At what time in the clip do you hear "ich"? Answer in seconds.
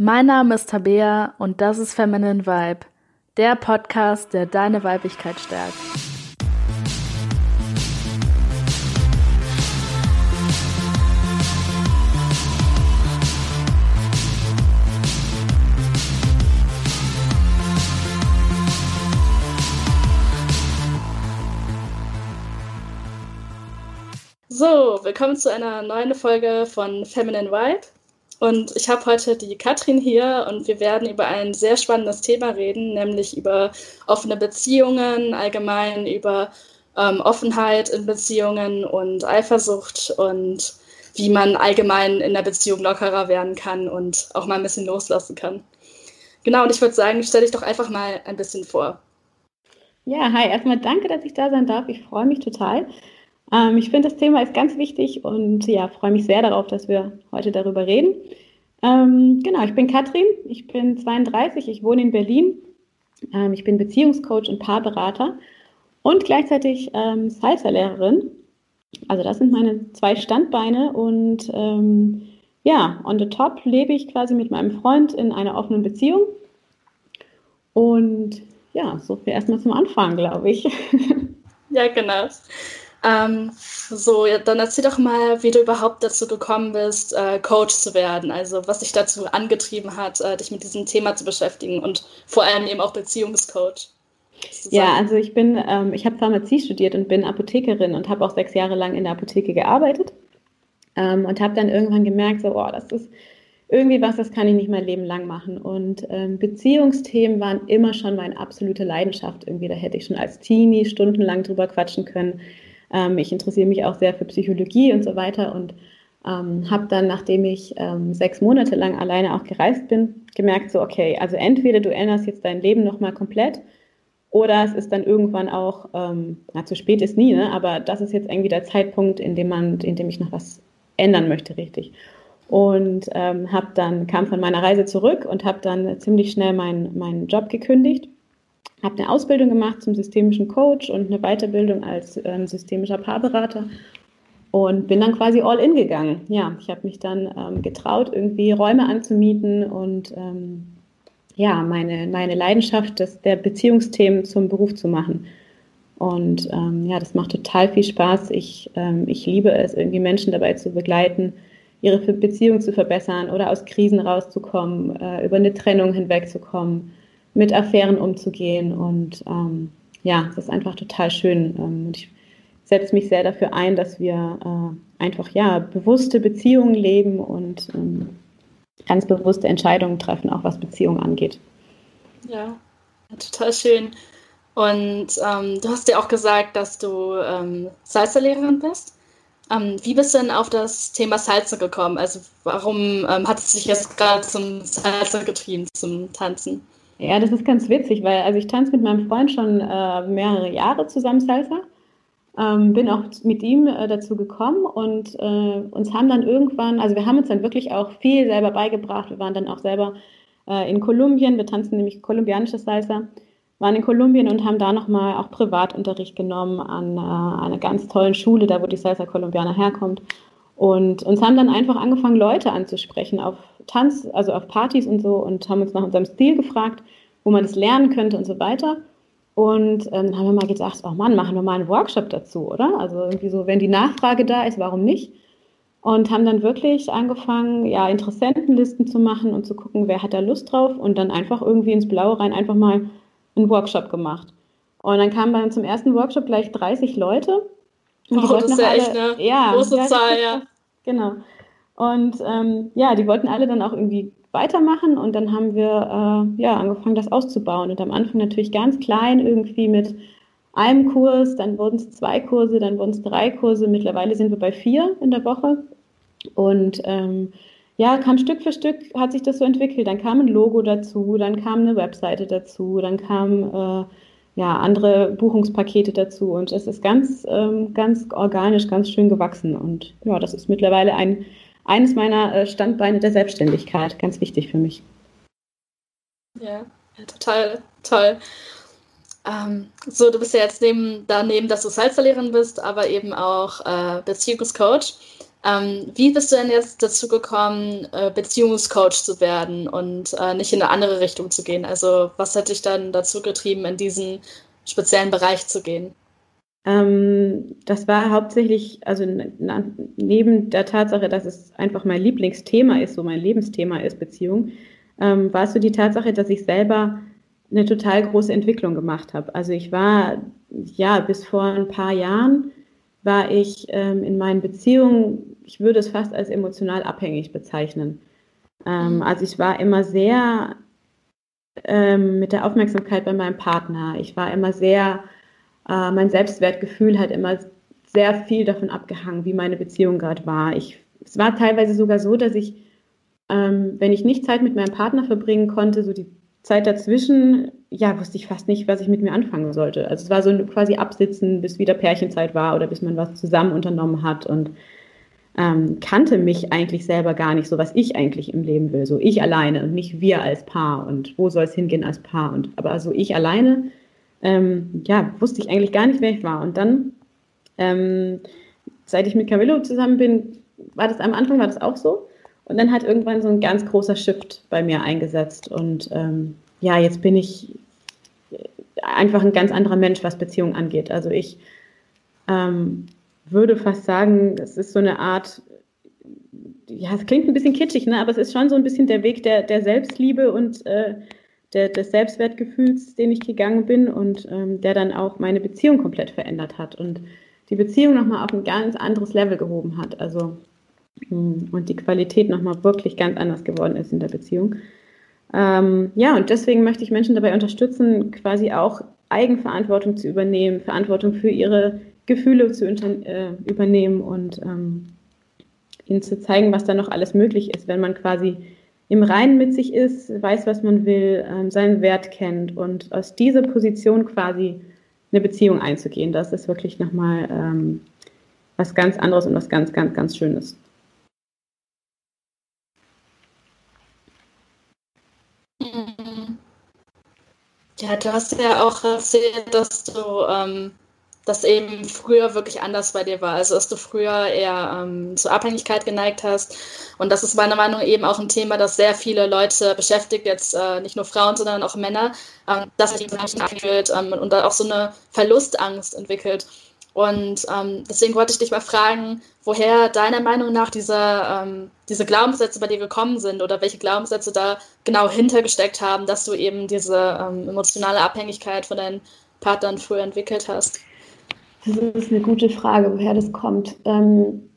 28.76-28.88, 46.70-46.80, 51.24-51.34, 51.88-52.02, 53.78-53.90, 59.64-59.74, 60.44-60.66, 61.68-61.82, 63.52-63.64, 73.92-74.08, 80.50-80.66, 95.14-95.34, 95.92-96.06, 104.48-104.54, 109.98-110.06, 113.18-113.32, 117.44-117.74, 130.08-130.20, 146.60-146.70, 158.30-158.70, 159.08-159.26, 171.96-172.10, 198.38-198.48, 316.28-316.44, 319.52-319.72, 323.30-323.66, 325.44-325.60, 329.24-329.38, 333.98-334.16, 340.56-340.84, 342.34-342.54, 343.92-344.04, 348.16-348.26, 348.80-348.88, 357.74-357.94, 358.98-359.22, 362.90-363.14, 365.42-365.50, 366.10-366.24, 369.06-369.14, 377.16-377.54, 381.10-381.38, 393.10-393.20, 406.82-406.90, 458.32-458.40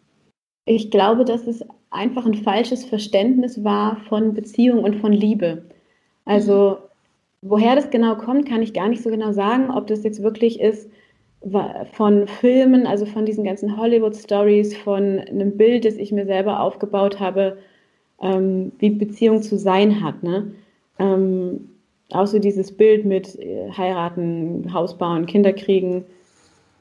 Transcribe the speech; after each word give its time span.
ich 0.65 0.89
glaube, 0.89 1.25
dass 1.25 1.45
es 1.45 1.63
einfach 1.91 2.25
ein 2.25 2.43
falsches 2.43 2.85
Verständnis 2.85 3.63
war 3.63 3.97
von 4.09 4.33
Beziehung 4.33 4.83
und 4.83 4.95
von 4.95 5.13
Liebe. 5.13 5.65
Also 6.25 6.79
woher 7.43 7.75
das 7.75 7.91
genau 7.91 8.15
kommt, 8.15 8.49
kann 8.49 8.63
ich 8.63 8.73
gar 8.73 8.89
nicht 8.89 9.03
so 9.03 9.11
genau 9.11 9.31
sagen, 9.31 9.69
ob 9.69 9.85
das 9.85 10.03
jetzt 10.03 10.23
wirklich 10.23 10.59
ist, 10.59 10.89
von 11.93 12.27
Filmen, 12.27 12.85
also 12.85 13.05
von 13.05 13.25
diesen 13.25 13.43
ganzen 13.43 13.77
Hollywood-Stories, 13.77 14.77
von 14.77 15.19
einem 15.19 15.57
Bild, 15.57 15.85
das 15.85 15.95
ich 15.95 16.11
mir 16.11 16.25
selber 16.25 16.59
aufgebaut 16.59 17.19
habe, 17.19 17.57
ähm, 18.21 18.71
wie 18.77 18.91
Beziehung 18.91 19.41
zu 19.41 19.57
sein 19.57 20.03
hat. 20.03 20.21
Ne? 20.21 20.53
Ähm, 20.99 21.69
auch 22.11 22.27
so 22.27 22.37
dieses 22.37 22.71
Bild 22.71 23.05
mit 23.05 23.39
äh, 23.39 23.71
heiraten, 23.71 24.71
Haus 24.73 24.97
bauen, 24.97 25.25
Kinder 25.25 25.53
kriegen. 25.53 26.05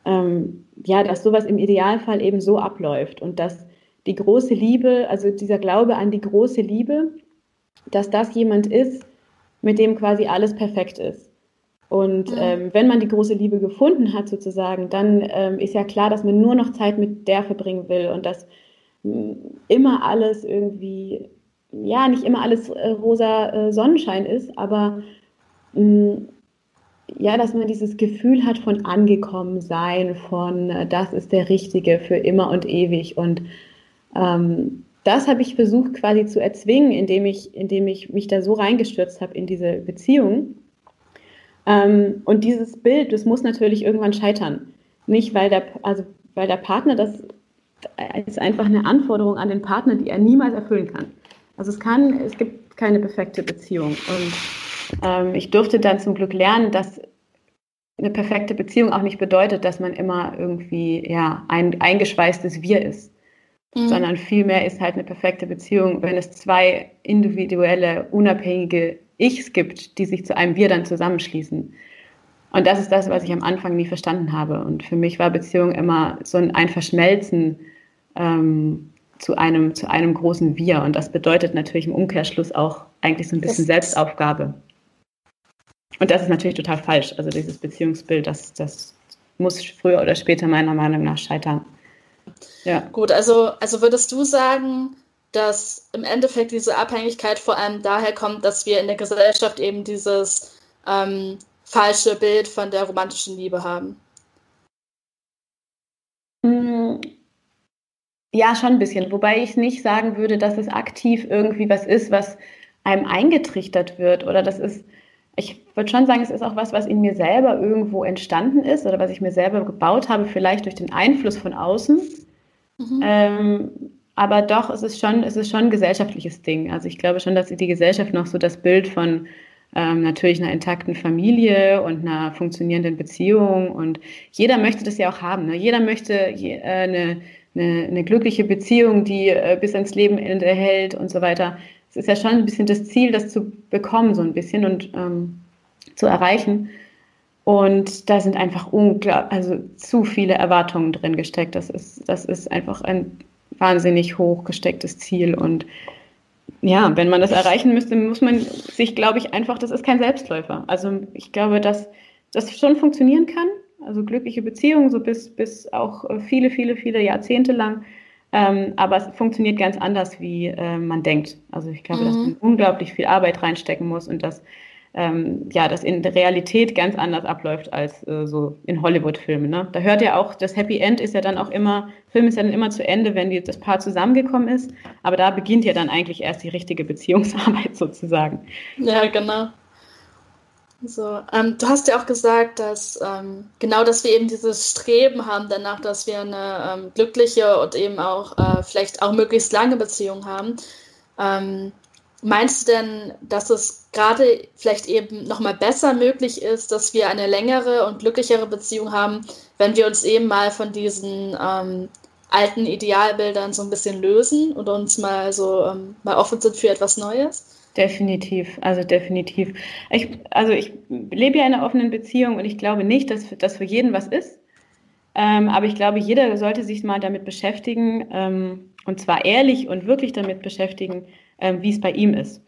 Ähm, 0.04 0.66
ja, 0.84 1.02
dass 1.04 1.22
sowas 1.22 1.44
im 1.44 1.58
Idealfall 1.58 2.22
eben 2.22 2.40
so 2.40 2.58
abläuft 2.58 3.22
und 3.22 3.38
dass 3.38 3.66
die 4.06 4.14
große 4.14 4.54
Liebe, 4.54 5.06
also 5.08 5.30
dieser 5.30 5.58
Glaube 5.58 5.96
an 5.96 6.10
die 6.10 6.20
große 6.20 6.62
Liebe, 6.62 7.12
dass 7.90 8.10
das 8.10 8.34
jemand 8.34 8.66
ist, 8.66 9.04
mit 9.62 9.78
dem 9.78 9.96
quasi 9.96 10.26
alles 10.26 10.54
perfekt 10.54 10.98
ist. 10.98 11.29
Und 11.90 12.32
ähm, 12.38 12.70
wenn 12.72 12.86
man 12.86 13.00
die 13.00 13.08
große 13.08 13.34
Liebe 13.34 13.58
gefunden 13.58 14.14
hat, 14.14 14.28
sozusagen, 14.28 14.90
dann 14.90 15.26
ähm, 15.28 15.58
ist 15.58 15.74
ja 15.74 15.82
klar, 15.82 16.08
dass 16.08 16.22
man 16.22 16.40
nur 16.40 16.54
noch 16.54 16.70
Zeit 16.70 16.98
mit 16.98 17.26
der 17.26 17.42
verbringen 17.42 17.88
will 17.88 18.10
und 18.14 18.24
dass 18.24 18.46
mh, 19.02 19.34
immer 19.66 20.04
alles 20.04 20.44
irgendwie, 20.44 21.28
ja, 21.72 22.06
nicht 22.06 22.22
immer 22.22 22.42
alles 22.42 22.68
äh, 22.68 22.90
rosa 22.90 23.48
äh, 23.48 23.72
Sonnenschein 23.72 24.24
ist, 24.24 24.56
aber 24.56 25.02
mh, 25.72 26.18
ja, 27.18 27.36
dass 27.36 27.54
man 27.54 27.66
dieses 27.66 27.96
Gefühl 27.96 28.46
hat 28.46 28.58
von 28.58 28.84
angekommen 28.84 29.60
sein, 29.60 30.14
von 30.14 30.70
äh, 30.70 30.86
das 30.86 31.12
ist 31.12 31.32
der 31.32 31.48
Richtige 31.48 31.98
für 31.98 32.18
immer 32.18 32.50
und 32.50 32.68
ewig. 32.68 33.18
Und 33.18 33.42
ähm, 34.14 34.84
das 35.02 35.26
habe 35.26 35.42
ich 35.42 35.56
versucht 35.56 35.94
quasi 35.94 36.24
zu 36.24 36.40
erzwingen, 36.40 36.92
indem 36.92 37.26
ich, 37.26 37.52
indem 37.52 37.88
ich 37.88 38.10
mich 38.10 38.28
da 38.28 38.42
so 38.42 38.52
reingestürzt 38.52 39.20
habe 39.20 39.34
in 39.34 39.48
diese 39.48 39.78
Beziehung 39.78 40.54
ähm, 41.66 42.22
und 42.24 42.44
dieses 42.44 42.76
Bild, 42.76 43.12
das 43.12 43.24
muss 43.24 43.42
natürlich 43.42 43.84
irgendwann 43.84 44.12
scheitern. 44.12 44.72
Nicht, 45.06 45.34
weil 45.34 45.50
der, 45.50 45.64
also, 45.82 46.04
weil 46.34 46.46
der 46.46 46.56
Partner, 46.56 46.94
das 46.94 47.22
ist 48.26 48.38
einfach 48.38 48.66
eine 48.66 48.84
Anforderung 48.84 49.36
an 49.36 49.48
den 49.48 49.62
Partner, 49.62 49.94
die 49.94 50.10
er 50.10 50.18
niemals 50.18 50.54
erfüllen 50.54 50.92
kann. 50.92 51.06
Also 51.56 51.70
es 51.70 51.80
kann, 51.80 52.20
es 52.20 52.36
gibt 52.36 52.76
keine 52.76 53.00
perfekte 53.00 53.42
Beziehung. 53.42 53.90
Und 53.90 55.02
ähm, 55.02 55.34
ich 55.34 55.50
durfte 55.50 55.78
dann 55.78 56.00
zum 56.00 56.14
Glück 56.14 56.32
lernen, 56.32 56.70
dass 56.70 57.00
eine 57.98 58.10
perfekte 58.10 58.54
Beziehung 58.54 58.92
auch 58.92 59.02
nicht 59.02 59.18
bedeutet, 59.18 59.64
dass 59.64 59.78
man 59.78 59.92
immer 59.92 60.34
irgendwie 60.38 61.06
ja, 61.06 61.44
ein 61.48 61.80
eingeschweißtes 61.80 62.62
Wir 62.62 62.82
ist. 62.82 63.12
Mhm. 63.74 63.88
Sondern 63.88 64.16
vielmehr 64.16 64.66
ist 64.66 64.80
halt 64.80 64.94
eine 64.94 65.04
perfekte 65.04 65.46
Beziehung, 65.46 66.02
wenn 66.02 66.16
es 66.16 66.32
zwei 66.32 66.90
individuelle, 67.02 68.06
unabhängige 68.10 68.98
Ichs 69.20 69.52
gibt, 69.52 69.98
die 69.98 70.06
sich 70.06 70.24
zu 70.24 70.36
einem 70.36 70.56
Wir 70.56 70.68
dann 70.68 70.84
zusammenschließen. 70.84 71.74
Und 72.52 72.66
das 72.66 72.80
ist 72.80 72.90
das, 72.90 73.08
was 73.08 73.22
ich 73.22 73.32
am 73.32 73.42
Anfang 73.42 73.76
nie 73.76 73.86
verstanden 73.86 74.32
habe. 74.32 74.64
Und 74.64 74.82
für 74.82 74.96
mich 74.96 75.18
war 75.18 75.30
Beziehung 75.30 75.72
immer 75.72 76.18
so 76.24 76.38
ein 76.38 76.68
Verschmelzen 76.68 77.60
ähm, 78.16 78.90
zu, 79.18 79.36
einem, 79.36 79.74
zu 79.74 79.88
einem 79.88 80.14
großen 80.14 80.56
Wir. 80.56 80.82
Und 80.82 80.96
das 80.96 81.12
bedeutet 81.12 81.54
natürlich 81.54 81.86
im 81.86 81.94
Umkehrschluss 81.94 82.52
auch 82.52 82.86
eigentlich 83.02 83.28
so 83.28 83.36
ein 83.36 83.40
bisschen 83.40 83.66
Selbstaufgabe. 83.66 84.54
Und 86.00 86.10
das 86.10 86.22
ist 86.22 86.28
natürlich 86.28 86.56
total 86.56 86.78
falsch. 86.78 87.14
Also 87.18 87.30
dieses 87.30 87.58
Beziehungsbild, 87.58 88.26
das, 88.26 88.52
das 88.54 88.96
muss 89.38 89.64
früher 89.64 90.00
oder 90.00 90.14
später 90.14 90.48
meiner 90.48 90.74
Meinung 90.74 91.04
nach 91.04 91.18
scheitern. 91.18 91.64
Ja. 92.64 92.80
Gut, 92.92 93.12
also, 93.12 93.50
also 93.60 93.80
würdest 93.82 94.10
du 94.12 94.24
sagen, 94.24 94.96
dass 95.32 95.88
im 95.92 96.04
Endeffekt 96.04 96.50
diese 96.50 96.76
Abhängigkeit 96.76 97.38
vor 97.38 97.56
allem 97.56 97.82
daher 97.82 98.12
kommt, 98.12 98.44
dass 98.44 98.66
wir 98.66 98.80
in 98.80 98.86
der 98.86 98.96
Gesellschaft 98.96 99.60
eben 99.60 99.84
dieses 99.84 100.58
ähm, 100.86 101.38
falsche 101.64 102.16
Bild 102.16 102.48
von 102.48 102.70
der 102.70 102.84
romantischen 102.84 103.36
Liebe 103.36 103.62
haben? 103.62 103.96
Mm, 106.42 106.96
ja, 108.32 108.56
schon 108.56 108.70
ein 108.74 108.78
bisschen. 108.78 109.12
Wobei 109.12 109.42
ich 109.42 109.56
nicht 109.56 109.82
sagen 109.82 110.16
würde, 110.16 110.38
dass 110.38 110.58
es 110.58 110.68
aktiv 110.68 111.26
irgendwie 111.28 111.68
was 111.68 111.86
ist, 111.86 112.10
was 112.10 112.36
einem 112.84 113.06
eingetrichtert 113.06 113.98
wird. 113.98 114.26
Oder 114.26 114.42
das 114.42 114.58
ist, 114.58 114.84
ich 115.36 115.64
würde 115.76 115.90
schon 115.90 116.06
sagen, 116.06 116.22
es 116.22 116.30
ist 116.30 116.42
auch 116.42 116.56
was, 116.56 116.72
was 116.72 116.86
in 116.86 117.00
mir 117.00 117.14
selber 117.14 117.60
irgendwo 117.60 118.04
entstanden 118.04 118.64
ist 118.64 118.86
oder 118.86 118.98
was 118.98 119.10
ich 119.10 119.20
mir 119.20 119.32
selber 119.32 119.64
gebaut 119.64 120.08
habe, 120.08 120.26
vielleicht 120.26 120.64
durch 120.64 120.74
den 120.74 120.92
Einfluss 120.92 121.36
von 121.36 121.52
außen. 121.52 122.00
Mhm. 122.78 123.00
Ähm, 123.02 123.70
aber 124.20 124.42
doch, 124.42 124.68
es 124.68 124.82
ist 124.82 125.00
schon, 125.00 125.22
es 125.22 125.34
ist 125.34 125.48
schon 125.48 125.64
ein 125.64 125.70
gesellschaftliches 125.70 126.42
Ding. 126.42 126.70
Also 126.70 126.88
ich 126.88 126.98
glaube 126.98 127.20
schon, 127.20 127.34
dass 127.34 127.48
die 127.48 127.66
Gesellschaft 127.66 128.12
noch 128.12 128.26
so 128.26 128.36
das 128.36 128.58
Bild 128.58 128.86
von 128.86 129.26
ähm, 129.74 130.02
natürlich 130.02 130.42
einer 130.42 130.52
intakten 130.52 130.94
Familie 130.94 131.80
und 131.80 132.06
einer 132.06 132.30
funktionierenden 132.32 132.98
Beziehung 132.98 133.70
und 133.70 133.98
jeder 134.32 134.58
möchte 134.58 134.84
das 134.84 134.98
ja 134.98 135.08
auch 135.08 135.22
haben. 135.22 135.46
Ne? 135.46 135.56
Jeder 135.56 135.80
möchte 135.80 136.34
je, 136.36 136.56
äh, 136.56 136.60
eine, 136.60 137.22
eine, 137.54 137.86
eine, 137.88 138.04
glückliche 138.04 138.44
Beziehung, 138.44 139.04
die 139.04 139.30
äh, 139.30 139.56
bis 139.58 139.74
ans 139.74 139.94
Lebensende 139.94 140.48
hält 140.48 140.94
und 140.94 141.10
so 141.10 141.22
weiter. 141.22 141.56
Es 141.88 141.96
ist 141.96 142.08
ja 142.08 142.14
schon 142.14 142.32
ein 142.32 142.44
bisschen 142.44 142.66
das 142.66 142.84
Ziel, 142.84 143.12
das 143.12 143.30
zu 143.32 143.50
bekommen, 143.70 144.14
so 144.14 144.20
ein 144.20 144.34
bisschen 144.34 144.66
und 144.66 144.90
ähm, 144.94 145.40
zu 145.94 146.04
erreichen. 146.04 146.68
Und 147.44 148.10
da 148.10 148.20
sind 148.20 148.36
einfach 148.36 148.70
unglaublich, 148.70 149.32
also 149.32 149.56
zu 149.76 150.04
viele 150.04 150.34
Erwartungen 150.34 150.92
drin 150.92 151.16
gesteckt. 151.16 151.54
Das 151.54 151.70
ist, 151.70 152.06
das 152.06 152.26
ist 152.26 152.52
einfach 152.52 152.82
ein 152.82 153.12
wahnsinnig 153.60 154.18
hoch 154.18 154.42
gestecktes 154.44 154.98
Ziel. 154.98 155.34
Und 155.34 155.66
ja, 156.62 156.96
wenn 156.96 157.08
man 157.08 157.20
das 157.20 157.30
erreichen 157.30 157.72
müsste, 157.72 157.94
muss 157.94 158.20
man 158.20 158.40
sich, 158.40 158.96
glaube 158.96 159.18
ich, 159.18 159.32
einfach, 159.32 159.58
das 159.58 159.70
ist 159.70 159.84
kein 159.84 160.00
Selbstläufer. 160.00 160.64
Also 160.66 161.00
ich 161.14 161.30
glaube, 161.30 161.60
dass 161.60 161.88
das 162.32 162.58
schon 162.58 162.76
funktionieren 162.76 163.26
kann. 163.26 163.46
Also 163.86 164.04
glückliche 164.04 164.42
Beziehungen, 164.42 164.90
so 164.90 165.00
bis, 165.00 165.34
bis 165.34 165.72
auch 165.72 166.04
viele, 166.28 166.50
viele, 166.50 166.76
viele 166.76 167.00
Jahrzehnte 167.00 167.52
lang. 167.52 167.84
Ähm, 168.32 168.74
aber 168.76 168.96
es 168.96 169.16
funktioniert 169.16 169.58
ganz 169.58 169.76
anders, 169.76 170.20
wie 170.20 170.46
äh, 170.46 170.78
man 170.78 171.02
denkt. 171.02 171.38
Also 171.50 171.70
ich 171.70 171.82
glaube, 171.82 172.02
mhm. 172.02 172.06
dass 172.06 172.16
man 172.16 172.36
unglaublich 172.40 172.92
viel 172.92 173.06
Arbeit 173.06 173.42
reinstecken 173.42 173.88
muss 173.88 174.06
und 174.06 174.22
dass 174.22 174.42
ähm, 174.92 175.48
ja, 175.52 175.68
das 175.68 175.84
in 175.84 176.02
der 176.02 176.14
Realität 176.14 176.74
ganz 176.74 176.96
anders 176.96 177.24
abläuft 177.24 177.72
als 177.72 178.06
äh, 178.08 178.26
so 178.26 178.58
in 178.66 178.82
Hollywood-Filmen. 178.82 179.48
Ne? 179.48 179.68
Da 179.72 179.80
hört 179.80 180.02
ja 180.02 180.16
auch, 180.16 180.34
das 180.34 180.56
Happy 180.56 180.78
End 180.78 181.00
ist 181.00 181.14
ja 181.14 181.20
dann 181.20 181.38
auch 181.38 181.50
immer, 181.50 181.88
Film 182.08 182.26
ist 182.26 182.36
ja 182.36 182.42
dann 182.42 182.52
immer 182.52 182.70
zu 182.70 182.86
Ende, 182.86 183.14
wenn 183.14 183.30
die, 183.30 183.42
das 183.42 183.58
Paar 183.58 183.78
zusammengekommen 183.78 184.48
ist. 184.48 184.72
Aber 185.04 185.16
da 185.16 185.30
beginnt 185.30 185.64
ja 185.64 185.72
dann 185.72 185.88
eigentlich 185.88 186.22
erst 186.22 186.42
die 186.42 186.48
richtige 186.48 186.84
Beziehungsarbeit 186.84 187.76
sozusagen. 187.76 188.46
Ja, 188.78 189.06
genau. 189.06 189.48
So, 190.82 191.20
ähm, 191.32 191.56
du 191.58 191.68
hast 191.68 191.88
ja 191.88 192.00
auch 192.00 192.06
gesagt, 192.06 192.58
dass 192.58 192.98
ähm, 193.02 193.50
genau, 193.58 193.84
dass 193.84 194.02
wir 194.02 194.12
eben 194.12 194.28
dieses 194.28 194.70
Streben 194.70 195.26
haben 195.26 195.48
danach, 195.50 195.78
dass 195.80 196.06
wir 196.06 196.20
eine 196.20 196.72
ähm, 196.72 196.92
glückliche 196.94 197.60
und 197.60 197.74
eben 197.74 197.98
auch 197.98 198.38
äh, 198.38 198.62
vielleicht 198.62 199.02
auch 199.02 199.12
möglichst 199.12 199.52
lange 199.52 199.76
Beziehung 199.76 200.24
haben. 200.24 200.56
Meinst 202.22 202.68
du 202.68 202.72
denn, 202.72 203.12
dass 203.22 203.48
es 203.48 203.86
gerade 203.92 204.46
vielleicht 204.54 204.86
eben 204.86 205.24
nochmal 205.24 205.54
besser 205.54 205.94
möglich 205.94 206.42
ist, 206.42 206.70
dass 206.70 206.92
wir 206.92 207.08
eine 207.08 207.26
längere 207.26 207.86
und 207.86 208.00
glücklichere 208.00 208.46
Beziehung 208.46 208.92
haben, 208.92 209.22
wenn 209.56 209.74
wir 209.76 209.86
uns 209.86 210.04
eben 210.04 210.26
mal 210.26 210.50
von 210.50 210.72
diesen 210.72 211.36
ähm, 211.40 211.88
alten 212.30 212.66
Idealbildern 212.66 213.52
so 213.52 213.62
ein 213.62 213.70
bisschen 213.70 214.02
lösen 214.02 214.52
und 214.52 214.68
uns 214.68 214.98
mal 214.98 215.32
so 215.32 215.64
ähm, 215.64 215.96
mal 216.02 216.16
offen 216.16 216.40
sind 216.40 216.56
für 216.56 216.68
etwas 216.68 216.98
Neues? 216.98 217.46
Definitiv, 217.76 218.58
also 218.60 218.82
definitiv. 218.84 219.54
Ich, 219.90 220.18
also 220.30 220.52
ich 220.52 220.72
lebe 220.88 221.38
ja 221.38 221.46
in 221.46 221.54
einer 221.54 221.64
offenen 221.64 221.90
Beziehung 221.90 222.36
und 222.36 222.44
ich 222.44 222.58
glaube 222.58 222.84
nicht, 222.84 223.10
dass 223.10 223.24
das 223.38 223.56
für 223.56 223.64
jeden 223.64 223.92
was 223.92 224.08
ist. 224.08 224.38
Ähm, 225.14 225.48
aber 225.48 225.66
ich 225.66 225.74
glaube, 225.74 225.98
jeder 225.98 226.36
sollte 226.36 226.64
sich 226.64 226.84
mal 226.84 227.00
damit 227.00 227.24
beschäftigen 227.24 228.08
ähm, 228.12 228.70
und 228.84 229.00
zwar 229.00 229.24
ehrlich 229.24 229.68
und 229.68 229.86
wirklich 229.86 230.12
damit 230.12 230.42
beschäftigen, 230.42 231.06
ähm, 231.40 231.62
wie 231.62 231.70
es 231.70 231.80
bei 231.80 231.92
ihm 231.92 232.14
ist. 232.14 232.42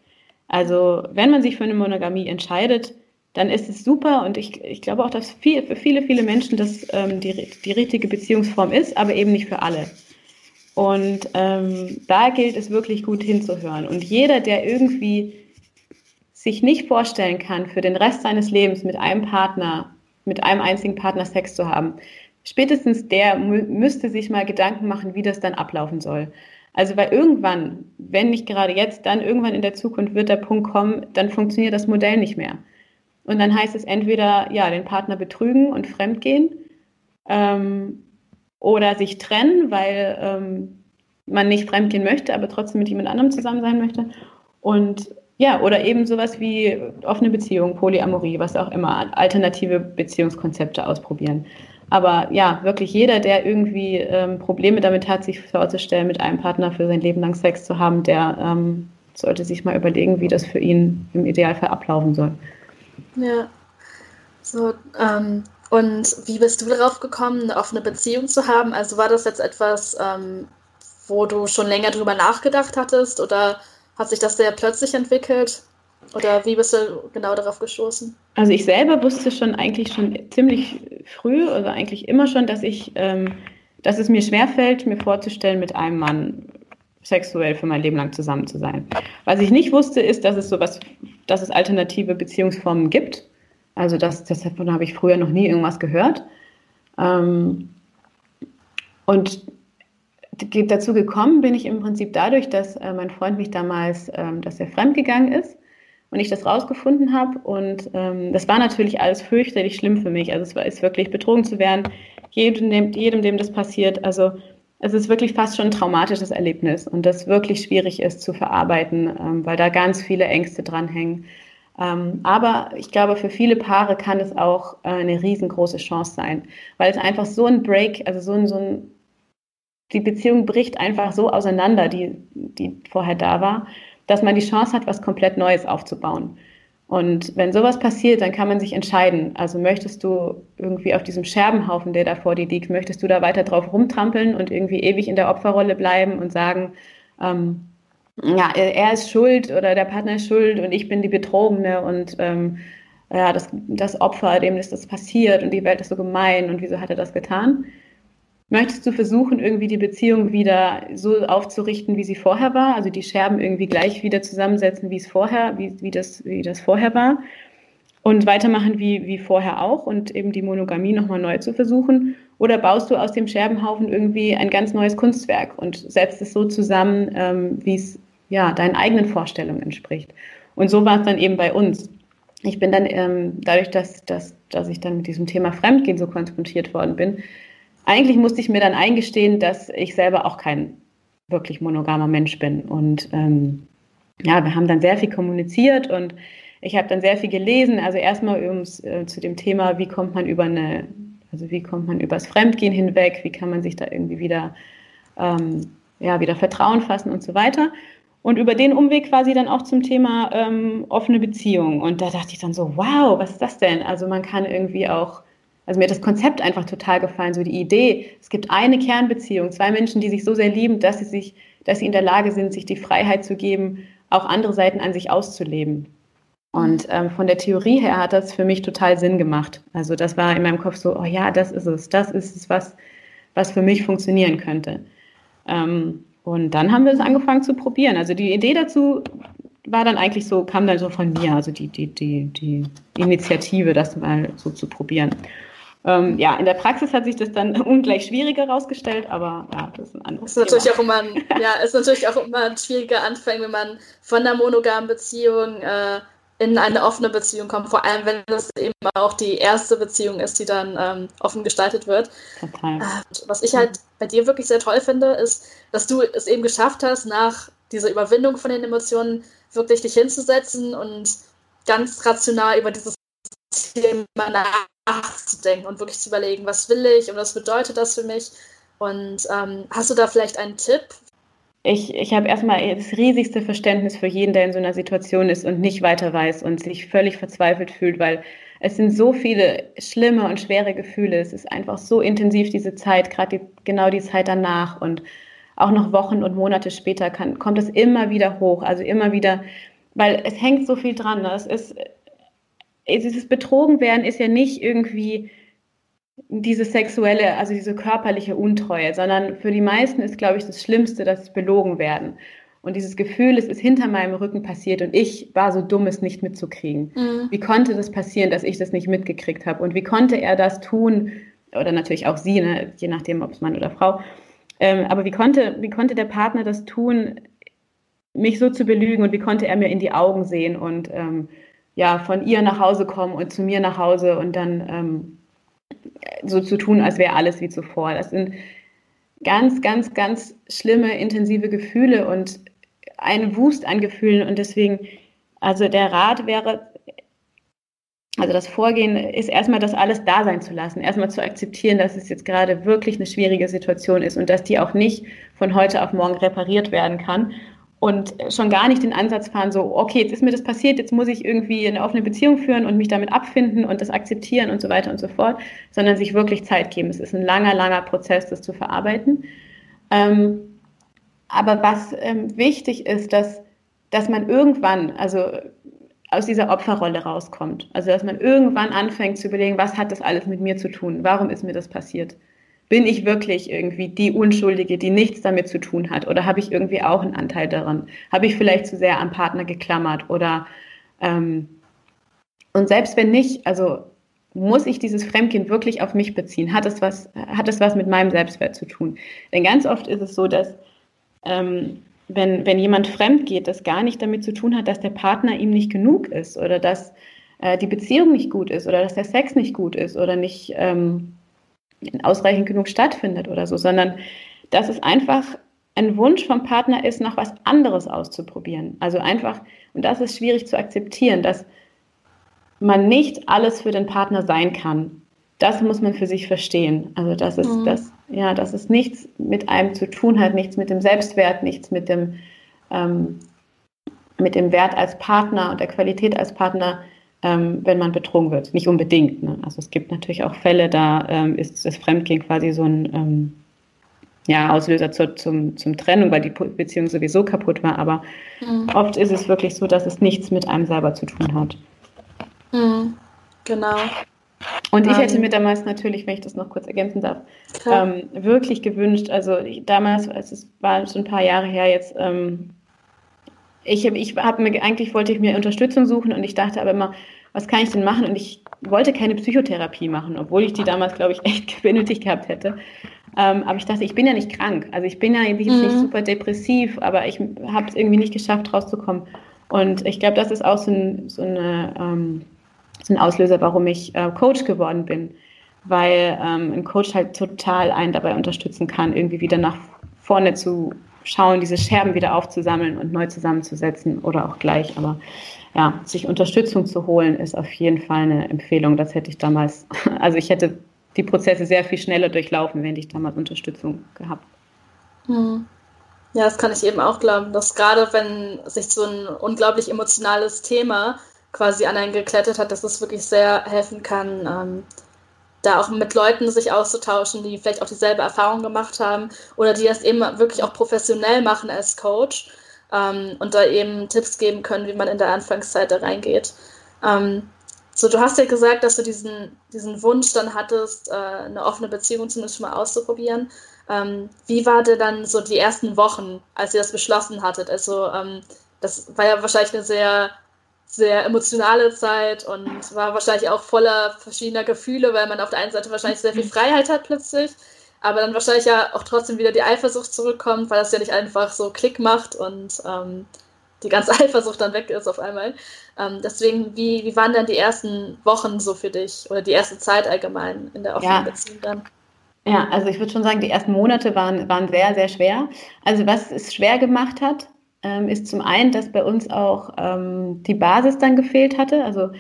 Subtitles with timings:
[0.49, 2.95] Also wenn man sich für eine Monogamie entscheidet,
[3.33, 6.57] dann ist es super und ich, ich glaube auch, dass viel, für viele, viele Menschen
[6.59, 9.91] das ähm, die, die richtige Beziehungsform ist, aber eben nicht für alle.
[10.75, 13.87] Und ähm, da gilt es wirklich gut hinzuhören.
[13.87, 15.35] Und jeder, der irgendwie
[16.33, 19.95] sich nicht vorstellen kann, für den Rest seines Lebens mit einem Partner,
[20.25, 21.95] mit einem einzigen Partner Sex zu haben,
[22.45, 26.33] spätestens der müsste sich mal Gedanken machen, wie das dann ablaufen soll.
[26.73, 30.71] Also weil irgendwann, wenn nicht gerade jetzt, dann irgendwann in der Zukunft wird der Punkt
[30.71, 32.59] kommen, dann funktioniert das Modell nicht mehr.
[33.25, 36.50] Und dann heißt es entweder, ja, den Partner betrügen und fremdgehen
[37.29, 38.02] ähm,
[38.59, 40.83] oder sich trennen, weil ähm,
[41.26, 44.07] man nicht fremdgehen möchte, aber trotzdem mit jemand anderem zusammen sein möchte.
[44.61, 51.47] Und ja, oder eben sowas wie offene Beziehung, Polyamorie, was auch immer, alternative Beziehungskonzepte ausprobieren.
[51.93, 56.73] Aber ja, wirklich jeder, der irgendwie ähm, Probleme damit hat, sich vorzustellen, mit einem Partner
[56.73, 60.47] für sein Leben lang Sex zu haben, der ähm, sollte sich mal überlegen, wie das
[60.47, 62.33] für ihn im Idealfall ablaufen soll.
[63.15, 63.47] Ja.
[64.41, 68.73] So, ähm, und wie bist du darauf gekommen, eine offene Beziehung zu haben?
[68.73, 70.49] Also war das jetzt etwas, ähm,
[71.09, 73.61] wo du schon länger drüber nachgedacht hattest oder
[73.99, 75.63] hat sich das sehr plötzlich entwickelt?
[76.15, 78.15] Oder wie bist du genau darauf gestoßen?
[78.35, 82.93] Also ich selber wusste schon eigentlich schon ziemlich früh, also eigentlich immer schon, dass ich,
[82.97, 83.35] ähm,
[83.83, 86.47] dass es mir schwerfällt, mir vorzustellen, mit einem Mann
[87.03, 88.87] sexuell für mein Leben lang zusammen zu sein.
[89.25, 90.79] Was ich nicht wusste, ist, dass es sowas,
[91.27, 93.27] dass es alternative Beziehungsformen gibt.
[93.75, 96.23] Also das, davon habe ich früher noch nie irgendwas gehört.
[96.99, 97.71] Ähm,
[99.07, 99.43] und
[100.69, 104.61] dazu gekommen bin ich im Prinzip dadurch, dass äh, mein Freund mich damals, ähm, dass
[104.61, 105.57] er fremdgegangen ist
[106.12, 107.38] und ich das rausgefunden habe.
[107.42, 110.33] Und ähm, das war natürlich alles fürchterlich schlimm für mich.
[110.33, 111.88] Also es war ist wirklich betrogen zu werden,
[112.31, 114.04] jedem dem, jedem, dem das passiert.
[114.04, 114.33] Also
[114.78, 119.09] es ist wirklich fast schon ein traumatisches Erlebnis und das wirklich schwierig ist zu verarbeiten,
[119.09, 121.25] ähm, weil da ganz viele Ängste dranhängen.
[121.78, 126.42] Ähm, aber ich glaube, für viele Paare kann es auch äh, eine riesengroße Chance sein,
[126.76, 128.90] weil es einfach so ein Break, also so ein, so ein
[129.92, 133.66] die Beziehung bricht einfach so auseinander, die, die vorher da war
[134.07, 136.39] dass man die Chance hat, was komplett Neues aufzubauen.
[136.93, 139.35] Und wenn sowas passiert, dann kann man sich entscheiden.
[139.35, 143.23] Also möchtest du irgendwie auf diesem Scherbenhaufen, der da vor dir liegt, möchtest du da
[143.23, 146.73] weiter drauf rumtrampeln und irgendwie ewig in der Opferrolle bleiben und sagen,
[147.19, 147.69] ähm,
[148.23, 152.17] ja, er ist schuld oder der Partner ist schuld und ich bin die Betrogene und
[152.19, 152.59] ähm,
[153.11, 156.61] ja, das, das Opfer, dem ist das passiert und die Welt ist so gemein und
[156.61, 157.65] wieso hat er das getan?
[158.53, 162.77] Möchtest du versuchen, irgendwie die Beziehung wieder so aufzurichten, wie sie vorher war?
[162.77, 166.61] Also die Scherben irgendwie gleich wieder zusammensetzen, wie es vorher, wie, wie, das, wie das
[166.61, 167.21] vorher war?
[168.03, 172.15] Und weitermachen wie, wie vorher auch und eben die Monogamie nochmal neu zu versuchen?
[172.37, 176.45] Oder baust du aus dem Scherbenhaufen irgendwie ein ganz neues Kunstwerk und setzt es so
[176.45, 180.13] zusammen, ähm, wie es ja deinen eigenen Vorstellungen entspricht?
[180.57, 181.89] Und so war es dann eben bei uns.
[182.43, 186.07] Ich bin dann ähm, dadurch, dass, dass, dass ich dann mit diesem Thema Fremdgehen so
[186.07, 187.23] konfrontiert worden bin,
[187.85, 190.77] eigentlich musste ich mir dann eingestehen, dass ich selber auch kein
[191.29, 192.62] wirklich monogamer Mensch bin.
[192.62, 193.67] Und ähm,
[194.23, 196.15] ja, wir haben dann sehr viel kommuniziert und
[196.61, 197.81] ich habe dann sehr viel gelesen.
[197.81, 200.87] Also erstmal äh, zu dem Thema, wie kommt man über eine,
[201.33, 204.55] also wie kommt man übers Fremdgehen hinweg, wie kann man sich da irgendwie wieder,
[205.17, 207.73] ähm, ja, wieder Vertrauen fassen und so weiter.
[208.23, 211.81] Und über den Umweg quasi dann auch zum Thema ähm, offene Beziehung.
[211.81, 213.83] Und da dachte ich dann so, wow, was ist das denn?
[213.83, 215.23] Also man kann irgendwie auch
[215.66, 219.52] also mir hat das Konzept einfach total gefallen, so die Idee, es gibt eine Kernbeziehung,
[219.52, 222.33] zwei Menschen, die sich so sehr lieben, dass sie sich, dass sie in der Lage
[222.33, 225.87] sind, sich die Freiheit zu geben, auch andere Seiten an sich auszuleben.
[226.50, 229.62] Und ähm, von der Theorie her hat das für mich total Sinn gemacht.
[229.73, 232.50] Also das war in meinem Kopf so, oh ja, das ist es, das ist es,
[232.50, 232.76] was,
[233.35, 234.81] was für mich funktionieren könnte.
[235.49, 237.97] Ähm, und dann haben wir es angefangen zu probieren.
[237.97, 239.02] Also die Idee dazu
[239.66, 242.64] war dann eigentlich so, kam dann so von mir, also die, die, die, die
[242.99, 245.14] Initiative, das mal so zu probieren.
[245.85, 249.89] Ähm, ja, in der Praxis hat sich das dann ungleich schwieriger herausgestellt, aber ja, das
[249.89, 250.75] ist ein anderes ist natürlich Thema.
[250.75, 254.37] Auch immer ein, ja, ist natürlich auch immer ein schwieriger Anfang, wenn man von einer
[254.37, 256.01] monogamen Beziehung äh,
[256.39, 260.39] in eine offene Beziehung kommt, vor allem wenn es eben auch die erste Beziehung ist,
[260.39, 262.11] die dann ähm, offen gestaltet wird.
[262.41, 262.81] Total.
[262.81, 266.43] Äh, was ich halt bei dir wirklich sehr toll finde, ist, dass du es eben
[266.43, 271.09] geschafft hast, nach dieser Überwindung von den Emotionen wirklich dich hinzusetzen und
[271.67, 272.95] ganz rational über dieses
[273.75, 274.72] Thema nachzudenken
[275.67, 278.31] und wirklich zu überlegen, was will ich und was bedeutet das für mich.
[278.79, 280.83] Und ähm, hast du da vielleicht einen Tipp?
[281.62, 285.45] Ich, ich habe erstmal das riesigste Verständnis für jeden, der in so einer Situation ist
[285.45, 288.25] und nicht weiter weiß und sich völlig verzweifelt fühlt, weil
[288.59, 291.21] es sind so viele schlimme und schwere Gefühle.
[291.21, 294.81] Es ist einfach so intensiv, diese Zeit, gerade die, genau die Zeit danach.
[294.81, 295.03] Und
[295.55, 298.64] auch noch Wochen und Monate später kann, kommt es immer wieder hoch.
[298.64, 299.45] Also immer wieder,
[299.95, 301.23] weil es hängt so viel dran.
[301.23, 301.33] Ne?
[301.33, 301.77] Es ist,
[302.88, 305.31] dieses Betrogenwerden ist ja nicht irgendwie
[306.29, 311.05] diese sexuelle, also diese körperliche Untreue, sondern für die meisten ist, glaube ich, das Schlimmste,
[311.05, 312.18] dass sie belogen werden.
[312.62, 316.01] Und dieses Gefühl, es ist hinter meinem Rücken passiert und ich war so dumm, es
[316.01, 316.92] nicht mitzukriegen.
[316.95, 317.29] Mhm.
[317.31, 319.62] Wie konnte das passieren, dass ich das nicht mitgekriegt habe?
[319.62, 321.12] Und wie konnte er das tun?
[321.55, 322.73] Oder natürlich auch sie, ne?
[322.77, 324.01] je nachdem, ob es Mann oder Frau.
[324.61, 327.21] Ähm, aber wie konnte, wie konnte der Partner das tun,
[328.14, 331.29] mich so zu belügen und wie konnte er mir in die Augen sehen und ähm,
[331.75, 335.19] ja, von ihr nach Hause kommen und zu mir nach Hause und dann ähm,
[336.25, 337.95] so zu tun, als wäre alles wie zuvor.
[337.95, 338.35] Das sind
[339.25, 342.41] ganz, ganz, ganz schlimme, intensive Gefühle und
[342.99, 344.81] ein Wust an Gefühlen und deswegen,
[345.41, 346.69] also der Rat wäre,
[348.19, 351.97] also das Vorgehen ist erstmal das alles da sein zu lassen, erstmal zu akzeptieren, dass
[351.97, 355.83] es jetzt gerade wirklich eine schwierige Situation ist und dass die auch nicht von heute
[355.83, 357.33] auf morgen repariert werden kann.
[357.83, 360.92] Und schon gar nicht den Ansatz fahren, so, okay, jetzt ist mir das passiert, jetzt
[360.92, 364.61] muss ich irgendwie eine offene Beziehung führen und mich damit abfinden und das akzeptieren und
[364.61, 365.40] so weiter und so fort,
[365.73, 366.90] sondern sich wirklich Zeit geben.
[366.90, 369.25] Es ist ein langer, langer Prozess, das zu verarbeiten.
[369.90, 370.61] Ähm,
[371.27, 373.42] aber was ähm, wichtig ist, dass,
[373.90, 375.25] dass man irgendwann, also
[376.09, 377.68] aus dieser Opferrolle rauskommt.
[377.73, 381.03] Also dass man irgendwann anfängt zu überlegen, was hat das alles mit mir zu tun?
[381.03, 382.14] Warum ist mir das passiert?
[382.68, 386.07] Bin ich wirklich irgendwie die Unschuldige, die nichts damit zu tun hat?
[386.07, 387.88] Oder habe ich irgendwie auch einen Anteil daran?
[388.11, 390.09] Habe ich vielleicht zu sehr am Partner geklammert?
[390.09, 390.46] Oder
[391.01, 391.48] ähm,
[392.55, 393.79] und selbst wenn nicht, also
[394.35, 396.53] muss ich dieses Fremdkind wirklich auf mich beziehen?
[396.53, 398.96] Hat es was, hat es was mit meinem Selbstwert zu tun?
[399.33, 400.55] Denn ganz oft ist es so, dass
[401.25, 404.90] ähm, wenn, wenn jemand fremd geht, das gar nicht damit zu tun hat, dass der
[404.90, 406.92] Partner ihm nicht genug ist oder dass
[407.38, 410.53] äh, die Beziehung nicht gut ist oder dass der Sex nicht gut ist oder nicht
[410.57, 411.14] ähm,
[412.03, 413.99] ausreichend genug stattfindet oder so, sondern
[414.51, 415.25] dass es einfach
[415.75, 418.77] ein Wunsch vom Partner ist, noch was anderes auszuprobieren.
[418.81, 419.40] Also einfach,
[419.73, 421.47] und das ist schwierig zu akzeptieren, dass
[422.61, 425.03] man nicht alles für den Partner sein kann.
[425.38, 426.92] Das muss man für sich verstehen.
[426.95, 427.64] Also dass es, mhm.
[427.64, 431.71] das, ja, dass es nichts mit einem zu tun hat, nichts mit dem Selbstwert, nichts
[431.71, 432.14] mit dem,
[432.71, 433.18] ähm,
[434.18, 436.83] mit dem Wert als Partner und der Qualität als Partner,
[437.23, 438.53] ähm, wenn man betrogen wird.
[438.53, 439.23] Nicht unbedingt.
[439.23, 439.39] Ne?
[439.43, 443.33] Also es gibt natürlich auch Fälle, da ähm, ist das Fremdgehen quasi so ein ähm,
[444.27, 447.79] ja, Auslöser zur, zum, zum Trennung, weil die Beziehung sowieso kaputt war.
[447.79, 448.03] Aber
[448.41, 448.69] mhm.
[448.75, 451.57] oft ist es wirklich so, dass es nichts mit einem selber zu tun hat.
[452.53, 452.95] Mhm.
[453.45, 453.77] Genau.
[454.71, 457.19] Und ich hätte mir damals natürlich, wenn ich das noch kurz ergänzen darf,
[457.71, 462.51] ähm, wirklich gewünscht, also ich, damals, es war schon ein paar Jahre her jetzt, ähm,
[463.64, 466.70] ich habe ich hab mir, eigentlich wollte ich mir Unterstützung suchen und ich dachte aber
[466.70, 466.94] immer,
[467.33, 468.05] was kann ich denn machen?
[468.05, 472.29] Und ich wollte keine Psychotherapie machen, obwohl ich die damals, glaube ich, echt benötigt gehabt
[472.29, 472.59] hätte.
[473.16, 474.68] Ähm, aber ich dachte, ich bin ja nicht krank.
[474.72, 475.61] Also ich bin ja jetzt mhm.
[475.61, 479.03] nicht super depressiv, aber ich habe es irgendwie nicht geschafft, rauszukommen.
[479.48, 482.22] Und ich glaube, das ist auch so ein, so, eine, ähm,
[482.83, 485.11] so ein Auslöser, warum ich äh, Coach geworden bin.
[485.64, 489.57] Weil ähm, ein Coach halt total einen dabei unterstützen kann, irgendwie wieder nach
[490.01, 490.72] vorne zu
[491.05, 494.77] schauen, diese Scherben wieder aufzusammeln und neu zusammenzusetzen oder auch gleich.
[494.77, 494.99] Aber
[495.55, 498.77] ja, sich Unterstützung zu holen, ist auf jeden Fall eine Empfehlung.
[498.77, 499.67] Das hätte ich damals,
[500.01, 500.59] also ich hätte
[500.97, 504.25] die Prozesse sehr viel schneller durchlaufen, wenn ich damals Unterstützung gehabt.
[505.07, 505.47] Hm.
[506.15, 510.43] Ja, das kann ich eben auch glauben, dass gerade wenn sich so ein unglaublich emotionales
[510.43, 510.99] Thema
[511.33, 514.62] quasi an einen geklettert hat, dass es wirklich sehr helfen kann, ähm,
[515.42, 519.64] da auch mit Leuten sich auszutauschen, die vielleicht auch dieselbe Erfahrung gemacht haben oder die
[519.64, 522.31] das eben wirklich auch professionell machen als Coach
[522.72, 526.33] ähm, und da eben Tipps geben können, wie man in der Anfangszeit da reingeht.
[526.83, 527.28] Ähm,
[527.74, 531.68] so, du hast ja gesagt, dass du diesen, diesen Wunsch dann hattest, äh, eine offene
[531.68, 533.31] Beziehung zumindest mal auszuprobieren.
[533.68, 537.48] Ähm, wie war denn dann so die ersten Wochen, als ihr das beschlossen hattet?
[537.48, 538.22] Also, ähm,
[538.61, 540.11] das war ja wahrscheinlich eine sehr,
[540.75, 545.53] sehr emotionale Zeit und war wahrscheinlich auch voller verschiedener Gefühle, weil man auf der einen
[545.53, 547.31] Seite wahrscheinlich sehr viel Freiheit hat plötzlich,
[547.83, 551.31] aber dann wahrscheinlich ja auch trotzdem wieder die Eifersucht zurückkommt, weil das ja nicht einfach
[551.31, 553.05] so Klick macht und ähm,
[553.63, 555.35] die ganze Eifersucht dann weg ist auf einmal.
[555.79, 559.59] Ähm, deswegen, wie, wie waren dann die ersten Wochen so für dich oder die erste
[559.59, 561.03] Zeit allgemein in der offenen ja.
[561.03, 561.63] Beziehung dann?
[562.25, 565.29] Ja, also ich würde schon sagen, die ersten Monate waren, waren sehr, sehr schwer.
[565.67, 567.27] Also was es schwer gemacht hat,
[567.62, 571.64] ähm, ist zum einen, dass bei uns auch ähm, die Basis dann gefehlt hatte.
[571.64, 571.90] Also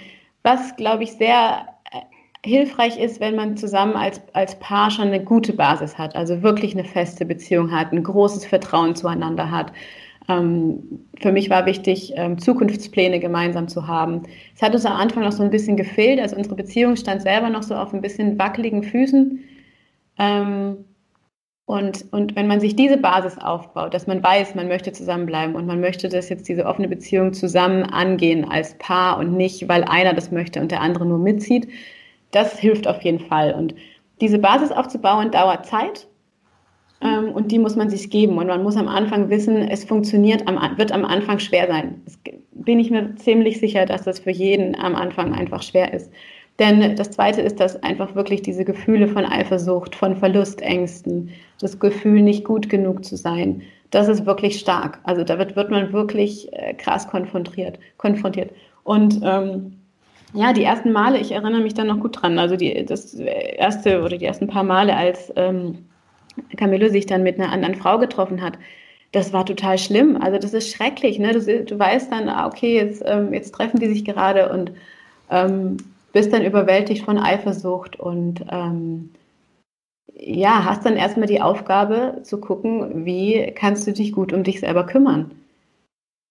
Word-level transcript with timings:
was, 0.42 0.76
glaube 0.76 1.04
ich, 1.04 1.12
sehr 1.12 1.66
äh, 1.92 2.48
hilfreich 2.48 2.98
ist, 2.98 3.20
wenn 3.20 3.36
man 3.36 3.56
zusammen 3.56 3.94
als, 3.94 4.20
als 4.32 4.58
Paar 4.58 4.90
schon 4.90 5.08
eine 5.08 5.22
gute 5.22 5.52
Basis 5.52 5.98
hat, 5.98 6.16
also 6.16 6.42
wirklich 6.42 6.74
eine 6.74 6.84
feste 6.84 7.24
Beziehung 7.24 7.70
hat, 7.70 7.92
ein 7.92 8.02
großes 8.02 8.44
Vertrauen 8.46 8.96
zueinander 8.96 9.50
hat, 9.50 9.72
ähm, 10.28 11.06
für 11.20 11.32
mich 11.32 11.50
war 11.50 11.66
wichtig, 11.66 12.12
ähm, 12.16 12.38
Zukunftspläne 12.38 13.20
gemeinsam 13.20 13.68
zu 13.68 13.86
haben. 13.86 14.22
Es 14.54 14.62
hat 14.62 14.74
uns 14.74 14.86
am 14.86 14.94
Anfang 14.94 15.22
noch 15.24 15.32
so 15.32 15.42
ein 15.42 15.50
bisschen 15.50 15.76
gefehlt, 15.76 16.20
also 16.20 16.36
unsere 16.36 16.54
Beziehung 16.54 16.96
stand 16.96 17.22
selber 17.22 17.50
noch 17.50 17.62
so 17.62 17.74
auf 17.74 17.92
ein 17.92 18.00
bisschen 18.00 18.38
wackeligen 18.38 18.82
Füßen. 18.82 19.40
Ähm, 20.18 20.84
und, 21.72 22.04
und 22.12 22.36
wenn 22.36 22.46
man 22.46 22.60
sich 22.60 22.76
diese 22.76 22.98
Basis 22.98 23.38
aufbaut, 23.38 23.94
dass 23.94 24.06
man 24.06 24.22
weiß, 24.22 24.54
man 24.54 24.68
möchte 24.68 24.92
zusammenbleiben 24.92 25.54
und 25.54 25.66
man 25.66 25.80
möchte 25.80 26.10
das 26.10 26.28
jetzt 26.28 26.46
diese 26.46 26.66
offene 26.66 26.86
Beziehung 26.86 27.32
zusammen 27.32 27.84
angehen 27.84 28.44
als 28.44 28.76
Paar 28.76 29.18
und 29.18 29.34
nicht, 29.38 29.70
weil 29.70 29.82
einer 29.84 30.12
das 30.12 30.30
möchte 30.30 30.60
und 30.60 30.70
der 30.70 30.82
andere 30.82 31.06
nur 31.06 31.18
mitzieht, 31.18 31.68
das 32.30 32.58
hilft 32.58 32.86
auf 32.86 33.00
jeden 33.00 33.20
Fall. 33.20 33.54
Und 33.54 33.74
diese 34.20 34.38
Basis 34.38 34.70
aufzubauen 34.70 35.30
dauert 35.30 35.64
Zeit. 35.64 36.08
Ähm, 37.00 37.32
und 37.32 37.50
die 37.50 37.58
muss 37.58 37.74
man 37.74 37.88
sich 37.88 38.10
geben. 38.10 38.36
Und 38.36 38.48
man 38.48 38.62
muss 38.62 38.76
am 38.76 38.88
Anfang 38.88 39.30
wissen, 39.30 39.56
es 39.56 39.82
funktioniert, 39.82 40.46
am, 40.46 40.58
wird 40.76 40.92
am 40.92 41.06
Anfang 41.06 41.38
schwer 41.38 41.68
sein. 41.68 42.02
Das 42.04 42.18
bin 42.52 42.80
ich 42.80 42.90
mir 42.90 43.14
ziemlich 43.16 43.60
sicher, 43.60 43.86
dass 43.86 44.02
das 44.02 44.18
für 44.18 44.30
jeden 44.30 44.78
am 44.78 44.94
Anfang 44.94 45.32
einfach 45.32 45.62
schwer 45.62 45.94
ist. 45.94 46.12
Denn 46.58 46.96
das 46.96 47.10
Zweite 47.10 47.40
ist, 47.40 47.60
dass 47.60 47.82
einfach 47.82 48.14
wirklich 48.14 48.42
diese 48.42 48.64
Gefühle 48.64 49.08
von 49.08 49.24
Eifersucht, 49.24 49.96
von 49.96 50.16
Verlustängsten, 50.16 51.30
das 51.62 51.78
Gefühl, 51.78 52.22
nicht 52.22 52.44
gut 52.44 52.68
genug 52.68 53.04
zu 53.04 53.16
sein, 53.16 53.62
das 53.90 54.08
ist 54.08 54.26
wirklich 54.26 54.58
stark. 54.58 54.98
Also 55.04 55.22
da 55.22 55.38
wird, 55.38 55.70
man 55.70 55.92
wirklich 55.92 56.52
äh, 56.52 56.74
krass 56.74 57.06
konfrontiert. 57.08 57.78
konfrontiert. 57.98 58.50
Und 58.84 59.20
ähm, 59.22 59.78
ja, 60.34 60.52
die 60.52 60.64
ersten 60.64 60.92
Male, 60.92 61.18
ich 61.18 61.32
erinnere 61.32 61.60
mich 61.60 61.74
da 61.74 61.84
noch 61.84 62.00
gut 62.00 62.22
dran. 62.22 62.38
Also 62.38 62.56
die, 62.56 62.84
das 62.86 63.14
erste 63.14 64.02
oder 64.02 64.16
die 64.16 64.24
ersten 64.24 64.46
paar 64.46 64.64
Male, 64.64 64.96
als 64.96 65.30
ähm, 65.36 65.86
Camillo 66.56 66.88
sich 66.88 67.04
dann 67.04 67.22
mit 67.22 67.38
einer 67.38 67.52
anderen 67.52 67.74
Frau 67.74 67.98
getroffen 67.98 68.40
hat, 68.40 68.54
das 69.12 69.34
war 69.34 69.44
total 69.44 69.76
schlimm. 69.76 70.16
Also 70.16 70.38
das 70.38 70.54
ist 70.54 70.74
schrecklich. 70.74 71.18
Ne? 71.18 71.32
Du, 71.32 71.64
du 71.64 71.78
weißt 71.78 72.10
dann, 72.10 72.30
ah, 72.30 72.46
okay, 72.46 72.76
jetzt, 72.76 73.02
ähm, 73.04 73.34
jetzt 73.34 73.52
treffen 73.54 73.78
die 73.78 73.88
sich 73.88 74.06
gerade 74.06 74.50
und 74.50 74.72
ähm, 75.30 75.76
bist 76.14 76.32
dann 76.32 76.44
überwältigt 76.44 77.04
von 77.04 77.18
Eifersucht 77.18 78.00
und 78.00 78.42
ähm, 78.50 79.10
ja, 80.14 80.64
hast 80.64 80.84
dann 80.84 80.96
erstmal 80.96 81.26
die 81.26 81.40
Aufgabe 81.40 82.20
zu 82.22 82.40
gucken, 82.40 83.04
wie 83.04 83.52
kannst 83.54 83.86
du 83.86 83.92
dich 83.92 84.12
gut 84.12 84.32
um 84.32 84.42
dich 84.42 84.60
selber 84.60 84.84
kümmern. 84.86 85.32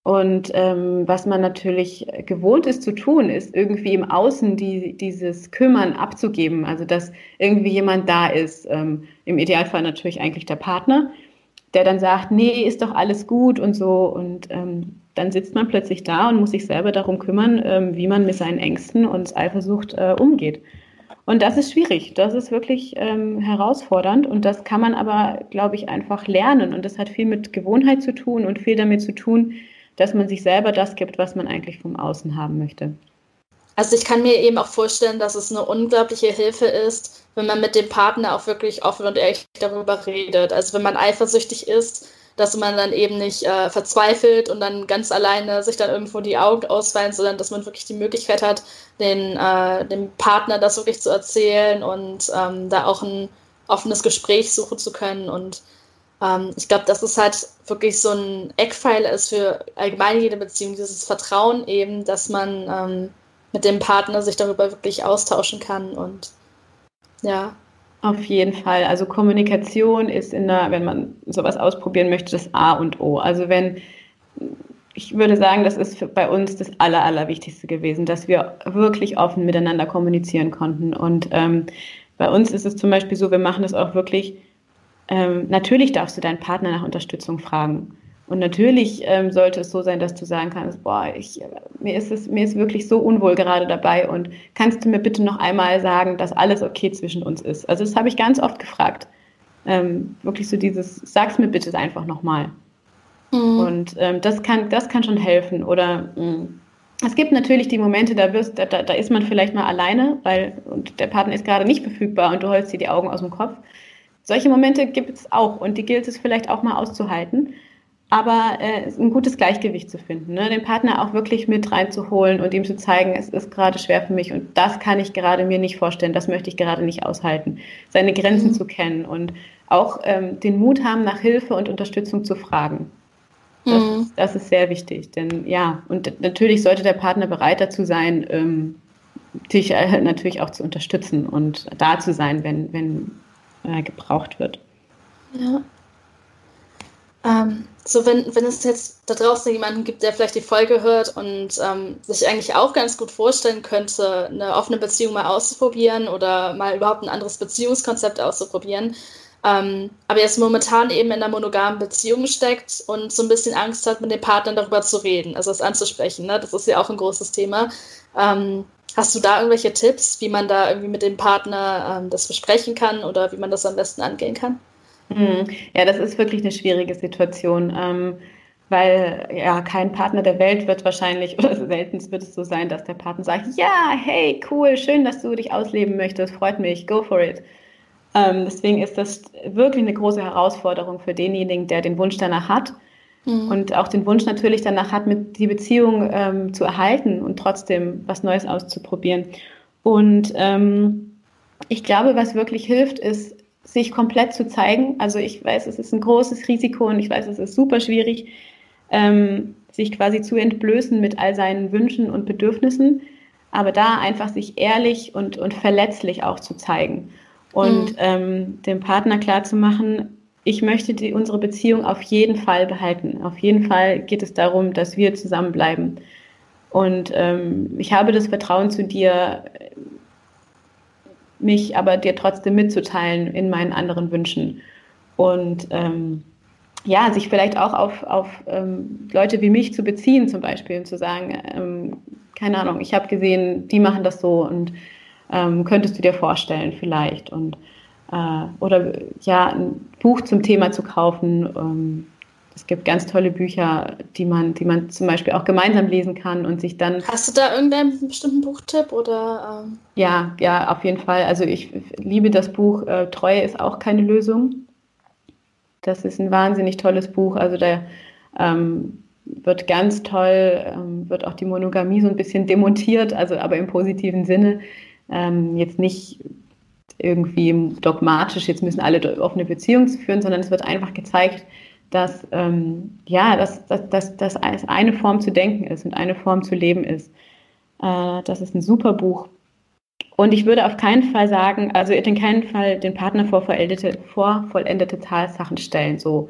Und 0.04 0.52
ähm, 0.56 1.08
was 1.08 1.28
man 1.28 1.42
natürlich 1.42 2.08
gewohnt 2.26 2.66
ist 2.66 2.82
zu 2.82 2.92
tun, 2.94 3.30
ist 3.30 3.56
irgendwie 3.56 3.94
im 3.94 4.10
Außen 4.10 4.58
die, 4.58 4.98
dieses 4.98 5.52
Kümmern 5.52 5.94
abzugeben. 5.94 6.66
Also 6.66 6.86
dass 6.86 7.12
irgendwie 7.38 7.70
jemand 7.70 8.10
da 8.10 8.28
ist, 8.28 8.68
ähm, 8.70 9.04
im 9.26 9.38
Idealfall 9.38 9.84
natürlich 9.84 10.20
eigentlich 10.20 10.48
der 10.48 10.56
Partner, 10.56 11.12
der 11.76 11.84
dann 11.84 12.00
sagt, 12.00 12.32
nee, 12.32 12.64
ist 12.64 12.82
doch 12.82 12.96
alles 12.96 13.28
gut 13.28 13.60
und 13.60 13.76
so. 13.76 14.06
Und 14.08 14.48
ähm, 14.50 15.02
dann 15.14 15.32
sitzt 15.32 15.54
man 15.54 15.68
plötzlich 15.68 16.04
da 16.04 16.30
und 16.30 16.40
muss 16.40 16.52
sich 16.52 16.66
selber 16.66 16.92
darum 16.92 17.20
kümmern, 17.20 17.62
ähm, 17.64 17.96
wie 17.96 18.08
man 18.08 18.26
mit 18.26 18.36
seinen 18.36 18.58
Ängsten 18.58 19.06
und 19.06 19.38
Eifersucht 19.38 19.94
äh, 19.94 20.16
umgeht. 20.20 20.62
Und 21.26 21.42
das 21.42 21.58
ist 21.58 21.72
schwierig, 21.72 22.14
das 22.16 22.34
ist 22.34 22.52
wirklich 22.52 22.94
ähm, 22.98 23.40
herausfordernd 23.40 24.26
und 24.26 24.44
das 24.44 24.64
kann 24.64 24.82
man 24.82 24.96
aber, 24.96 25.46
glaube 25.52 25.76
ich, 25.76 25.88
einfach 25.88 26.28
lernen. 26.28 26.74
Und 26.74 26.84
das 26.84 26.98
hat 26.98 27.10
viel 27.10 27.26
mit 27.26 27.54
Gewohnheit 27.54 28.02
zu 28.02 28.14
tun 28.14 28.46
und 28.46 28.60
viel 28.60 28.76
damit 28.76 29.02
zu 29.02 29.14
tun, 29.14 29.54
dass 29.98 30.14
man 30.14 30.28
sich 30.28 30.42
selber 30.42 30.72
das 30.72 30.96
gibt, 30.96 31.18
was 31.18 31.36
man 31.36 31.48
eigentlich 31.48 31.80
vom 31.80 31.96
Außen 31.96 32.36
haben 32.36 32.58
möchte. 32.58 32.94
Also 33.76 33.96
ich 33.96 34.04
kann 34.04 34.22
mir 34.22 34.36
eben 34.36 34.58
auch 34.58 34.68
vorstellen, 34.68 35.20
dass 35.20 35.36
es 35.36 35.52
eine 35.52 35.64
unglaubliche 35.64 36.28
Hilfe 36.28 36.66
ist, 36.66 37.26
wenn 37.36 37.46
man 37.46 37.62
mit 37.62 37.76
dem 37.76 37.88
Partner 37.88 38.36
auch 38.36 38.46
wirklich 38.48 38.84
offen 38.84 39.06
und 39.06 39.18
ehrlich 39.18 39.46
darüber 39.60 40.06
redet. 40.06 40.52
Also 40.52 40.74
wenn 40.74 40.82
man 40.82 40.98
eifersüchtig 40.98 41.68
ist, 41.68 42.10
dass 42.42 42.58
man 42.58 42.76
dann 42.76 42.92
eben 42.92 43.18
nicht 43.18 43.44
äh, 43.44 43.70
verzweifelt 43.70 44.50
und 44.50 44.60
dann 44.60 44.88
ganz 44.88 45.12
alleine 45.12 45.64
sich 45.64 45.78
dann 45.78 45.90
irgendwo 45.90 46.22
die 46.22 46.38
Augen 46.38 46.68
ausweint, 46.68 47.16
sondern 47.16 47.38
dass 47.38 47.52
man 47.52 47.66
wirklich 47.66 47.86
die 47.86 47.94
Möglichkeit 47.94 48.42
hat, 48.42 48.64
den, 49.00 49.38
äh, 49.38 49.86
dem 49.86 50.12
Partner 50.18 50.58
das 50.58 50.78
wirklich 50.78 51.02
zu 51.02 51.10
erzählen 51.10 51.84
und 51.84 52.32
ähm, 52.36 52.70
da 52.70 52.86
auch 52.86 53.04
ein 53.04 53.30
offenes 53.68 54.04
Gespräch 54.04 54.54
suchen 54.54 54.78
zu 54.78 54.92
können 54.92 55.30
und 55.30 55.62
ähm, 56.22 56.52
ich 56.58 56.68
glaube, 56.68 56.86
dass 56.86 57.04
es 57.04 57.18
halt 57.18 57.48
wirklich 57.68 58.02
so 58.02 58.10
ein 58.10 58.54
Eckpfeiler 58.58 59.12
ist 59.12 59.30
für 59.30 59.66
allgemein 59.76 60.22
jede 60.22 60.38
Beziehung, 60.38 60.76
dieses 60.76 61.06
Vertrauen 61.06 61.68
eben, 61.68 62.06
dass 62.06 62.30
man 62.30 62.68
ähm, 62.70 63.14
mit 63.54 63.66
dem 63.66 63.80
Partner 63.80 64.22
sich 64.22 64.36
darüber 64.36 64.72
wirklich 64.72 65.04
austauschen 65.04 65.60
kann 65.60 65.94
und 65.94 66.32
ja. 67.22 67.56
Auf 68.02 68.24
jeden 68.26 68.54
Fall. 68.54 68.84
Also 68.84 69.06
Kommunikation 69.06 70.10
ist 70.10 70.34
in 70.34 70.48
der, 70.48 70.72
wenn 70.72 70.84
man 70.84 71.16
sowas 71.28 71.58
ausprobieren 71.58 72.10
möchte, 72.10 72.32
das 72.32 72.54
A 72.54 72.74
und 72.74 73.00
O. 73.00 73.18
Also 73.18 73.48
wenn, 73.48 73.78
ich 74.96 75.16
würde 75.16 75.38
sagen, 75.38 75.64
das 75.64 75.78
ist 75.78 76.14
bei 76.16 76.28
uns 76.28 76.56
das 76.56 76.72
Aller, 76.80 77.04
Allerwichtigste 77.04 77.68
gewesen, 77.68 78.06
dass 78.06 78.28
wir 78.28 78.58
wirklich 78.66 79.18
offen 79.18 79.46
miteinander 79.46 79.86
kommunizieren 79.86 80.50
konnten. 80.50 80.94
Und 80.96 81.30
ähm, 81.32 81.68
bei 82.18 82.30
uns 82.30 82.52
ist 82.52 82.66
es 82.66 82.76
zum 82.76 82.90
Beispiel 82.90 83.18
so, 83.18 83.30
wir 83.30 83.40
machen 83.40 83.64
es 83.64 83.74
auch 83.74 83.94
wirklich 83.94 84.36
ähm, 85.12 85.48
natürlich 85.50 85.92
darfst 85.92 86.16
du 86.16 86.22
deinen 86.22 86.40
Partner 86.40 86.72
nach 86.72 86.84
Unterstützung 86.84 87.38
fragen. 87.38 87.98
Und 88.32 88.40
natürlich 88.40 89.02
ähm, 89.04 89.30
sollte 89.30 89.60
es 89.60 89.72
so 89.72 89.82
sein, 89.82 90.00
dass 90.00 90.14
du 90.14 90.26
sagen 90.26 90.52
kannst, 90.52 90.82
boah, 90.84 91.12
ich, 91.14 91.42
mir, 91.82 91.98
ist 91.98 92.14
es, 92.14 92.30
mir 92.30 92.46
ist 92.46 92.56
wirklich 92.56 92.88
so 92.88 92.98
unwohl 92.98 93.36
gerade 93.36 93.68
dabei 93.68 94.08
und 94.08 94.30
kannst 94.54 94.86
du 94.86 94.90
mir 94.90 95.00
bitte 95.00 95.22
noch 95.22 95.38
einmal 95.38 95.82
sagen, 95.82 96.16
dass 96.16 96.32
alles 96.32 96.64
okay 96.64 96.90
zwischen 96.94 97.24
uns 97.24 97.42
ist? 97.42 97.68
Also 97.68 97.84
das 97.84 97.94
habe 97.98 98.08
ich 98.08 98.16
ganz 98.16 98.40
oft 98.40 98.58
gefragt. 98.58 99.10
Ähm, 99.66 100.16
wirklich 100.24 100.48
so 100.48 100.56
dieses, 100.56 100.96
sag's 101.04 101.40
mir 101.40 101.50
bitte 101.50 101.78
einfach 101.78 102.06
nochmal. 102.06 102.52
Mhm. 103.34 103.60
Und 103.60 103.96
ähm, 104.00 104.22
das, 104.22 104.42
kann, 104.42 104.70
das 104.70 104.88
kann 104.88 105.04
schon 105.04 105.18
helfen. 105.18 105.62
Oder 105.62 106.14
mh, 106.16 106.24
mm, 106.24 106.60
es 107.06 107.16
gibt 107.16 107.34
natürlich 107.34 107.68
die 107.68 107.80
Momente, 107.80 108.16
da, 108.16 108.32
wirst, 108.32 108.58
da, 108.58 108.66
da 108.66 108.94
ist 108.94 109.12
man 109.12 109.24
vielleicht 109.24 109.54
mal 109.54 109.66
alleine, 109.66 110.20
weil 110.24 110.54
und 110.64 111.02
der 111.02 111.08
Partner 111.08 111.34
ist 111.34 111.44
gerade 111.44 111.66
nicht 111.66 111.84
verfügbar 111.84 112.32
und 112.32 112.44
du 112.44 112.48
holst 112.48 112.72
dir 112.72 112.78
die 112.78 112.88
Augen 112.88 113.10
aus 113.10 113.20
dem 113.20 113.30
Kopf. 113.30 113.58
Solche 114.24 114.48
Momente 114.48 114.88
gibt 114.88 115.10
es 115.10 115.30
auch 115.34 115.60
und 115.60 115.78
die 115.78 115.86
gilt 115.86 116.08
es 116.08 116.18
vielleicht 116.18 116.50
auch 116.50 116.64
mal 116.64 116.78
auszuhalten 116.78 117.56
aber 118.12 118.58
äh, 118.60 118.92
ein 119.00 119.10
gutes 119.10 119.38
Gleichgewicht 119.38 119.90
zu 119.90 119.98
finden, 119.98 120.34
ne? 120.34 120.50
den 120.50 120.64
Partner 120.64 121.02
auch 121.02 121.14
wirklich 121.14 121.48
mit 121.48 121.72
reinzuholen 121.72 122.42
und 122.42 122.54
ihm 122.54 122.66
zu 122.66 122.76
zeigen, 122.76 123.14
es 123.14 123.30
ist 123.30 123.52
gerade 123.52 123.80
schwer 123.80 124.02
für 124.06 124.12
mich 124.12 124.34
und 124.34 124.50
das 124.56 124.80
kann 124.80 125.00
ich 125.00 125.14
gerade 125.14 125.46
mir 125.46 125.60
nicht 125.60 125.78
vorstellen, 125.78 126.12
das 126.12 126.28
möchte 126.28 126.50
ich 126.50 126.58
gerade 126.58 126.84
nicht 126.84 127.06
aushalten, 127.06 127.60
seine 127.90 128.12
Grenzen 128.12 128.50
mhm. 128.50 128.54
zu 128.54 128.66
kennen 128.66 129.06
und 129.06 129.32
auch 129.68 130.02
ähm, 130.04 130.42
den 130.42 130.60
Mut 130.60 130.84
haben, 130.84 131.06
nach 131.06 131.20
Hilfe 131.20 131.56
und 131.56 131.70
Unterstützung 131.70 132.26
zu 132.26 132.36
fragen. 132.36 132.92
Das, 133.64 133.82
mhm. 133.82 134.02
ist, 134.02 134.14
das 134.18 134.36
ist 134.36 134.50
sehr 134.50 134.70
wichtig, 134.70 135.12
denn 135.12 135.48
ja, 135.48 135.82
und 135.88 136.20
natürlich 136.20 136.64
sollte 136.64 136.84
der 136.84 136.94
Partner 136.94 137.28
bereit 137.28 137.62
dazu 137.62 137.86
sein, 137.86 138.26
ähm, 138.30 138.76
dich 139.54 139.72
äh, 139.72 140.02
natürlich 140.02 140.42
auch 140.42 140.50
zu 140.50 140.64
unterstützen 140.64 141.26
und 141.26 141.68
da 141.78 141.98
zu 141.98 142.14
sein, 142.14 142.44
wenn, 142.44 142.74
wenn 142.74 143.12
äh, 143.64 143.82
gebraucht 143.82 144.38
wird. 144.38 144.60
Ja. 145.32 145.62
Ähm, 147.24 147.68
so, 147.84 148.06
wenn, 148.06 148.36
wenn 148.36 148.46
es 148.46 148.64
jetzt 148.64 149.02
da 149.06 149.16
draußen 149.16 149.52
jemanden 149.52 149.84
gibt, 149.84 150.04
der 150.04 150.14
vielleicht 150.14 150.36
die 150.36 150.42
Folge 150.42 150.82
hört 150.82 151.16
und 151.18 151.50
ähm, 151.64 152.00
sich 152.04 152.28
eigentlich 152.28 152.56
auch 152.56 152.74
ganz 152.74 152.98
gut 152.98 153.12
vorstellen 153.12 153.62
könnte, 153.62 154.28
eine 154.28 154.56
offene 154.56 154.78
Beziehung 154.78 155.14
mal 155.14 155.26
auszuprobieren 155.26 156.08
oder 156.08 156.54
mal 156.54 156.76
überhaupt 156.76 157.04
ein 157.04 157.10
anderes 157.10 157.38
Beziehungskonzept 157.38 158.20
auszuprobieren, 158.20 158.96
ähm, 159.44 159.90
aber 160.08 160.20
jetzt 160.20 160.38
momentan 160.38 160.92
eben 160.92 161.10
in 161.10 161.24
einer 161.24 161.30
monogamen 161.30 161.80
Beziehung 161.80 162.28
steckt 162.28 162.84
und 162.86 163.12
so 163.12 163.24
ein 163.24 163.30
bisschen 163.30 163.56
Angst 163.56 163.88
hat, 163.88 164.02
mit 164.02 164.12
dem 164.12 164.22
Partner 164.22 164.54
darüber 164.54 164.82
zu 164.82 164.98
reden, 164.98 165.36
also 165.36 165.50
es 165.50 165.62
anzusprechen. 165.62 166.28
Ne? 166.28 166.40
Das 166.40 166.54
ist 166.54 166.68
ja 166.68 166.80
auch 166.80 166.90
ein 166.90 166.98
großes 166.98 167.32
Thema. 167.32 167.70
Ähm, 168.16 168.66
hast 168.96 169.16
du 169.16 169.20
da 169.20 169.38
irgendwelche 169.38 169.74
Tipps, 169.74 170.22
wie 170.22 170.30
man 170.30 170.48
da 170.48 170.70
irgendwie 170.70 170.90
mit 170.90 171.02
dem 171.02 171.18
Partner 171.18 171.98
ähm, 172.00 172.10
das 172.12 172.28
besprechen 172.28 172.76
kann 172.76 173.04
oder 173.04 173.32
wie 173.32 173.38
man 173.38 173.50
das 173.50 173.66
am 173.66 173.76
besten 173.76 174.02
angehen 174.02 174.36
kann? 174.36 174.60
Mhm. 175.16 175.48
Ja, 175.76 175.86
das 175.86 175.98
ist 175.98 176.18
wirklich 176.18 176.42
eine 176.42 176.52
schwierige 176.52 176.96
Situation, 176.96 177.74
ähm, 177.78 178.16
weil 178.70 179.28
ja 179.36 179.62
kein 179.62 179.92
Partner 179.92 180.22
der 180.22 180.40
Welt 180.40 180.68
wird 180.68 180.86
wahrscheinlich 180.86 181.38
oder 181.40 181.56
selten 181.56 182.12
wird 182.12 182.24
es 182.24 182.34
so 182.36 182.44
sein, 182.44 182.70
dass 182.70 182.84
der 182.84 182.94
Partner 182.94 183.24
sagt, 183.24 183.48
ja, 183.58 183.92
hey, 184.02 184.40
cool, 184.50 184.78
schön, 184.78 185.04
dass 185.04 185.22
du 185.22 185.36
dich 185.36 185.52
ausleben 185.52 185.98
möchtest, 185.98 186.34
freut 186.34 186.60
mich, 186.60 186.88
go 186.88 187.04
for 187.04 187.22
it. 187.22 187.42
Ähm, 188.14 188.46
deswegen 188.46 188.82
ist 188.82 188.98
das 188.98 189.24
wirklich 189.46 189.84
eine 189.84 189.94
große 189.94 190.22
Herausforderung 190.22 191.00
für 191.00 191.14
denjenigen, 191.14 191.68
der 191.68 191.82
den 191.82 191.98
Wunsch 191.98 192.18
danach 192.18 192.50
hat 192.50 192.74
mhm. 193.26 193.50
und 193.50 193.76
auch 193.76 193.88
den 193.88 194.06
Wunsch 194.06 194.26
natürlich 194.26 194.62
danach 194.62 194.92
hat, 194.92 195.08
mit 195.08 195.38
die 195.38 195.48
Beziehung 195.48 196.10
ähm, 196.12 196.54
zu 196.54 196.66
erhalten 196.66 197.22
und 197.22 197.38
trotzdem 197.40 198.04
was 198.08 198.24
Neues 198.24 198.46
auszuprobieren. 198.46 199.26
Und 199.84 200.34
ähm, 200.36 201.20
ich 201.70 201.84
glaube, 201.84 202.16
was 202.16 202.36
wirklich 202.36 202.66
hilft, 202.66 203.00
ist 203.00 203.41
sich 203.64 203.92
komplett 203.92 204.34
zu 204.34 204.48
zeigen. 204.48 204.96
Also 205.00 205.20
ich 205.20 205.44
weiß, 205.44 205.68
es 205.68 205.80
ist 205.80 205.94
ein 205.94 206.02
großes 206.02 206.48
Risiko 206.48 206.88
und 206.88 207.00
ich 207.00 207.10
weiß, 207.10 207.28
es 207.28 207.40
ist 207.40 207.56
super 207.56 207.80
schwierig, 207.80 208.28
ähm, 208.90 209.56
sich 209.72 209.92
quasi 209.92 210.22
zu 210.22 210.36
entblößen 210.36 211.00
mit 211.00 211.20
all 211.20 211.36
seinen 211.36 211.72
Wünschen 211.72 212.10
und 212.10 212.26
Bedürfnissen, 212.26 213.02
aber 213.52 213.72
da 213.72 214.00
einfach 214.00 214.30
sich 214.30 214.58
ehrlich 214.58 215.16
und, 215.16 215.38
und 215.38 215.54
verletzlich 215.54 216.24
auch 216.24 216.40
zu 216.40 216.56
zeigen 216.56 217.10
und 217.54 217.92
mhm. 217.92 217.98
ähm, 217.98 218.62
dem 218.64 218.80
Partner 218.80 219.18
klarzumachen, 219.18 220.18
ich 220.44 220.62
möchte 220.62 220.94
die, 220.94 221.14
unsere 221.14 221.38
Beziehung 221.38 221.86
auf 221.86 222.02
jeden 222.02 222.36
Fall 222.36 222.66
behalten. 222.66 223.22
Auf 223.24 223.38
jeden 223.38 223.68
Fall 223.68 224.00
geht 224.00 224.24
es 224.24 224.34
darum, 224.34 224.74
dass 224.74 224.98
wir 224.98 225.14
zusammenbleiben. 225.14 226.00
Und 226.72 227.12
ähm, 227.14 227.76
ich 227.78 227.94
habe 227.94 228.12
das 228.12 228.28
Vertrauen 228.28 228.72
zu 228.72 228.84
dir, 228.84 229.44
mich 231.44 231.78
aber 231.78 231.98
dir 231.98 232.16
trotzdem 232.16 232.56
mitzuteilen 232.56 233.28
in 233.28 233.50
meinen 233.50 233.74
anderen 233.74 234.12
Wünschen. 234.12 234.62
Und 235.18 235.68
ähm, 235.72 236.24
ja, 236.84 237.14
sich 237.14 237.30
vielleicht 237.30 237.58
auch 237.58 237.74
auf, 237.74 238.04
auf 238.04 238.28
ähm, 238.48 239.08
Leute 239.12 239.42
wie 239.42 239.50
mich 239.50 239.74
zu 239.74 239.84
beziehen 239.84 240.28
zum 240.28 240.42
Beispiel 240.42 240.80
und 240.80 240.88
zu 240.88 240.98
sagen, 240.98 241.38
ähm, 241.54 241.98
keine 242.36 242.58
Ahnung, 242.58 242.82
ich 242.82 242.94
habe 242.94 243.08
gesehen, 243.08 243.68
die 243.68 243.80
machen 243.80 244.04
das 244.04 244.20
so 244.20 244.48
und 244.48 244.74
ähm, 245.32 245.64
könntest 245.64 245.98
du 245.98 246.02
dir 246.02 246.14
vorstellen 246.14 246.74
vielleicht 246.74 247.30
und 247.30 247.56
äh, 248.12 248.46
oder 248.60 248.94
ja, 249.22 249.48
ein 249.48 249.90
Buch 250.02 250.22
zum 250.22 250.42
Thema 250.42 250.72
zu 250.72 250.82
kaufen, 250.82 251.48
ähm, 251.56 252.08
es 252.56 252.68
gibt 252.68 252.84
ganz 252.84 253.06
tolle 253.06 253.32
Bücher, 253.32 253.98
die 254.18 254.26
man, 254.26 254.54
die 254.54 254.66
man 254.66 254.90
zum 254.90 255.08
Beispiel 255.08 255.34
auch 255.34 255.46
gemeinsam 255.46 255.88
lesen 255.88 256.16
kann 256.16 256.46
und 256.46 256.60
sich 256.60 256.78
dann. 256.78 257.02
Hast 257.08 257.28
du 257.28 257.34
da 257.34 257.56
irgendeinen 257.56 258.08
bestimmten 258.08 258.42
Buchtipp 258.42 258.92
oder? 258.92 259.64
Ähm? 259.66 259.78
Ja, 259.96 260.36
ja, 260.40 260.70
auf 260.72 260.84
jeden 260.84 261.00
Fall. 261.00 261.24
Also 261.24 261.46
ich 261.46 261.72
liebe 261.98 262.30
das 262.30 262.52
Buch 262.52 262.86
äh, 262.88 263.10
Treue 263.10 263.42
ist 263.42 263.60
auch 263.60 263.80
keine 263.80 264.02
Lösung. 264.02 264.68
Das 265.82 266.04
ist 266.04 266.20
ein 266.20 266.30
wahnsinnig 266.30 266.78
tolles 266.78 267.12
Buch. 267.12 267.38
Also 267.38 267.58
da 267.58 267.84
ähm, 268.38 269.04
wird 269.26 269.68
ganz 269.68 270.04
toll, 270.04 270.62
ähm, 270.66 271.10
wird 271.10 271.26
auch 271.26 271.34
die 271.34 271.46
Monogamie 271.46 272.02
so 272.02 272.10
ein 272.10 272.18
bisschen 272.18 272.48
demontiert, 272.48 273.14
also 273.14 273.38
aber 273.38 273.58
im 273.58 273.68
positiven 273.68 274.26
Sinne. 274.26 274.60
Ähm, 275.10 275.56
jetzt 275.56 275.80
nicht 275.80 276.20
irgendwie 276.98 277.76
dogmatisch, 277.82 278.48
jetzt 278.48 278.62
müssen 278.62 278.82
alle 278.82 279.22
offene 279.22 279.46
Beziehungen 279.46 279.88
führen, 279.88 280.22
sondern 280.22 280.42
es 280.42 280.52
wird 280.52 280.64
einfach 280.64 280.94
gezeigt, 280.94 281.46
dass, 281.92 282.26
ähm, 282.32 282.98
ja, 283.06 283.36
dass, 283.36 283.66
dass, 283.68 283.90
dass, 283.90 284.18
dass 284.18 284.36
eine 284.38 284.94
Form 284.94 285.22
zu 285.22 285.32
denken 285.32 285.66
ist 285.66 285.86
und 285.86 285.94
eine 285.94 286.16
Form 286.16 286.42
zu 286.42 286.56
leben 286.56 286.84
ist. 286.84 287.12
Äh, 287.84 288.24
das 288.24 288.42
ist 288.42 288.56
ein 288.56 288.62
super 288.62 288.94
Buch. 288.94 289.28
Und 290.16 290.34
ich 290.34 290.46
würde 290.46 290.66
auf 290.66 290.78
keinen 290.78 291.12
Fall 291.12 291.28
sagen, 291.28 291.72
also 291.74 291.94
in 291.94 292.16
keinen 292.16 292.44
Fall 292.44 292.80
den 292.80 292.94
Partner 292.94 293.26
vor 293.26 293.42
vollendete, 293.42 293.98
vor 294.14 294.46
vollendete 294.52 295.00
Tatsachen 295.00 295.58
stellen, 295.58 296.00
so 296.00 296.30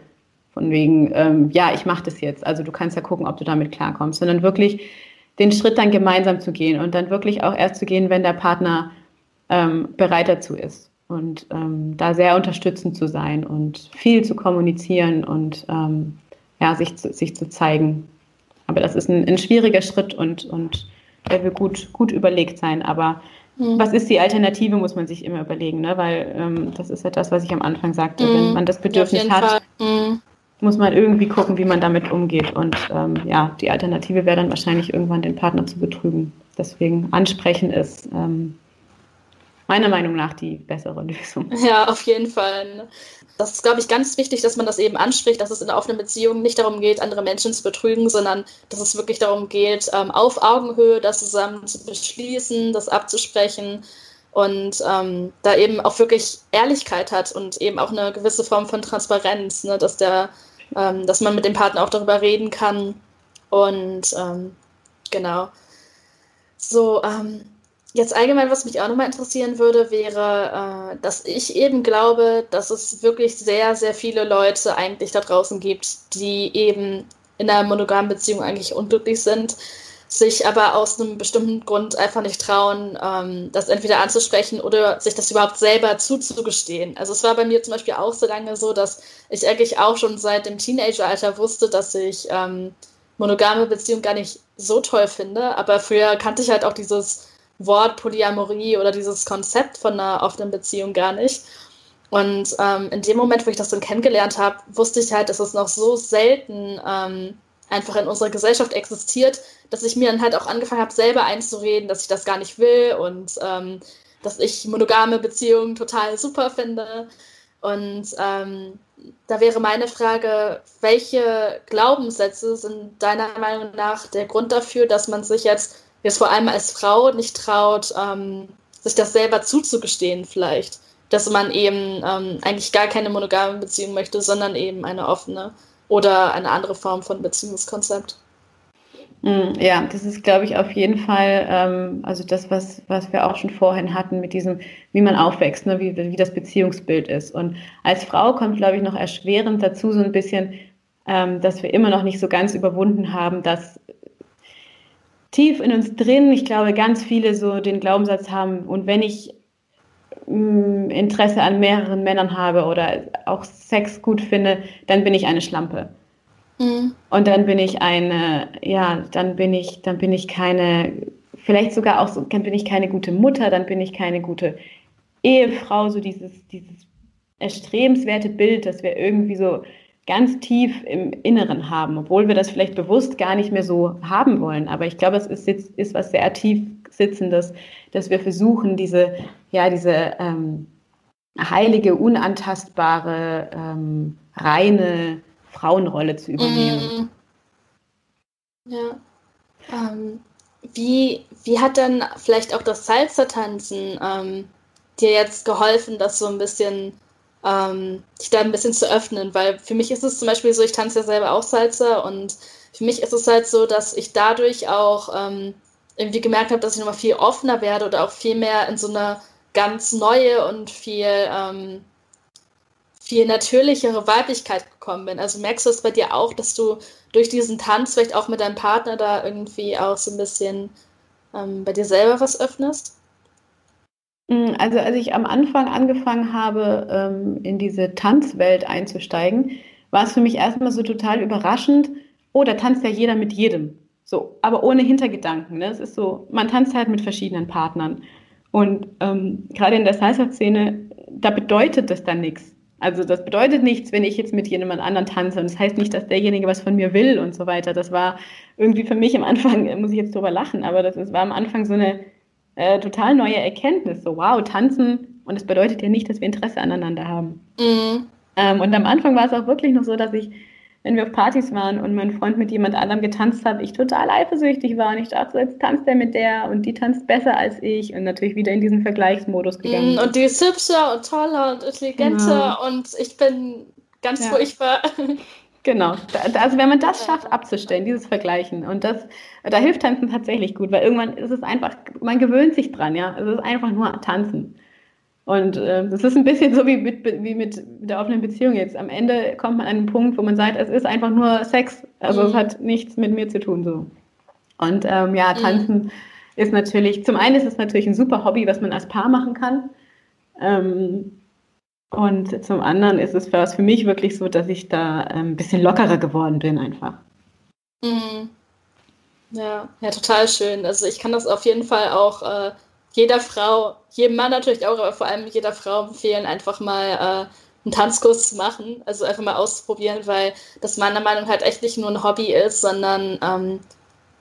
von 0.54 0.70
wegen, 0.72 1.12
ähm, 1.14 1.50
ja, 1.52 1.74
ich 1.74 1.86
mache 1.86 2.04
das 2.04 2.22
jetzt. 2.22 2.46
Also 2.46 2.64
du 2.64 2.72
kannst 2.72 2.96
ja 2.96 3.02
gucken, 3.02 3.28
ob 3.28 3.38
du 3.38 3.44
damit 3.44 3.72
klarkommst, 3.72 4.20
sondern 4.20 4.42
wirklich 4.42 4.82
den 5.40 5.52
Schritt 5.52 5.78
dann 5.78 5.92
gemeinsam 5.92 6.42
zu 6.42 6.52
gehen 6.52 6.80
und 6.82 6.96
dann 6.96 7.10
wirklich 7.10 7.44
auch 7.44 7.56
erst 7.56 7.76
zu 7.76 7.86
gehen, 7.86 8.10
wenn 8.10 8.24
der 8.24 8.34
Partner 8.34 8.92
ähm, 9.50 9.90
bereit 9.96 10.28
dazu 10.28 10.56
ist 10.56 10.91
und 11.12 11.46
ähm, 11.52 11.96
da 11.98 12.14
sehr 12.14 12.36
unterstützend 12.36 12.96
zu 12.96 13.08
sein 13.08 13.46
und 13.46 13.90
viel 13.96 14.24
zu 14.24 14.36
kommunizieren 14.36 15.24
und 15.24 15.66
ähm, 15.70 16.18
ja, 16.60 16.76
sich, 16.76 16.96
zu, 16.96 17.12
sich 17.12 17.36
zu 17.36 17.50
zeigen. 17.50 18.08
Aber 18.68 18.80
das 18.80 18.96
ist 18.96 19.10
ein, 19.10 19.28
ein 19.28 19.38
schwieriger 19.38 19.82
Schritt 19.82 20.14
und, 20.14 20.46
und 20.46 20.88
der 21.30 21.44
will 21.44 21.52
gut, 21.52 21.92
gut 21.92 22.12
überlegt 22.12 22.58
sein. 22.58 22.82
Aber 22.82 23.22
mhm. 23.58 23.78
was 23.78 23.94
ist 23.94 24.10
die 24.10 24.20
Alternative, 24.20 24.78
muss 24.78 24.96
man 24.96 25.08
sich 25.08 25.26
immer 25.26 25.42
überlegen, 25.42 25.82
ne? 25.82 25.98
weil 25.98 26.34
ähm, 26.38 26.72
das 26.76 26.90
ist 26.90 27.04
ja 27.04 27.10
das, 27.10 27.32
was 27.32 27.44
ich 27.44 27.52
am 27.52 27.62
Anfang 27.62 27.94
sagte. 27.94 28.26
Mhm. 28.26 28.34
Wenn 28.34 28.54
man 28.54 28.66
das 28.66 28.80
Bedürfnis 28.80 29.26
ja, 29.28 29.42
hat, 29.42 29.62
mhm. 29.80 30.22
muss 30.62 30.78
man 30.78 30.94
irgendwie 30.94 31.28
gucken, 31.28 31.58
wie 31.58 31.66
man 31.66 31.82
damit 31.82 32.12
umgeht. 32.12 32.56
Und 32.56 32.78
ähm, 32.94 33.16
ja, 33.26 33.56
die 33.60 33.72
Alternative 33.72 34.26
wäre 34.26 34.38
dann 34.38 34.50
wahrscheinlich 34.50 34.94
irgendwann 34.94 35.22
den 35.22 35.36
Partner 35.36 35.66
zu 35.66 35.80
betrügen. 35.80 36.32
Deswegen 36.58 37.08
ansprechen 37.12 37.72
ist 37.72 38.08
ähm, 38.14 38.56
meiner 39.72 39.88
Meinung 39.88 40.18
nach 40.18 40.34
die 40.34 40.58
bessere 40.58 41.02
Lösung. 41.02 41.50
Ja, 41.64 41.88
auf 41.88 42.02
jeden 42.02 42.28
Fall. 42.28 42.90
Das 43.38 43.54
ist, 43.54 43.64
glaube 43.64 43.80
ich, 43.80 43.88
ganz 43.88 44.18
wichtig, 44.18 44.42
dass 44.42 44.58
man 44.58 44.66
das 44.66 44.80
eben 44.80 44.98
anspricht, 44.98 45.40
dass 45.40 45.50
es 45.50 45.62
in 45.62 45.70
einer 45.70 45.80
offenen 45.80 45.98
Beziehung 45.98 46.42
nicht 46.42 46.60
darum 46.60 46.82
geht, 46.82 47.02
andere 47.02 47.22
Menschen 47.22 47.54
zu 47.54 47.64
betrügen, 47.64 48.10
sondern 48.10 48.44
dass 48.68 48.82
es 48.82 48.98
wirklich 48.98 49.20
darum 49.20 49.48
geht, 49.48 49.90
ähm, 49.94 50.12
auf 50.12 50.44
Augenhöhe 50.44 51.00
das 51.00 51.20
zusammen 51.20 51.66
zu 51.68 51.86
beschließen, 51.86 52.74
das 52.74 52.90
abzusprechen 52.90 53.86
und 54.34 54.84
ähm, 54.86 55.32
da 55.42 55.56
eben 55.56 55.80
auch 55.80 55.98
wirklich 56.00 56.40
Ehrlichkeit 56.52 57.14
hat 57.14 57.32
und 57.32 57.62
eben 57.62 57.80
auch 57.80 57.92
eine 57.92 58.12
gewisse 58.12 58.44
Form 58.44 58.68
von 58.68 58.82
Transparenz, 58.82 59.64
ne, 59.64 59.78
dass, 59.78 59.96
der, 59.96 60.30
ähm, 60.76 61.06
dass 61.06 61.22
man 61.22 61.34
mit 61.34 61.46
dem 61.46 61.54
Partner 61.54 61.82
auch 61.82 61.90
darüber 61.90 62.22
reden 62.22 62.50
kann. 62.50 62.96
Und 63.50 64.14
ähm, 64.18 64.54
genau. 65.12 65.48
So, 66.58 67.02
ähm, 67.04 67.46
Jetzt 67.94 68.16
allgemein, 68.16 68.50
was 68.50 68.64
mich 68.64 68.80
auch 68.80 68.88
nochmal 68.88 69.08
interessieren 69.08 69.60
würde, 69.60 69.92
wäre, 69.92 70.94
äh, 70.94 70.98
dass 71.02 71.26
ich 71.26 71.56
eben 71.58 71.84
glaube, 71.84 72.46
dass 72.50 72.70
es 72.70 73.04
wirklich 73.04 73.38
sehr, 73.38 73.76
sehr 73.76 73.94
viele 73.94 74.24
Leute 74.24 74.78
eigentlich 74.78 75.12
da 75.12 75.20
draußen 75.20 75.60
gibt, 75.60 76.16
die 76.16 76.56
eben 76.56 77.06
in 77.38 77.50
einer 77.50 77.68
monogamen 77.68 78.08
Beziehung 78.10 78.42
eigentlich 78.42 78.74
unglücklich 78.74 79.22
sind. 79.22 79.56
sich 80.14 80.46
aber 80.46 80.76
aus 80.76 81.00
einem 81.00 81.18
bestimmten 81.18 81.66
Grund 81.66 81.96
einfach 81.96 82.22
nicht 82.22 82.42
trauen, 82.42 83.00
ähm, 83.02 83.50
das 83.54 83.70
entweder 83.70 84.02
anzusprechen 84.02 84.60
oder 84.60 85.00
sich 85.00 85.16
das 85.16 85.32
überhaupt 85.32 85.58
selber 85.58 85.98
zuzugestehen. 85.98 86.98
Also 86.98 87.14
es 87.14 87.24
war 87.24 87.34
bei 87.36 87.46
mir 87.46 87.64
zum 87.64 87.72
Beispiel 87.72 87.94
auch 87.94 88.14
so 88.14 88.28
lange 88.28 88.58
so, 88.58 88.74
dass 88.74 89.02
ich 89.30 89.48
eigentlich 89.48 89.80
auch 89.80 89.96
schon 89.96 90.18
seit 90.18 90.46
dem 90.46 90.58
Teenageralter 90.58 91.38
wusste, 91.38 91.70
dass 91.70 91.96
ich 91.96 92.28
ähm, 92.30 92.76
monogame 93.18 93.68
Beziehungen 93.68 94.02
gar 94.02 94.14
nicht 94.14 94.42
so 94.58 94.82
toll 94.82 95.08
finde, 95.08 95.58
aber 95.58 95.80
früher 95.80 96.18
kannte 96.18 96.42
ich 96.42 96.50
halt 96.50 96.66
auch 96.66 96.74
dieses 96.74 97.28
Wort 97.66 97.98
Polyamorie 97.98 98.78
oder 98.78 98.92
dieses 98.92 99.26
Konzept 99.26 99.78
von 99.78 99.94
einer 99.94 100.24
offenen 100.24 100.52
Beziehung 100.52 100.94
gar 100.94 101.14
nicht. 101.14 101.42
Und 102.10 102.56
ähm, 102.60 102.90
in 102.92 103.02
dem 103.02 103.18
Moment, 103.18 103.46
wo 103.46 103.50
ich 103.50 103.56
das 103.56 103.70
dann 103.70 103.80
kennengelernt 103.80 104.38
habe, 104.38 104.58
wusste 104.68 105.00
ich 105.00 105.14
halt, 105.14 105.30
dass 105.30 105.40
es 105.40 105.54
noch 105.54 105.70
so 105.70 105.96
selten 105.96 106.80
ähm, 106.86 107.38
einfach 107.70 107.96
in 107.96 108.08
unserer 108.08 108.30
Gesellschaft 108.30 108.74
existiert, 108.74 109.42
dass 109.70 109.84
ich 109.84 109.96
mir 109.96 110.12
dann 110.12 110.22
halt 110.22 110.36
auch 110.36 110.46
angefangen 110.46 110.82
habe, 110.82 110.92
selber 110.92 111.24
einzureden, 111.24 111.88
dass 111.88 112.02
ich 112.02 112.08
das 112.10 112.26
gar 112.26 112.38
nicht 112.38 112.60
will 112.60 112.96
und 113.00 113.32
ähm, 113.42 113.80
dass 114.24 114.40
ich 114.40 114.66
monogame 114.66 115.20
Beziehungen 115.20 115.76
total 115.76 116.18
super 116.18 116.50
finde. 116.50 117.08
Und 117.62 118.08
ähm, 118.20 118.78
da 119.28 119.40
wäre 119.40 119.60
meine 119.60 119.88
Frage, 119.88 120.62
welche 120.82 121.62
Glaubenssätze 121.68 122.58
sind 122.58 123.02
deiner 123.02 123.38
Meinung 123.40 123.74
nach 123.76 124.08
der 124.08 124.26
Grund 124.26 124.52
dafür, 124.52 124.86
dass 124.86 125.08
man 125.08 125.24
sich 125.24 125.44
jetzt, 125.44 125.78
jetzt 126.04 126.18
vor 126.18 126.32
allem 126.32 126.48
als 126.48 126.72
Frau 126.72 127.12
nicht 127.12 127.36
traut, 127.36 127.94
ähm, 128.00 128.48
sich 128.82 128.96
das 128.96 129.14
selber 129.14 129.42
zuzugestehen 129.42 130.26
vielleicht? 130.26 130.80
Dass 131.10 131.30
man 131.30 131.52
eben 131.52 132.02
ähm, 132.06 132.40
eigentlich 132.42 132.72
gar 132.72 132.88
keine 132.88 133.10
monogame 133.10 133.60
Beziehung 133.60 133.94
möchte, 133.94 134.22
sondern 134.22 134.56
eben 134.56 134.86
eine 134.86 135.08
offene 135.08 135.54
oder 135.88 136.34
eine 136.34 136.50
andere 136.50 136.74
Form 136.74 137.04
von 137.04 137.22
Beziehungskonzept. 137.22 138.18
Hm, 139.24 139.54
ja, 139.60 139.88
das 139.92 140.04
ist, 140.04 140.24
glaube 140.24 140.46
ich, 140.46 140.58
auf 140.58 140.72
jeden 140.72 140.98
Fall, 140.98 141.46
ähm, 141.48 142.00
also 142.04 142.24
das, 142.24 142.50
was, 142.50 142.82
was 142.88 143.14
wir 143.14 143.28
auch 143.28 143.36
schon 143.36 143.52
vorhin 143.52 143.94
hatten 143.94 144.20
mit 144.20 144.34
diesem, 144.34 144.60
wie 144.94 145.02
man 145.02 145.16
aufwächst, 145.16 145.68
ne, 145.68 145.80
wie, 145.80 145.96
wie 145.96 146.16
das 146.16 146.34
Beziehungsbild 146.34 147.08
ist. 147.08 147.36
Und 147.36 147.56
als 147.84 148.04
Frau 148.04 148.34
kommt, 148.34 148.58
glaube 148.58 148.78
ich, 148.78 148.82
noch 148.82 148.96
erschwerend 148.96 149.62
dazu 149.62 149.92
so 149.92 150.00
ein 150.00 150.12
bisschen, 150.12 150.54
ähm, 151.06 151.40
dass 151.40 151.62
wir 151.62 151.72
immer 151.72 151.92
noch 151.92 152.02
nicht 152.02 152.20
so 152.20 152.28
ganz 152.28 152.56
überwunden 152.56 153.14
haben, 153.14 153.44
dass 153.44 153.80
tief 155.32 155.60
in 155.60 155.72
uns 155.72 155.96
drin, 155.96 156.32
ich 156.32 156.46
glaube, 156.46 156.74
ganz 156.74 157.04
viele 157.04 157.36
so 157.36 157.60
den 157.60 157.80
Glaubenssatz 157.80 158.30
haben, 158.30 158.60
und 158.68 158.86
wenn 158.86 159.02
ich 159.02 159.34
Interesse 160.28 161.42
an 161.42 161.60
mehreren 161.60 162.04
Männern 162.04 162.38
habe 162.38 162.66
oder 162.66 163.04
auch 163.26 163.44
Sex 163.44 164.02
gut 164.02 164.22
finde, 164.22 164.60
dann 164.88 165.04
bin 165.04 165.14
ich 165.14 165.26
eine 165.26 165.42
Schlampe. 165.42 165.90
Mhm. 166.60 166.94
Und 167.10 167.28
dann 167.28 167.46
bin 167.46 167.60
ich 167.60 167.82
eine, 167.82 168.50
ja, 168.62 169.04
dann 169.12 169.36
bin 169.36 169.54
ich, 169.54 169.82
dann 169.82 169.98
bin 169.98 170.14
ich 170.14 170.28
keine, 170.28 170.94
vielleicht 171.38 171.74
sogar 171.74 172.00
auch 172.00 172.08
so, 172.08 172.22
dann 172.22 172.44
bin 172.44 172.54
ich 172.54 172.66
keine 172.66 172.88
gute 172.88 173.12
Mutter, 173.12 173.50
dann 173.50 173.66
bin 173.66 173.82
ich 173.82 173.94
keine 173.94 174.22
gute 174.22 174.58
Ehefrau, 175.24 175.90
so 175.90 176.00
dieses, 176.00 176.48
dieses 176.48 176.88
erstrebenswerte 177.40 178.30
Bild, 178.30 178.66
das 178.66 178.84
wir 178.84 178.96
irgendwie 178.98 179.36
so 179.36 179.64
ganz 180.08 180.40
tief 180.40 180.84
im 180.84 181.14
Inneren 181.24 181.70
haben, 181.70 181.98
obwohl 181.98 182.28
wir 182.28 182.36
das 182.36 182.50
vielleicht 182.50 182.76
bewusst 182.76 183.18
gar 183.18 183.36
nicht 183.36 183.52
mehr 183.52 183.64
so 183.64 184.00
haben 184.02 184.42
wollen. 184.42 184.68
Aber 184.68 184.86
ich 184.86 184.98
glaube, 184.98 185.18
es 185.18 185.28
ist, 185.28 185.48
ist 185.48 185.94
was 185.94 186.12
sehr 186.12 186.34
tief 186.34 186.68
sitzendes, 186.90 187.54
dass 187.92 188.10
wir 188.10 188.20
versuchen, 188.20 188.76
diese 188.76 189.16
ja, 189.52 189.70
diese 189.70 190.16
ähm, 190.20 190.68
heilige, 191.40 191.96
unantastbare, 191.96 193.50
ähm, 193.54 194.18
reine 194.36 195.22
Frauenrolle 195.52 196.16
zu 196.16 196.32
übernehmen. 196.32 197.10
Mm. 198.66 198.72
Ja. 198.72 199.00
Ähm, 199.72 200.22
wie, 200.74 201.26
wie 201.44 201.60
hat 201.60 201.78
dann 201.78 202.04
vielleicht 202.18 202.54
auch 202.54 202.62
das 202.62 202.86
Salsa-Tanzen 202.86 204.00
ähm, 204.02 204.48
dir 205.00 205.12
jetzt 205.12 205.46
geholfen, 205.46 205.98
das 205.98 206.20
so 206.20 206.28
ein 206.28 206.38
bisschen, 206.38 206.94
ähm, 207.46 208.04
dich 208.20 208.30
da 208.30 208.40
ein 208.40 208.52
bisschen 208.52 208.74
zu 208.74 208.90
öffnen? 208.90 209.34
Weil 209.34 209.60
für 209.60 209.76
mich 209.76 209.92
ist 209.92 210.04
es 210.04 210.20
zum 210.20 210.28
Beispiel 210.28 210.54
so, 210.54 210.62
ich 210.62 210.72
tanze 210.72 211.00
ja 211.00 211.06
selber 211.06 211.32
auch 211.32 211.44
Salsa 211.44 212.00
und 212.00 212.36
für 212.74 212.84
mich 212.84 213.02
ist 213.02 213.14
es 213.14 213.28
halt 213.28 213.48
so, 213.48 213.66
dass 213.66 213.94
ich 213.94 214.14
dadurch 214.14 214.70
auch 214.70 215.10
ähm, 215.16 215.54
irgendwie 215.98 216.22
gemerkt 216.22 216.52
habe, 216.52 216.62
dass 216.62 216.74
ich 216.74 216.80
nochmal 216.80 216.96
viel 216.96 217.16
offener 217.16 217.62
werde 217.62 217.86
oder 217.86 218.04
auch 218.04 218.12
viel 218.12 218.36
mehr 218.36 218.68
in 218.70 218.78
so 218.78 218.88
einer 218.88 219.22
ganz 219.54 219.92
neue 219.92 220.48
und 220.48 220.70
viel, 220.70 221.06
ähm, 221.06 221.84
viel 223.02 223.26
natürlichere 223.26 224.08
Weiblichkeit 224.08 224.70
gekommen 224.72 225.06
bin. 225.06 225.20
Also 225.20 225.40
merkst 225.40 225.66
du 225.66 225.70
es 225.70 225.82
bei 225.82 225.92
dir 225.92 226.14
auch, 226.14 226.34
dass 226.34 226.54
du 226.54 226.78
durch 227.12 227.30
diesen 227.30 227.58
Tanz 227.58 227.94
vielleicht 227.94 228.16
auch 228.16 228.28
mit 228.30 228.40
deinem 228.40 228.56
Partner 228.56 228.96
da 228.98 229.24
irgendwie 229.24 229.78
auch 229.78 229.98
so 229.98 230.12
ein 230.12 230.18
bisschen 230.18 230.70
ähm, 231.34 231.66
bei 231.66 231.74
dir 231.74 231.86
selber 231.86 232.20
was 232.20 232.40
öffnest? 232.40 232.96
Mm, 234.32 234.54
also 234.58 234.80
als 234.80 234.96
ich 234.96 235.14
am 235.14 235.26
Anfang 235.26 235.68
angefangen 235.68 236.32
habe, 236.32 236.88
ähm, 236.90 237.40
in 237.44 237.60
diese 237.60 237.94
Tanzwelt 237.96 238.68
einzusteigen, 238.68 239.52
war 239.92 240.06
es 240.06 240.14
für 240.14 240.22
mich 240.22 240.36
erstmal 240.36 240.72
so 240.72 240.84
total 240.84 241.22
überraschend, 241.22 241.92
oh, 242.32 242.46
da 242.46 242.54
tanzt 242.54 242.84
ja 242.84 242.90
jeder 242.90 243.16
mit 243.16 243.34
jedem. 243.34 243.78
So, 244.06 244.38
aber 244.42 244.64
ohne 244.64 244.84
Hintergedanken. 244.84 245.58
Ne? 245.58 245.66
Es 245.66 245.82
ist 245.82 245.96
so, 245.96 246.28
man 246.32 246.48
tanzt 246.48 246.74
halt 246.74 246.88
mit 246.88 247.02
verschiedenen 247.02 247.48
Partnern. 247.48 248.04
Und 248.52 248.88
ähm, 249.02 249.50
gerade 249.54 249.76
in 249.76 249.84
der 249.84 249.94
Salsa-Szene, 249.94 250.80
da 251.10 251.30
bedeutet 251.30 251.90
das 251.90 252.04
dann 252.04 252.22
nichts. 252.22 252.56
Also 252.80 253.04
das 253.04 253.24
bedeutet 253.26 253.64
nichts, 253.64 253.92
wenn 253.92 254.04
ich 254.04 254.18
jetzt 254.18 254.34
mit 254.34 254.48
jemand 254.48 254.82
anderen 254.82 255.06
tanze. 255.06 255.40
Und 255.40 255.50
das 255.50 255.60
heißt 255.60 255.78
nicht, 255.78 255.94
dass 255.94 256.08
derjenige 256.08 256.48
was 256.48 256.62
von 256.62 256.76
mir 256.76 256.94
will 256.94 257.20
und 257.20 257.36
so 257.36 257.46
weiter. 257.48 257.74
Das 257.74 257.92
war 257.92 258.18
irgendwie 258.58 258.84
für 258.84 258.96
mich 258.96 259.16
am 259.16 259.24
Anfang, 259.24 259.80
muss 259.82 259.92
ich 259.92 259.98
jetzt 259.98 260.16
drüber 260.16 260.32
lachen, 260.32 260.64
aber 260.64 260.84
das, 260.84 260.96
das 260.96 261.12
war 261.12 261.22
am 261.22 261.32
Anfang 261.34 261.66
so 261.66 261.74
eine 261.74 262.00
äh, 262.56 262.80
total 262.80 263.16
neue 263.16 263.36
Erkenntnis. 263.36 264.04
So, 264.04 264.18
wow, 264.18 264.44
tanzen. 264.44 265.22
Und 265.26 265.36
das 265.36 265.46
bedeutet 265.46 265.82
ja 265.82 265.90
nicht, 265.90 266.10
dass 266.10 266.20
wir 266.20 266.28
Interesse 266.28 266.60
aneinander 266.60 267.08
haben. 267.08 267.42
Mhm. 267.60 268.08
Ähm, 268.36 268.62
und 268.62 268.74
am 268.74 268.86
Anfang 268.86 269.16
war 269.16 269.26
es 269.26 269.34
auch 269.34 269.48
wirklich 269.48 269.74
noch 269.74 269.84
so, 269.84 269.96
dass 269.96 270.14
ich 270.14 270.32
wenn 270.84 270.96
wir 270.96 271.04
auf 271.04 271.12
Partys 271.12 271.54
waren 271.54 271.80
und 271.80 271.94
mein 271.94 272.12
Freund 272.12 272.38
mit 272.38 272.50
jemand 272.50 272.74
anderem 272.74 273.02
getanzt 273.02 273.46
hat, 273.46 273.62
ich 273.62 273.74
total 273.74 274.10
eifersüchtig 274.10 274.78
war 274.78 274.90
und 274.90 274.98
ich 274.98 275.10
dachte, 275.10 275.38
jetzt 275.38 275.60
tanzt 275.60 275.88
er 275.88 275.96
mit 275.96 276.16
der 276.16 276.50
und 276.50 276.64
die 276.64 276.74
tanzt 276.74 277.06
besser 277.06 277.38
als 277.38 277.62
ich 277.62 277.94
und 277.94 278.04
natürlich 278.04 278.36
wieder 278.36 278.52
in 278.52 278.62
diesen 278.62 278.82
Vergleichsmodus 278.82 279.60
mm, 279.60 279.62
gegangen. 279.62 280.00
Und 280.00 280.16
die 280.16 280.24
ist 280.24 280.44
hübscher 280.44 280.96
und 280.96 281.08
toller 281.08 281.54
und 281.54 281.64
intelligenter 281.64 282.58
genau. 282.60 282.68
und 282.68 282.90
ich 283.00 283.16
bin 283.18 283.68
ganz 284.02 284.26
ja. 284.26 284.32
furchtbar. 284.32 284.82
Genau, 285.64 285.94
also 286.34 286.58
wenn 286.58 286.70
man 286.70 286.80
das 286.80 287.06
schafft 287.06 287.32
abzustellen, 287.32 287.86
dieses 287.86 288.08
Vergleichen 288.08 288.66
und 288.66 288.84
das, 288.84 289.08
da 289.44 289.58
hilft 289.58 289.84
Tanzen 289.84 290.10
tatsächlich 290.10 290.56
gut, 290.56 290.72
weil 290.72 290.82
irgendwann 290.82 291.18
ist 291.18 291.30
es 291.30 291.44
einfach, 291.44 291.76
man 292.00 292.18
gewöhnt 292.18 292.56
sich 292.56 292.72
dran, 292.72 292.96
ja, 292.96 293.16
es 293.20 293.28
ist 293.28 293.40
einfach 293.40 293.70
nur 293.70 294.02
Tanzen. 294.02 294.56
Und 295.26 295.58
äh, 295.58 295.88
das 295.88 296.04
ist 296.04 296.18
ein 296.18 296.24
bisschen 296.24 296.56
so 296.56 296.66
wie 296.66 296.78
mit, 296.78 297.06
wie 297.06 297.36
mit 297.36 297.62
der 297.80 298.00
offenen 298.00 298.22
Beziehung 298.22 298.56
jetzt. 298.56 298.76
Am 298.76 298.90
Ende 298.90 299.36
kommt 299.38 299.58
man 299.58 299.68
an 299.68 299.78
einen 299.78 299.86
Punkt, 299.86 300.18
wo 300.18 300.24
man 300.24 300.36
sagt, 300.36 300.58
es 300.58 300.68
ist 300.68 300.86
einfach 300.86 301.12
nur 301.12 301.46
Sex. 301.46 301.86
Also 302.00 302.22
mhm. 302.22 302.28
es 302.28 302.34
hat 302.34 302.60
nichts 302.60 302.98
mit 302.98 303.14
mir 303.14 303.30
zu 303.30 303.40
tun 303.40 303.64
so. 303.64 303.86
Und 304.58 304.84
ähm, 304.86 305.16
ja, 305.16 305.34
mhm. 305.34 305.42
Tanzen 305.42 305.78
mhm. 305.78 305.92
ist 306.38 306.52
natürlich, 306.52 307.06
zum 307.06 307.16
einen 307.16 307.36
ist 307.36 307.46
es 307.46 307.58
natürlich 307.58 307.86
ein 307.86 307.94
super 307.94 308.26
Hobby, 308.26 308.48
was 308.48 308.62
man 308.62 308.74
als 308.74 308.88
Paar 308.88 309.10
machen 309.10 309.36
kann. 309.36 309.70
Ähm, 310.42 311.21
und 311.92 312.44
zum 312.44 312.62
anderen 312.62 313.00
ist 313.00 313.14
es 313.14 313.28
für, 313.28 313.62
mich 313.62 313.86
wirklich 313.86 314.18
so, 314.18 314.30
dass 314.30 314.48
ich 314.48 314.70
da 314.70 315.08
ähm, 315.12 315.32
ein 315.32 315.36
bisschen 315.36 315.62
lockerer 315.62 315.98
geworden 315.98 316.40
bin 316.40 316.58
einfach. 316.58 316.94
Mhm. 317.84 318.30
Ja, 319.32 319.70
ja, 319.82 319.92
total 319.92 320.28
schön. 320.28 320.66
Also 320.66 320.86
ich 320.86 321.00
kann 321.00 321.12
das 321.12 321.28
auf 321.28 321.46
jeden 321.46 321.64
Fall 321.64 321.90
auch 321.90 322.22
äh, 322.24 322.52
jeder 322.94 323.20
Frau, 323.20 323.76
jedem 323.92 324.16
Mann 324.16 324.32
natürlich 324.32 324.66
auch, 324.66 324.80
aber 324.80 324.94
vor 324.94 325.08
allem 325.08 325.28
jeder 325.28 325.54
Frau 325.54 325.88
empfehlen, 325.88 326.26
einfach 326.26 326.60
mal 326.60 326.88
äh, 326.92 327.66
einen 327.66 327.72
Tanzkurs 327.72 328.30
zu 328.30 328.36
machen, 328.36 328.82
also 328.86 329.06
einfach 329.06 329.24
mal 329.24 329.36
auszuprobieren, 329.36 330.08
weil 330.08 330.34
das 330.62 330.78
meiner 330.78 331.00
Meinung 331.00 331.24
nach 331.24 331.30
halt 331.30 331.44
echt 331.44 331.62
nicht 331.62 331.78
nur 331.78 331.90
ein 331.90 332.04
Hobby 332.04 332.34
ist, 332.34 332.62
sondern 332.62 333.20
ähm, 333.22 333.60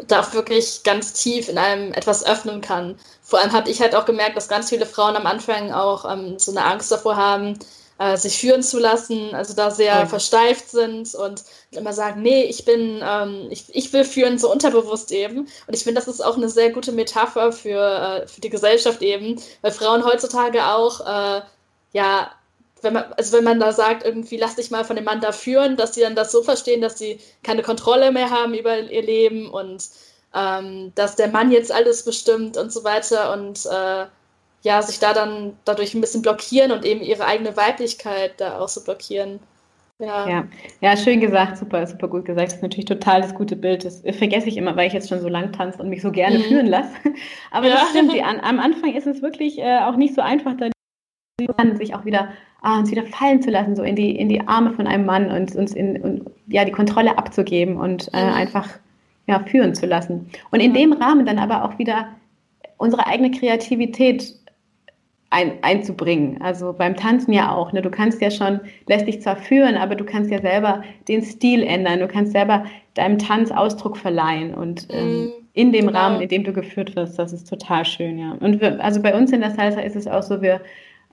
da 0.07 0.21
auch 0.21 0.33
wirklich 0.33 0.83
ganz 0.83 1.13
tief 1.13 1.49
in 1.49 1.59
einem 1.59 1.93
etwas 1.93 2.25
öffnen 2.25 2.61
kann. 2.61 2.97
Vor 3.31 3.39
allem 3.41 3.53
habe 3.53 3.71
ich 3.71 3.81
halt 3.81 3.95
auch 3.95 4.07
gemerkt, 4.07 4.37
dass 4.37 4.49
ganz 4.49 4.71
viele 4.71 4.87
Frauen 4.87 5.15
am 5.15 5.25
Anfang 5.25 5.73
auch 5.73 6.05
ähm, 6.11 6.41
so 6.41 6.51
eine 6.51 6.65
Angst 6.65 6.91
davor 6.91 7.17
haben, 7.17 7.57
äh, 8.01 8.17
sich 8.17 8.41
führen 8.41 8.65
zu 8.65 8.81
lassen, 8.81 9.37
also 9.37 9.55
da 9.55 9.71
sehr 9.71 10.01
ja. 10.01 10.07
versteift 10.07 10.69
sind 10.69 11.15
und 11.15 11.45
immer 11.71 11.93
sagen, 11.93 12.23
nee, 12.23 12.43
ich 12.43 12.65
bin, 12.65 13.01
ähm, 13.05 13.47
ich, 13.51 13.67
ich 13.73 13.93
will 13.93 14.05
führen, 14.05 14.37
so 14.37 14.51
unterbewusst 14.51 15.13
eben. 15.13 15.41
Und 15.41 15.75
ich 15.77 15.85
finde, 15.85 16.01
das 16.01 16.09
ist 16.09 16.21
auch 16.21 16.37
eine 16.37 16.49
sehr 16.49 16.71
gute 16.71 16.91
Metapher 16.91 17.53
für, 17.53 18.23
äh, 18.23 18.27
für 18.27 18.41
die 18.41 18.51
Gesellschaft 18.51 19.01
eben, 19.01 19.41
weil 19.63 19.71
Frauen 19.71 20.05
heutzutage 20.05 20.67
auch, 20.67 21.01
äh, 21.07 21.43
ja, 21.93 22.33
wenn 22.83 22.95
man, 22.95 23.13
also 23.17 23.37
wenn 23.37 23.45
man 23.45 23.61
da 23.61 23.73
sagt, 23.73 24.05
irgendwie 24.05 24.39
lass 24.39 24.57
dich 24.57 24.73
mal 24.73 24.85
von 24.85 24.97
dem 24.97 25.05
Mann 25.05 25.21
da 25.21 25.31
führen, 25.31 25.77
dass 25.77 25.95
sie 25.95 26.01
dann 26.01 26.17
das 26.17 26.33
so 26.33 26.43
verstehen, 26.43 26.81
dass 26.81 26.99
sie 26.99 27.21
keine 27.45 27.63
Kontrolle 27.63 28.11
mehr 28.11 28.31
haben 28.31 28.55
über 28.55 28.77
ihr 28.77 29.03
Leben 29.03 29.51
und 29.51 29.89
ähm, 30.35 30.93
dass 30.95 31.17
der 31.17 31.29
Mann 31.29 31.51
jetzt 31.51 31.73
alles 31.73 32.05
bestimmt 32.05 32.57
und 32.57 32.73
so 32.73 32.85
weiter 32.85 33.33
und 33.33 33.67
äh, 33.67 34.07
ja, 34.63 34.83
sich 34.83 34.99
da 34.99 35.13
dann 35.15 35.57
dadurch 35.65 35.95
ein 35.95 36.01
bisschen 36.01 36.23
blockieren 36.23 36.71
und 36.71 36.85
eben 36.85 37.01
ihre 37.01 37.25
eigene 37.25 37.57
Weiblichkeit 37.57 38.35
da 38.39 38.59
auch 38.59 38.69
so 38.69 38.85
blockieren. 38.85 39.41
Ja. 39.99 40.29
ja. 40.29 40.45
Ja, 40.81 40.97
schön 40.97 41.21
gesagt, 41.21 41.59
super, 41.59 41.87
super 41.87 42.09
gut 42.09 42.25
gesagt. 42.25 42.49
Das 42.49 42.55
ist 42.55 42.63
natürlich 42.63 42.87
total 42.87 43.21
das 43.21 43.35
gute 43.35 43.57
Bild. 43.57 43.85
Das 43.85 44.01
vergesse 44.01 44.49
ich 44.49 44.57
immer, 44.57 44.75
weil 44.77 44.87
ich 44.87 44.93
jetzt 44.95 45.09
schon 45.09 45.21
so 45.21 45.29
lang 45.29 45.53
tanze 45.53 45.83
und 45.83 45.91
mich 45.91 46.01
so 46.03 46.11
gerne 46.11 46.39
mhm. 46.39 46.43
führen 46.43 46.67
lasse. 46.67 46.93
Aber 47.51 47.69
ja. 47.69 47.75
das 47.75 47.91
stimmt, 47.91 48.13
die, 48.13 48.23
an, 48.23 48.41
am 48.41 48.61
Anfang 48.61 48.95
ist 48.95 49.07
es 49.07 49.23
wirklich 49.23 49.59
äh, 49.59 49.81
auch 49.81 49.97
nicht 49.97 50.15
so 50.15 50.23
einfach, 50.23 50.55
da 50.57 50.69
sich 51.79 51.95
auch 51.95 52.05
wieder 52.05 52.29
ah, 52.63 52.79
uns 52.79 52.91
wieder 52.91 53.05
fallen 53.07 53.43
zu 53.43 53.51
lassen, 53.51 53.75
so 53.75 53.83
in 53.83 53.97
die, 53.97 54.17
in 54.17 54.29
die 54.29 54.47
Arme 54.47 54.73
von 54.73 54.87
einem 54.87 55.07
Mann 55.07 55.31
und 55.31 55.55
uns 55.57 55.75
in, 55.75 56.01
und, 56.03 56.31
ja, 56.47 56.65
die 56.65 56.73
Kontrolle 56.73 57.17
abzugeben 57.17 57.77
und 57.77 58.11
äh, 58.13 58.25
mhm. 58.25 58.35
einfach 58.35 58.69
ja, 59.31 59.41
führen 59.41 59.75
zu 59.75 59.87
lassen. 59.87 60.31
Und 60.51 60.61
in 60.61 60.75
dem 60.75 60.93
Rahmen 60.93 61.25
dann 61.25 61.39
aber 61.39 61.65
auch 61.65 61.79
wieder 61.79 62.09
unsere 62.77 63.07
eigene 63.07 63.31
Kreativität 63.31 64.35
ein, 65.31 65.63
einzubringen. 65.63 66.43
Also 66.43 66.73
beim 66.73 66.97
Tanzen 66.97 67.33
ja 67.33 67.55
auch. 67.55 67.73
Ne? 67.73 67.83
Du 67.83 67.91
kannst 67.91 68.21
ja 68.21 68.31
schon, 68.31 68.61
lässt 68.89 69.07
dich 69.07 69.23
zwar 69.23 69.37
führen, 69.37 69.77
aber 69.77 69.95
du 69.95 70.05
kannst 70.05 70.31
ja 70.31 70.41
selber 70.41 70.83
den 71.09 71.23
Stil 71.23 71.63
ändern. 71.63 72.01
Du 72.01 72.09
kannst 72.09 72.33
selber 72.33 72.65
deinem 72.95 73.19
Tanz 73.19 73.53
Ausdruck 73.53 73.97
verleihen 73.97 74.53
und 74.53 74.89
ähm, 74.91 75.25
mhm. 75.25 75.31
in 75.53 75.73
dem 75.73 75.87
genau. 75.87 75.99
Rahmen, 75.99 76.21
in 76.21 76.29
dem 76.29 76.43
du 76.43 76.53
geführt 76.53 76.97
wirst, 76.97 77.19
das 77.19 77.33
ist 77.33 77.49
total 77.49 77.85
schön, 77.85 78.19
ja. 78.19 78.33
Und 78.41 78.61
wir, 78.61 78.83
also 78.83 79.01
bei 79.01 79.15
uns 79.15 79.31
in 79.31 79.41
der 79.41 79.53
Salsa 79.53 79.81
ist 79.81 79.95
es 79.95 80.09
auch 80.09 80.25
so, 80.25 80.43
wir 80.43 80.61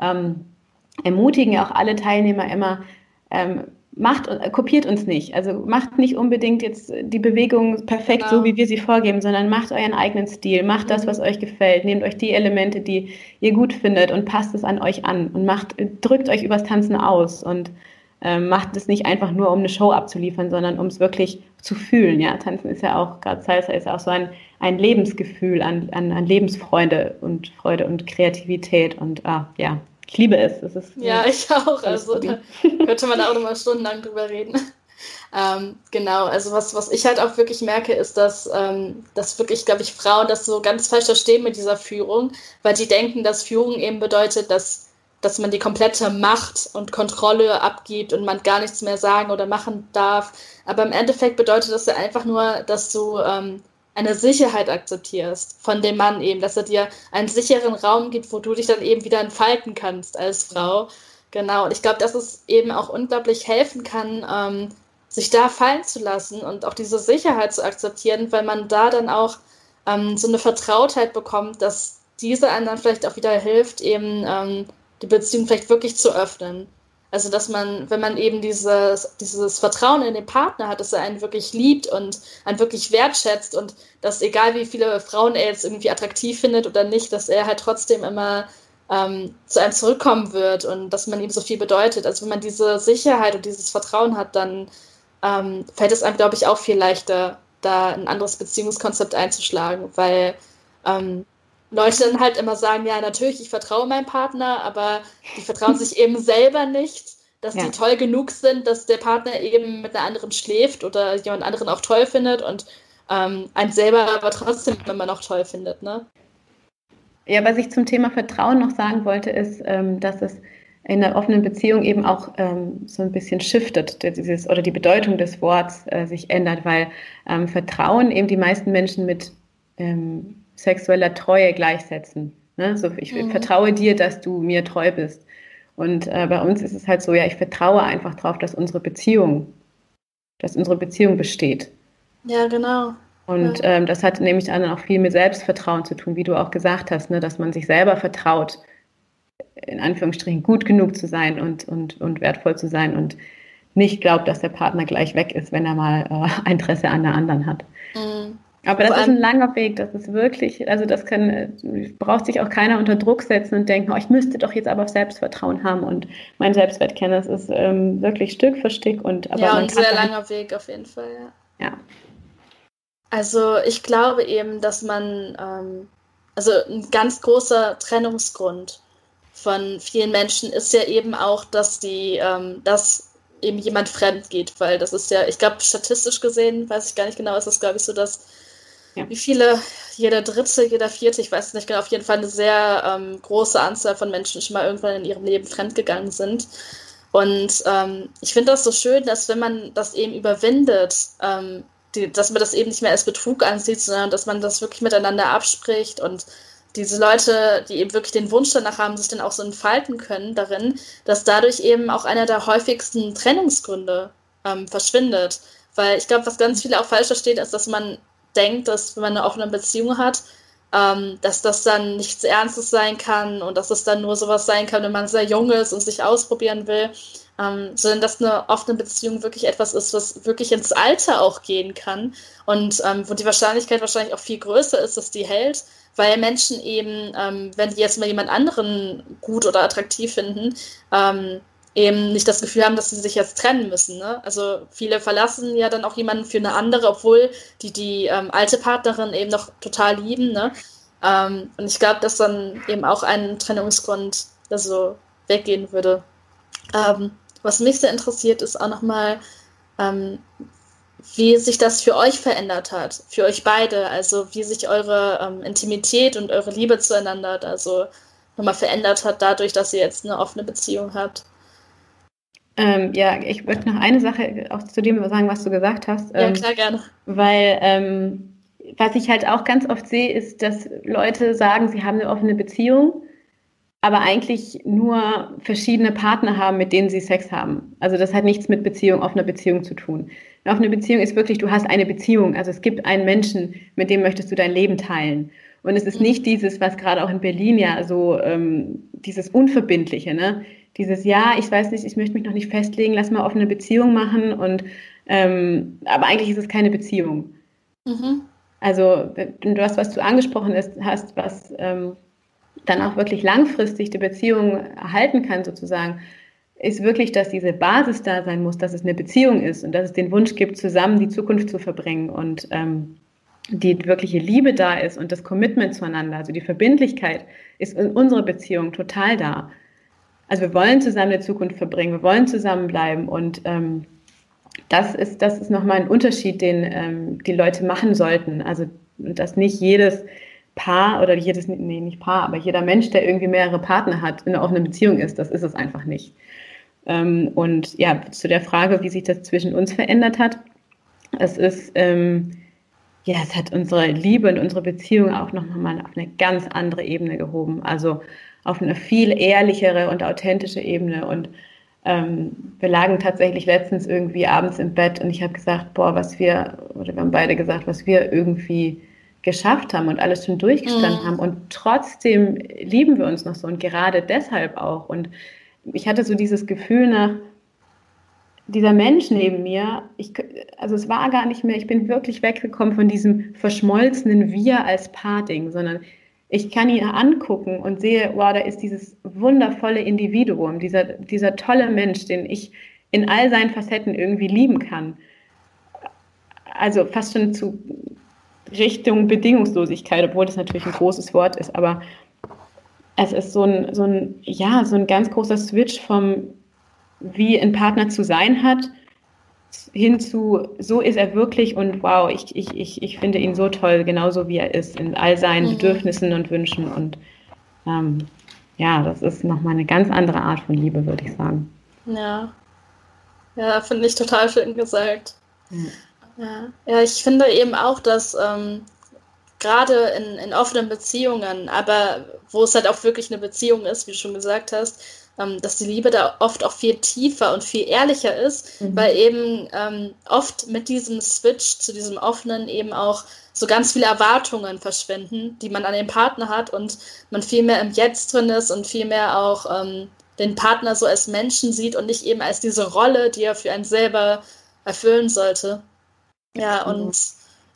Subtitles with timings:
[0.02, 0.46] ähm,
[1.04, 2.82] ermutigen auch alle Teilnehmer immer,
[3.30, 3.66] ähm,
[3.98, 5.34] macht, kopiert uns nicht.
[5.34, 8.38] Also macht nicht unbedingt jetzt die Bewegung perfekt genau.
[8.38, 11.08] so, wie wir sie vorgeben, sondern macht euren eigenen Stil, macht das, mhm.
[11.08, 14.82] was euch gefällt, nehmt euch die Elemente, die ihr gut findet und passt es an
[14.82, 17.72] euch an und macht, drückt euch übers Tanzen aus und
[18.22, 21.76] äh, macht es nicht einfach nur, um eine Show abzuliefern, sondern um es wirklich zu
[21.76, 22.20] fühlen.
[22.20, 24.30] Ja, Tanzen ist ja auch, gerade Salsa ist ja auch so ein,
[24.60, 30.38] ein Lebensgefühl an, an, an Lebensfreude und Freude und Kreativität und ah, ja, ich liebe
[30.38, 30.64] es.
[30.64, 31.84] es ist, ja, ich auch.
[31.84, 32.40] Also da
[32.86, 34.60] könnte man auch nochmal stundenlang drüber reden.
[35.36, 39.66] Ähm, genau, also was, was ich halt auch wirklich merke, ist, dass, ähm, dass wirklich,
[39.66, 42.32] glaube ich, Frauen das so ganz falsch verstehen mit dieser Führung,
[42.64, 44.88] weil die denken, dass Führung eben bedeutet, dass,
[45.22, 49.46] dass man die komplette Macht und Kontrolle abgibt und man gar nichts mehr sagen oder
[49.46, 50.32] machen darf.
[50.66, 53.62] Aber im Endeffekt bedeutet das ja einfach nur, dass du ähm,
[53.98, 58.38] eine Sicherheit akzeptierst von dem Mann eben, dass er dir einen sicheren Raum gibt, wo
[58.38, 60.90] du dich dann eben wieder entfalten kannst als Frau.
[61.32, 64.70] Genau, und ich glaube, dass es eben auch unglaublich helfen kann, ähm,
[65.10, 69.10] sich da fallen zu lassen und auch diese Sicherheit zu akzeptieren, weil man da dann
[69.10, 69.38] auch
[69.88, 74.68] ähm, so eine Vertrautheit bekommt, dass diese anderen vielleicht auch wieder hilft, eben ähm,
[75.02, 76.68] die Beziehung vielleicht wirklich zu öffnen.
[77.10, 81.02] Also, dass man, wenn man eben dieses, dieses Vertrauen in den Partner hat, dass er
[81.02, 85.64] einen wirklich liebt und einen wirklich wertschätzt und dass egal wie viele Frauen er jetzt
[85.64, 88.48] irgendwie attraktiv findet oder nicht, dass er halt trotzdem immer
[88.90, 92.06] ähm, zu einem zurückkommen wird und dass man ihm so viel bedeutet.
[92.06, 94.70] Also, wenn man diese Sicherheit und dieses Vertrauen hat, dann
[95.24, 100.36] ähm, fällt es einem, glaube ich, auch viel leichter, da ein anderes Beziehungskonzept einzuschlagen, weil
[100.86, 101.26] ähm,
[101.70, 105.02] Leute dann halt immer sagen, ja, natürlich, ich vertraue meinem Partner, aber
[105.36, 107.64] die vertrauen sich eben selber nicht, dass ja.
[107.64, 111.70] die toll genug sind, dass der Partner eben mit einer anderen schläft oder jemand anderen
[111.70, 112.66] auch toll findet und
[113.10, 116.06] ähm, einen selber aber trotzdem immer noch toll findet, ne?
[117.26, 120.38] Ja, was ich zum Thema Vertrauen noch sagen wollte, ist, ähm, dass es
[120.86, 125.18] in einer offenen Beziehung eben auch ähm, so ein bisschen shiftet, dieses, oder die Bedeutung
[125.18, 126.88] des Worts äh, sich ändert, weil
[127.28, 129.34] ähm, Vertrauen eben die meisten Menschen mit
[129.78, 132.34] ähm, sexueller Treue gleichsetzen.
[132.58, 132.78] Ne?
[132.78, 133.32] So, ich mhm.
[133.32, 135.26] vertraue dir, dass du mir treu bist.
[135.76, 138.80] Und äh, bei uns ist es halt so, ja, ich vertraue einfach darauf, dass unsere
[138.80, 139.54] Beziehung,
[140.40, 141.72] dass unsere Beziehung besteht.
[142.26, 142.94] Ja, genau.
[143.28, 143.76] Und ja.
[143.76, 146.90] ähm, das hat nämlich dann auch viel mit Selbstvertrauen zu tun, wie du auch gesagt
[146.92, 148.58] hast, ne, dass man sich selber vertraut,
[149.56, 153.18] in Anführungsstrichen gut genug zu sein und, und, und wertvoll zu sein und
[153.76, 157.14] nicht glaubt, dass der Partner gleich weg ist, wenn er mal äh, Interesse an der
[157.14, 157.64] anderen hat.
[157.94, 158.40] Mhm.
[158.68, 161.58] Aber das ist ein langer Weg, das ist wirklich, also das kann,
[162.00, 164.88] braucht sich auch keiner unter Druck setzen und denken, oh, ich müsste doch jetzt aber
[164.88, 166.08] Selbstvertrauen haben und
[166.38, 167.14] mein Selbstwert kennen.
[167.14, 170.68] Das ist ähm, wirklich Stück für Stück und aber Ja, ein sehr langer Weg auf
[170.68, 171.10] jeden Fall,
[171.60, 171.66] ja.
[171.66, 171.78] Ja.
[173.10, 175.88] Also ich glaube eben, dass man, ähm,
[176.36, 178.82] also ein ganz großer Trennungsgrund
[179.32, 183.12] von vielen Menschen ist ja eben auch, dass die, ähm, dass
[183.42, 187.06] eben jemand fremd geht, weil das ist ja, ich glaube, statistisch gesehen, weiß ich gar
[187.06, 188.26] nicht genau, ist das, glaube ich, so, dass
[188.98, 189.10] ja.
[189.10, 189.62] wie viele,
[189.96, 193.60] jeder dritte, jeder vierte, ich weiß nicht genau, auf jeden Fall eine sehr ähm, große
[193.60, 196.48] Anzahl von Menschen schon mal irgendwann in ihrem Leben fremdgegangen sind.
[197.12, 201.64] Und ähm, ich finde das so schön, dass wenn man das eben überwindet, ähm,
[201.96, 204.82] die, dass man das eben nicht mehr als Betrug ansieht, sondern dass man das wirklich
[204.82, 206.26] miteinander abspricht und
[206.76, 210.36] diese Leute, die eben wirklich den Wunsch danach haben, sich dann auch so entfalten können
[210.36, 214.12] darin, dass dadurch eben auch einer der häufigsten Trennungsgründe
[214.46, 215.40] ähm, verschwindet.
[215.74, 217.98] Weil ich glaube, was ganz viele auch falsch verstehen, ist, dass man
[218.36, 220.24] denkt, dass wenn man eine offene Beziehung hat,
[220.74, 224.66] ähm, dass das dann nichts Ernstes sein kann und dass es dann nur sowas sein
[224.66, 226.90] kann, wenn man sehr jung ist und sich ausprobieren will,
[227.40, 231.74] ähm, sondern dass eine offene Beziehung wirklich etwas ist, was wirklich ins Alter auch gehen
[231.74, 232.16] kann
[232.46, 235.64] und ähm, wo die Wahrscheinlichkeit wahrscheinlich auch viel größer ist, dass die hält,
[235.96, 240.56] weil Menschen eben, ähm, wenn die jetzt mal jemand anderen gut oder attraktiv finden,
[240.92, 241.42] ähm,
[241.78, 244.00] eben nicht das Gefühl haben, dass sie sich jetzt trennen müssen.
[244.00, 244.20] Ne?
[244.26, 247.30] Also viele verlassen ja dann auch jemanden für eine andere, obwohl
[247.62, 250.32] die die ähm, alte Partnerin eben noch total lieben.
[250.32, 250.52] Ne?
[251.04, 254.96] Ähm, und ich glaube, dass dann eben auch ein Trennungsgrund so
[255.28, 256.02] weggehen würde.
[256.74, 257.12] Ähm,
[257.44, 259.20] was mich sehr interessiert, ist auch nochmal,
[259.78, 260.18] ähm,
[261.16, 265.44] wie sich das für euch verändert hat, für euch beide, also wie sich eure ähm,
[265.44, 267.86] Intimität und eure Liebe zueinander also
[268.36, 271.24] nochmal verändert hat, dadurch, dass ihr jetzt eine offene Beziehung habt.
[272.58, 276.12] Ähm, ja, ich würde noch eine Sache auch zu dem sagen, was du gesagt hast.
[276.16, 276.82] Ähm, ja, klar, gerne.
[277.06, 278.34] Weil ähm,
[278.78, 282.36] was ich halt auch ganz oft sehe, ist, dass Leute sagen, sie haben eine offene
[282.36, 283.04] Beziehung,
[283.82, 287.76] aber eigentlich nur verschiedene Partner haben, mit denen sie Sex haben.
[287.80, 290.10] Also das hat nichts mit Beziehung, offener Beziehung zu tun.
[290.44, 292.36] Eine offene Beziehung ist wirklich, du hast eine Beziehung.
[292.36, 295.30] Also es gibt einen Menschen, mit dem möchtest du dein Leben teilen.
[295.64, 300.14] Und es ist nicht dieses, was gerade auch in Berlin ja so, ähm, dieses Unverbindliche,
[300.14, 300.46] ne?
[300.76, 303.94] Dieses, ja, ich weiß nicht, ich möchte mich noch nicht festlegen, lass mal offene Beziehung
[303.94, 304.64] machen und,
[305.08, 307.34] ähm, aber eigentlich ist es keine Beziehung.
[307.86, 308.22] Mhm.
[308.60, 309.10] Also,
[309.42, 311.96] du hast, was du angesprochen hast, was ähm,
[312.66, 316.00] dann auch wirklich langfristig die Beziehung erhalten kann, sozusagen,
[316.60, 319.86] ist wirklich, dass diese Basis da sein muss, dass es eine Beziehung ist und dass
[319.86, 322.98] es den Wunsch gibt, zusammen die Zukunft zu verbringen und ähm,
[323.50, 327.26] die wirkliche Liebe da ist und das Commitment zueinander, also die Verbindlichkeit
[327.60, 329.52] ist in unserer Beziehung total da.
[330.28, 333.86] Also wir wollen zusammen eine Zukunft verbringen, wir wollen zusammenbleiben und ähm,
[334.70, 338.42] das ist, das ist nochmal ein Unterschied, den ähm, die Leute machen sollten.
[338.42, 338.66] Also,
[338.98, 340.04] dass nicht jedes
[340.56, 344.34] Paar oder jedes, nee, nicht Paar, aber jeder Mensch, der irgendwie mehrere Partner hat, in
[344.34, 345.20] einer offenen Beziehung ist.
[345.20, 346.14] Das ist es einfach nicht.
[346.88, 350.40] Ähm, und ja, zu der Frage, wie sich das zwischen uns verändert hat.
[351.20, 352.32] Es ist, ähm,
[353.06, 357.18] ja, es hat unsere Liebe und unsere Beziehung auch nochmal auf eine ganz andere Ebene
[357.18, 357.62] gehoben.
[357.64, 358.02] Also
[358.48, 361.06] auf eine viel ehrlichere und authentische Ebene.
[361.06, 361.30] Und
[361.84, 366.18] ähm, wir lagen tatsächlich letztens irgendwie abends im Bett und ich habe gesagt, boah, was
[366.18, 368.82] wir, oder wir haben beide gesagt, was wir irgendwie
[369.22, 371.06] geschafft haben und alles schon durchgestanden mhm.
[371.06, 374.88] haben und trotzdem lieben wir uns noch so und gerade deshalb auch.
[374.88, 375.10] Und
[375.74, 377.16] ich hatte so dieses Gefühl nach,
[378.48, 380.14] dieser Mensch neben mir, ich,
[380.58, 384.90] also es war gar nicht mehr, ich bin wirklich weggekommen von diesem verschmolzenen Wir als
[384.94, 385.82] Paar-Ding, sondern
[386.30, 391.70] ich kann ihn angucken und sehe, wow, da ist dieses wundervolle Individuum, dieser, dieser tolle
[391.70, 392.52] Mensch, den ich
[392.92, 394.98] in all seinen Facetten irgendwie lieben kann.
[396.54, 397.58] Also fast schon zu
[398.52, 401.82] Richtung Bedingungslosigkeit, obwohl das natürlich ein großes Wort ist, aber
[402.96, 406.24] es ist so ein, so ein, ja, so ein ganz großer Switch vom,
[407.00, 408.70] wie ein Partner zu sein hat,
[409.74, 413.50] hin zu, so ist er wirklich und wow, ich, ich, ich, ich finde ihn so
[413.50, 415.58] toll, genauso wie er ist, in all seinen mhm.
[415.58, 416.72] Bedürfnissen und Wünschen.
[416.72, 416.98] Und
[417.66, 418.08] ähm,
[418.58, 421.52] ja, das ist nochmal eine ganz andere Art von Liebe, würde ich sagen.
[421.86, 422.34] Ja.
[423.36, 425.16] Ja, finde ich total schön gesagt.
[425.50, 425.72] Mhm.
[426.18, 426.48] Ja.
[426.66, 428.62] ja, ich finde eben auch, dass ähm,
[429.40, 433.92] gerade in, in offenen Beziehungen, aber wo es halt auch wirklich eine Beziehung ist, wie
[433.92, 434.82] du schon gesagt hast,
[435.20, 438.76] ähm, dass die Liebe da oft auch viel tiefer und viel ehrlicher ist, mhm.
[438.76, 443.04] weil eben ähm, oft mit diesem Switch zu diesem offenen eben auch
[443.34, 446.78] so ganz viele Erwartungen verschwinden, die man an den Partner hat und
[447.12, 449.90] man viel mehr im Jetzt drin ist und viel mehr auch ähm,
[450.20, 453.52] den Partner so als Menschen sieht und nicht eben als diese Rolle, die er für
[453.52, 454.24] einen selber
[454.66, 455.62] erfüllen sollte.
[456.36, 456.74] Ja, mhm.
[456.74, 456.98] und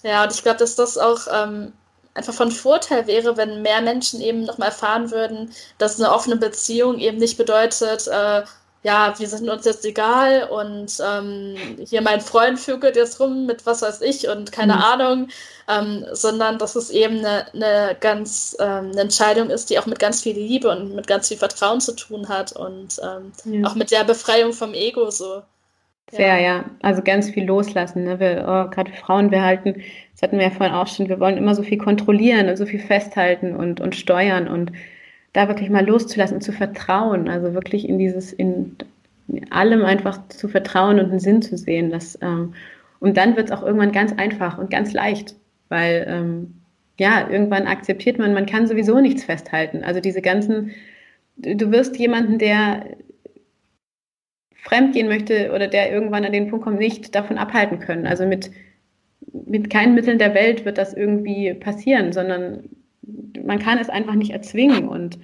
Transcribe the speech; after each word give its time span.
ja, 0.04 0.24
und 0.24 0.34
ich 0.34 0.42
glaube, 0.42 0.58
dass 0.58 0.76
das 0.76 0.98
auch 0.98 1.28
ähm, 1.32 1.74
einfach 2.14 2.34
von 2.34 2.52
Vorteil 2.52 3.08
wäre, 3.08 3.38
wenn 3.38 3.62
mehr 3.62 3.82
Menschen 3.82 4.22
eben 4.22 4.44
nochmal 4.44 4.70
erfahren 4.70 5.12
würden, 5.12 5.54
dass 5.78 6.00
eine 6.00 6.12
offene 6.12 6.38
Beziehung 6.38 7.00
eben 7.00 7.18
nicht 7.18 7.38
bedeutet, 7.38 8.08
äh, 8.08 8.44
ja, 8.84 9.14
wir 9.20 9.28
sind 9.28 9.48
uns 9.48 9.66
jetzt 9.66 9.86
egal 9.86 10.50
und 10.50 11.00
ähm, 11.06 11.56
hier 11.88 12.02
mein 12.02 12.20
Freund 12.20 12.60
vögelt 12.60 12.96
jetzt 12.96 13.20
rum 13.20 13.46
mit 13.46 13.66
was 13.66 13.84
weiß 13.84 14.02
ich 14.02 14.28
und 14.28 14.52
keine 14.52 14.76
mhm. 14.76 14.82
Ahnung, 14.82 15.28
ähm, 15.68 16.06
sondern 16.14 16.58
dass 16.58 16.76
es 16.76 16.90
eben 16.90 17.20
eine, 17.20 17.54
eine 17.54 17.96
ganz 18.00 18.56
ähm, 18.60 18.90
eine 18.92 19.02
Entscheidung 19.02 19.52
ist, 19.52 19.70
die 19.70 19.78
auch 19.78 19.86
mit 19.86 20.00
ganz 20.00 20.22
viel 20.22 20.36
Liebe 20.36 20.70
und 20.70 20.96
mit 20.96 21.06
ganz 21.06 21.28
viel 21.28 21.38
Vertrauen 21.38 21.80
zu 21.80 21.96
tun 21.96 22.28
hat 22.28 22.54
und 22.54 23.00
ähm, 23.04 23.32
ja. 23.46 23.68
auch 23.68 23.76
mit 23.76 23.92
der 23.92 24.04
Befreiung 24.04 24.52
vom 24.52 24.74
Ego 24.74 25.12
so. 25.12 25.44
Sehr, 26.12 26.40
ja. 26.40 26.56
ja. 26.56 26.66
Also 26.82 27.02
ganz 27.02 27.30
viel 27.30 27.46
loslassen. 27.46 28.04
Ne? 28.04 28.20
Wir, 28.20 28.44
oh, 28.44 28.70
gerade 28.70 28.92
Frauen, 28.92 29.32
wir 29.32 29.44
halten, 29.44 29.82
das 30.14 30.22
hatten 30.22 30.38
wir 30.38 30.46
ja 30.46 30.52
vorhin 30.52 30.76
auch 30.76 30.88
schon, 30.88 31.10
wir 31.10 31.20
wollen 31.20 31.38
immer 31.38 31.56
so 31.56 31.64
viel 31.64 31.78
kontrollieren 31.78 32.50
und 32.50 32.58
so 32.58 32.66
viel 32.66 32.80
festhalten 32.80 33.56
und, 33.56 33.80
und 33.80 33.96
steuern 33.96 34.48
und 34.48 34.72
da 35.34 35.48
wirklich 35.48 35.70
mal 35.70 35.86
loszulassen 35.86 36.36
und 36.36 36.42
zu 36.42 36.52
vertrauen. 36.52 37.30
Also 37.30 37.54
wirklich 37.54 37.88
in 37.88 37.98
dieses, 37.98 38.34
in, 38.34 38.76
in 39.30 39.52
allem 39.52 39.86
einfach 39.86 40.28
zu 40.28 40.50
vertrauen 40.50 41.00
und 41.00 41.10
einen 41.10 41.20
Sinn 41.20 41.42
zu 41.42 41.58
sehen. 41.58 41.90
Dass, 41.90 42.20
ähm, 42.22 42.54
und 43.00 43.16
dann 43.16 43.38
wird 43.38 43.50
es 43.50 43.56
auch 43.56 43.64
irgendwann 43.64 43.94
ganz 43.94 44.14
einfach 44.14 44.58
und 44.58 44.70
ganz 44.70 44.92
leicht, 44.94 45.36
weil 45.70 46.06
ähm, 46.08 46.56
ja, 47.00 47.28
irgendwann 47.30 47.68
akzeptiert 47.68 48.20
man, 48.20 48.34
man 48.34 48.46
kann 48.46 48.68
sowieso 48.68 49.00
nichts 49.00 49.24
festhalten. 49.24 49.84
Also 49.84 50.02
diese 50.02 50.22
ganzen, 50.22 50.72
du 51.38 51.72
wirst 51.72 51.98
jemanden, 51.98 52.38
der 52.38 52.86
fremdgehen 54.62 55.08
möchte 55.08 55.52
oder 55.54 55.68
der 55.68 55.92
irgendwann 55.92 56.26
an 56.26 56.32
den 56.32 56.48
Punkt 56.48 56.64
kommt, 56.64 56.80
nicht 56.80 57.14
davon 57.16 57.38
abhalten 57.38 57.80
können. 57.80 58.06
Also 58.06 58.26
mit, 58.26 58.52
mit 59.34 59.70
keinen 59.70 59.96
Mitteln 59.96 60.20
der 60.20 60.34
Welt 60.34 60.66
wird 60.66 60.78
das 60.78 60.94
irgendwie 60.94 61.54
passieren, 61.54 62.14
sondern 62.14 62.70
man 63.44 63.60
kann 63.60 63.80
es 63.80 63.90
einfach 63.90 64.14
nicht 64.14 64.32
erzwingen. 64.32 64.88
Und 64.88 65.18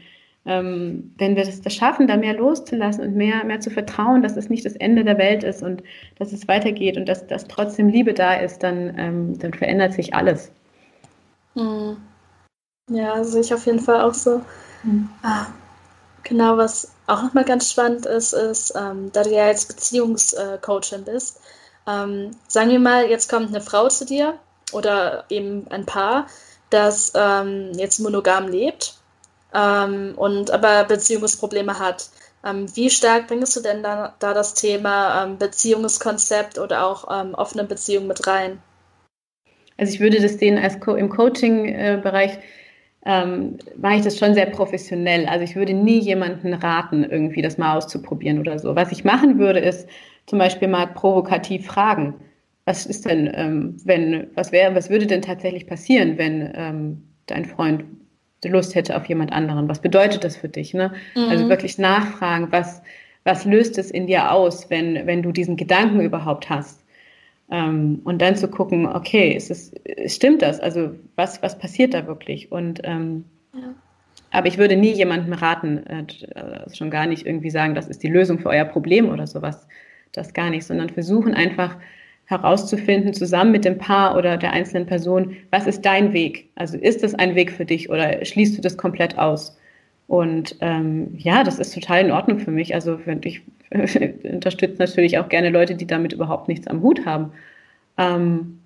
ähm, 0.45 1.13
wenn 1.17 1.35
wir 1.35 1.43
das, 1.43 1.61
das, 1.61 1.75
schaffen, 1.75 2.07
da 2.07 2.17
mehr 2.17 2.33
loszulassen 2.33 3.03
und 3.03 3.15
mehr, 3.15 3.43
mehr 3.43 3.59
zu 3.59 3.69
vertrauen, 3.69 4.23
dass 4.23 4.37
es 4.37 4.49
nicht 4.49 4.65
das 4.65 4.75
Ende 4.75 5.03
der 5.03 5.17
Welt 5.19 5.43
ist 5.43 5.61
und 5.61 5.83
dass 6.17 6.33
es 6.33 6.47
weitergeht 6.47 6.97
und 6.97 7.07
dass, 7.07 7.27
dass 7.27 7.47
trotzdem 7.47 7.89
Liebe 7.89 8.13
da 8.13 8.33
ist, 8.33 8.63
dann, 8.63 8.97
ähm, 8.97 9.37
dann 9.39 9.53
verändert 9.53 9.93
sich 9.93 10.15
alles. 10.15 10.51
Hm. 11.53 11.97
Ja, 12.89 13.23
sehe 13.23 13.41
ich 13.41 13.53
auf 13.53 13.65
jeden 13.65 13.79
Fall 13.79 14.01
auch 14.01 14.13
so. 14.13 14.41
Hm. 14.83 15.09
Ah, 15.21 15.47
genau, 16.27 16.57
was 16.57 16.91
auch 17.07 17.23
nochmal 17.23 17.45
ganz 17.45 17.71
spannend 17.71 18.05
ist, 18.05 18.33
ist, 18.33 18.73
ähm, 18.75 19.11
da 19.13 19.23
du 19.23 19.31
ja 19.31 19.47
jetzt 19.47 19.67
Beziehungscoachin 19.67 21.03
bist, 21.03 21.39
ähm, 21.87 22.31
sagen 22.47 22.69
wir 22.69 22.79
mal, 22.79 23.09
jetzt 23.09 23.29
kommt 23.29 23.47
eine 23.47 23.61
Frau 23.61 23.87
zu 23.87 24.05
dir 24.05 24.37
oder 24.73 25.25
eben 25.29 25.67
ein 25.69 25.85
Paar, 25.85 26.27
das 26.69 27.13
ähm, 27.15 27.71
jetzt 27.75 27.99
monogam 27.99 28.49
lebt 28.49 28.95
ähm, 29.53 30.13
und 30.17 30.51
aber 30.51 30.83
Beziehungsprobleme 30.83 31.79
hat. 31.79 32.09
Ähm, 32.45 32.65
wie 32.75 32.89
stark 32.89 33.27
bringst 33.27 33.55
du 33.55 33.61
denn 33.61 33.81
da, 33.81 34.13
da 34.19 34.33
das 34.33 34.53
Thema 34.53 35.23
ähm, 35.23 35.37
Beziehungskonzept 35.37 36.59
oder 36.59 36.85
auch 36.85 37.07
offene 37.37 37.63
Beziehung 37.63 38.07
mit 38.07 38.27
rein? 38.27 38.61
Also 39.77 39.93
ich 39.93 39.99
würde 39.99 40.19
das 40.21 40.33
sehen 40.33 40.57
als 40.57 40.79
Co 40.79 40.95
im 40.95 41.09
Coaching-Bereich 41.09 42.39
ähm, 43.07 43.57
mache 43.77 43.95
ich 43.95 44.01
das 44.01 44.19
schon 44.19 44.33
sehr 44.33 44.47
professionell. 44.47 45.25
Also 45.27 45.45
ich 45.45 45.55
würde 45.55 45.73
nie 45.73 45.99
jemanden 45.99 46.53
raten, 46.53 47.05
irgendwie 47.05 47.41
das 47.41 47.57
mal 47.57 47.77
auszuprobieren 47.77 48.37
oder 48.37 48.59
so. 48.59 48.75
Was 48.75 48.91
ich 48.91 49.05
machen 49.05 49.39
würde, 49.39 49.59
ist 49.59 49.87
zum 50.25 50.39
Beispiel 50.39 50.67
mal 50.67 50.87
provokativ 50.87 51.65
fragen. 51.65 52.15
Was 52.65 52.85
ist 52.85 53.05
denn, 53.05 53.31
ähm, 53.33 53.77
wenn, 53.85 54.27
was 54.35 54.51
wäre, 54.51 54.75
was 54.75 54.89
würde 54.89 55.07
denn 55.07 55.21
tatsächlich 55.21 55.67
passieren, 55.67 56.17
wenn 56.17 56.51
ähm, 56.53 57.03
dein 57.27 57.45
Freund 57.45 57.85
Lust 58.43 58.75
hätte 58.75 58.97
auf 58.97 59.05
jemand 59.05 59.31
anderen? 59.31 59.69
Was 59.69 59.81
bedeutet 59.81 60.25
das 60.25 60.35
für 60.35 60.49
dich? 60.49 60.73
Ne? 60.73 60.91
Also 61.15 61.25
mhm. 61.25 61.31
Also 61.31 61.49
wirklich 61.49 61.77
nachfragen, 61.77 62.47
was, 62.51 62.81
was 63.23 63.45
löst 63.45 63.77
es 63.77 63.89
in 63.89 64.07
dir 64.07 64.33
aus, 64.33 64.69
wenn, 64.69 65.07
wenn 65.07 65.23
du 65.23 65.31
diesen 65.31 65.55
Gedanken 65.55 66.01
überhaupt 66.01 66.49
hast? 66.49 66.83
Ähm, 67.49 68.01
und 68.03 68.21
dann 68.21 68.35
zu 68.35 68.49
gucken, 68.49 68.85
okay, 68.85 69.31
ist 69.31 69.51
es, 69.51 69.71
stimmt 70.13 70.41
das? 70.41 70.59
Also 70.59 70.91
was, 71.15 71.41
was 71.41 71.57
passiert 71.57 71.93
da 71.93 72.05
wirklich? 72.05 72.51
Und 72.51 72.81
ähm, 72.83 73.23
ja. 73.53 73.73
aber 74.31 74.47
ich 74.47 74.57
würde 74.57 74.75
nie 74.75 74.91
jemandem 74.91 75.33
raten, 75.33 75.85
äh, 75.87 76.05
also 76.35 76.75
schon 76.75 76.91
gar 76.91 77.05
nicht 77.05 77.25
irgendwie 77.25 77.49
sagen, 77.49 77.73
das 77.73 77.87
ist 77.87 78.03
die 78.03 78.09
Lösung 78.09 78.39
für 78.39 78.49
euer 78.49 78.65
Problem 78.65 79.09
oder 79.09 79.27
sowas. 79.27 79.67
Das 80.11 80.33
gar 80.33 80.49
nicht, 80.49 80.65
sondern 80.65 80.89
versuchen 80.89 81.33
einfach 81.33 81.77
herauszufinden, 82.25 83.13
zusammen 83.13 83.53
mit 83.53 83.63
dem 83.63 83.77
Paar 83.77 84.17
oder 84.17 84.37
der 84.37 84.51
einzelnen 84.51 84.85
Person, 84.85 85.37
was 85.49 85.65
ist 85.65 85.85
dein 85.85 86.11
Weg? 86.11 86.49
Also 86.55 86.77
ist 86.77 87.01
das 87.01 87.15
ein 87.15 87.35
Weg 87.35 87.51
für 87.51 87.65
dich 87.65 87.89
oder 87.89 88.23
schließt 88.23 88.57
du 88.57 88.61
das 88.61 88.77
komplett 88.77 89.17
aus? 89.17 89.57
Und 90.07 90.57
ähm, 90.61 91.13
ja, 91.17 91.43
das 91.43 91.59
ist 91.59 91.73
total 91.73 92.05
in 92.05 92.11
Ordnung 92.11 92.39
für 92.39 92.51
mich. 92.51 92.73
Also 92.73 92.99
ich 93.23 93.41
unterstütze 94.23 94.79
natürlich 94.79 95.17
auch 95.17 95.29
gerne 95.29 95.49
Leute, 95.49 95.75
die 95.75 95.87
damit 95.87 96.13
überhaupt 96.13 96.47
nichts 96.47 96.67
am 96.67 96.81
Hut 96.81 97.05
haben. 97.05 97.31
Ähm, 97.97 98.59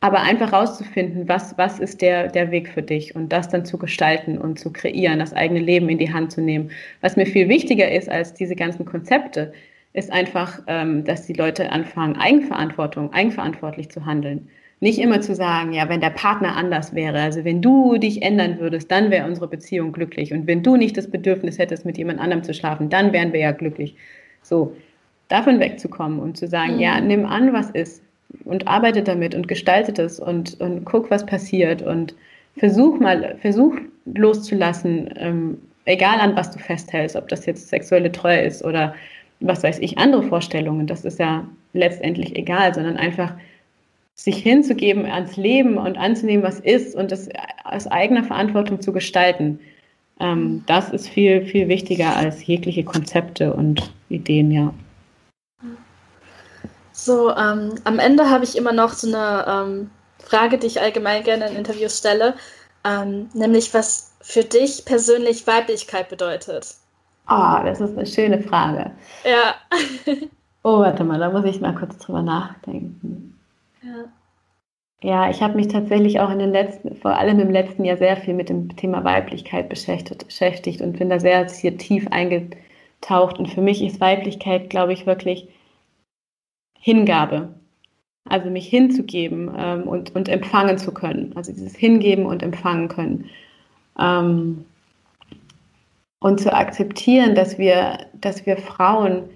aber 0.00 0.20
einfach 0.20 0.52
rauszufinden, 0.52 1.28
was, 1.28 1.56
was 1.58 1.80
ist 1.80 2.02
der, 2.02 2.28
der 2.28 2.50
Weg 2.50 2.68
für 2.68 2.82
dich 2.82 3.16
und 3.16 3.32
das 3.32 3.48
dann 3.48 3.64
zu 3.64 3.78
gestalten 3.78 4.38
und 4.38 4.58
zu 4.58 4.72
kreieren, 4.72 5.18
das 5.18 5.32
eigene 5.32 5.60
Leben 5.60 5.88
in 5.88 5.98
die 5.98 6.12
Hand 6.12 6.32
zu 6.32 6.40
nehmen. 6.40 6.70
Was 7.00 7.16
mir 7.16 7.26
viel 7.26 7.48
wichtiger 7.48 7.90
ist 7.90 8.08
als 8.08 8.34
diese 8.34 8.54
ganzen 8.54 8.84
Konzepte, 8.84 9.52
ist 9.94 10.12
einfach, 10.12 10.62
ähm, 10.66 11.04
dass 11.04 11.26
die 11.26 11.32
Leute 11.32 11.72
anfangen, 11.72 12.16
Eigenverantwortung, 12.16 13.12
eigenverantwortlich 13.14 13.90
zu 13.90 14.04
handeln. 14.04 14.48
Nicht 14.80 14.98
immer 14.98 15.22
zu 15.22 15.34
sagen, 15.34 15.72
ja, 15.72 15.88
wenn 15.88 16.00
der 16.02 16.10
Partner 16.10 16.54
anders 16.54 16.94
wäre, 16.94 17.20
also 17.20 17.44
wenn 17.44 17.62
du 17.62 17.96
dich 17.96 18.22
ändern 18.22 18.58
würdest, 18.60 18.90
dann 18.90 19.10
wäre 19.10 19.26
unsere 19.26 19.48
Beziehung 19.48 19.92
glücklich. 19.92 20.34
Und 20.34 20.46
wenn 20.46 20.62
du 20.62 20.76
nicht 20.76 20.96
das 20.96 21.10
Bedürfnis 21.10 21.58
hättest, 21.58 21.86
mit 21.86 21.96
jemand 21.96 22.20
anderem 22.20 22.44
zu 22.44 22.52
schlafen, 22.52 22.90
dann 22.90 23.12
wären 23.12 23.32
wir 23.32 23.40
ja 23.40 23.52
glücklich. 23.52 23.94
So, 24.42 24.76
davon 25.28 25.60
wegzukommen 25.60 26.18
und 26.18 26.36
zu 26.36 26.46
sagen, 26.46 26.74
mhm. 26.74 26.80
ja, 26.80 27.00
nimm 27.00 27.24
an, 27.24 27.52
was 27.52 27.70
ist 27.70 28.02
und 28.44 28.68
arbeite 28.68 29.02
damit 29.02 29.34
und 29.34 29.48
gestalte 29.48 30.02
es 30.02 30.20
und, 30.20 30.60
und 30.60 30.84
guck, 30.84 31.10
was 31.10 31.24
passiert 31.24 31.82
und 31.82 32.14
versuch 32.56 32.98
mal, 33.00 33.36
versuch 33.40 33.74
loszulassen, 34.04 35.10
ähm, 35.16 35.58
egal 35.84 36.20
an 36.20 36.36
was 36.36 36.50
du 36.50 36.58
festhältst, 36.58 37.16
ob 37.16 37.28
das 37.28 37.46
jetzt 37.46 37.68
sexuelle 37.68 38.12
Treue 38.12 38.40
ist 38.40 38.64
oder 38.64 38.94
was 39.40 39.62
weiß 39.62 39.78
ich, 39.80 39.98
andere 39.98 40.22
Vorstellungen, 40.22 40.86
das 40.86 41.04
ist 41.04 41.18
ja 41.18 41.46
letztendlich 41.72 42.36
egal, 42.36 42.74
sondern 42.74 42.96
einfach 42.96 43.34
sich 44.16 44.38
hinzugeben 44.38 45.04
ans 45.04 45.36
Leben 45.36 45.76
und 45.76 45.98
anzunehmen, 45.98 46.42
was 46.42 46.58
ist 46.58 46.96
und 46.96 47.12
das 47.12 47.28
aus 47.64 47.86
eigener 47.86 48.24
Verantwortung 48.24 48.80
zu 48.80 48.92
gestalten. 48.92 49.60
Ähm, 50.18 50.64
das 50.66 50.88
ist 50.90 51.08
viel, 51.08 51.44
viel 51.44 51.68
wichtiger 51.68 52.16
als 52.16 52.44
jegliche 52.46 52.84
Konzepte 52.84 53.52
und 53.52 53.92
Ideen, 54.08 54.50
ja. 54.50 54.72
So, 56.92 57.30
ähm, 57.36 57.74
am 57.84 57.98
Ende 57.98 58.30
habe 58.30 58.44
ich 58.44 58.56
immer 58.56 58.72
noch 58.72 58.94
so 58.94 59.06
eine 59.06 59.44
ähm, 59.46 59.90
Frage, 60.18 60.56
die 60.56 60.66
ich 60.66 60.80
allgemein 60.80 61.22
gerne 61.22 61.46
in 61.48 61.56
Interviews 61.56 61.98
stelle, 61.98 62.34
ähm, 62.84 63.28
nämlich 63.34 63.74
was 63.74 64.12
für 64.22 64.42
dich 64.42 64.86
persönlich 64.86 65.46
Weiblichkeit 65.46 66.08
bedeutet. 66.08 66.74
Ah, 67.26 67.60
oh, 67.60 67.66
das 67.66 67.80
ist 67.80 67.98
eine 67.98 68.06
schöne 68.06 68.40
Frage. 68.40 68.92
Ja. 69.24 69.54
oh, 70.62 70.78
warte 70.78 71.04
mal, 71.04 71.18
da 71.18 71.28
muss 71.28 71.44
ich 71.44 71.60
mal 71.60 71.74
kurz 71.74 71.98
drüber 71.98 72.22
nachdenken. 72.22 73.35
Ja. 73.86 74.12
Ja, 75.02 75.30
ich 75.30 75.42
habe 75.42 75.56
mich 75.56 75.68
tatsächlich 75.68 76.20
auch 76.20 76.30
in 76.30 76.38
den 76.38 76.50
letzten, 76.52 76.96
vor 76.96 77.16
allem 77.16 77.38
im 77.38 77.50
letzten 77.50 77.84
Jahr 77.84 77.98
sehr 77.98 78.16
viel 78.16 78.34
mit 78.34 78.48
dem 78.48 78.74
Thema 78.76 79.04
Weiblichkeit 79.04 79.68
beschäftigt, 79.68 80.80
und 80.80 80.98
bin 80.98 81.10
da 81.10 81.20
sehr 81.20 81.46
hier 81.48 81.76
tief 81.76 82.08
eingetaucht. 82.08 83.38
Und 83.38 83.48
für 83.48 83.60
mich 83.60 83.82
ist 83.84 84.00
Weiblichkeit, 84.00 84.70
glaube 84.70 84.94
ich, 84.94 85.06
wirklich 85.06 85.48
Hingabe. 86.78 87.54
Also 88.28 88.50
mich 88.50 88.68
hinzugeben 88.68 89.54
ähm, 89.56 89.82
und, 89.84 90.16
und 90.16 90.28
empfangen 90.28 90.78
zu 90.78 90.92
können. 90.92 91.32
Also 91.36 91.52
dieses 91.52 91.76
Hingeben 91.76 92.26
und 92.26 92.42
empfangen 92.42 92.88
können. 92.88 93.30
Ähm, 94.00 94.64
und 96.20 96.40
zu 96.40 96.52
akzeptieren, 96.52 97.34
dass 97.34 97.58
wir, 97.58 97.98
dass 98.14 98.46
wir 98.46 98.56
Frauen 98.56 99.28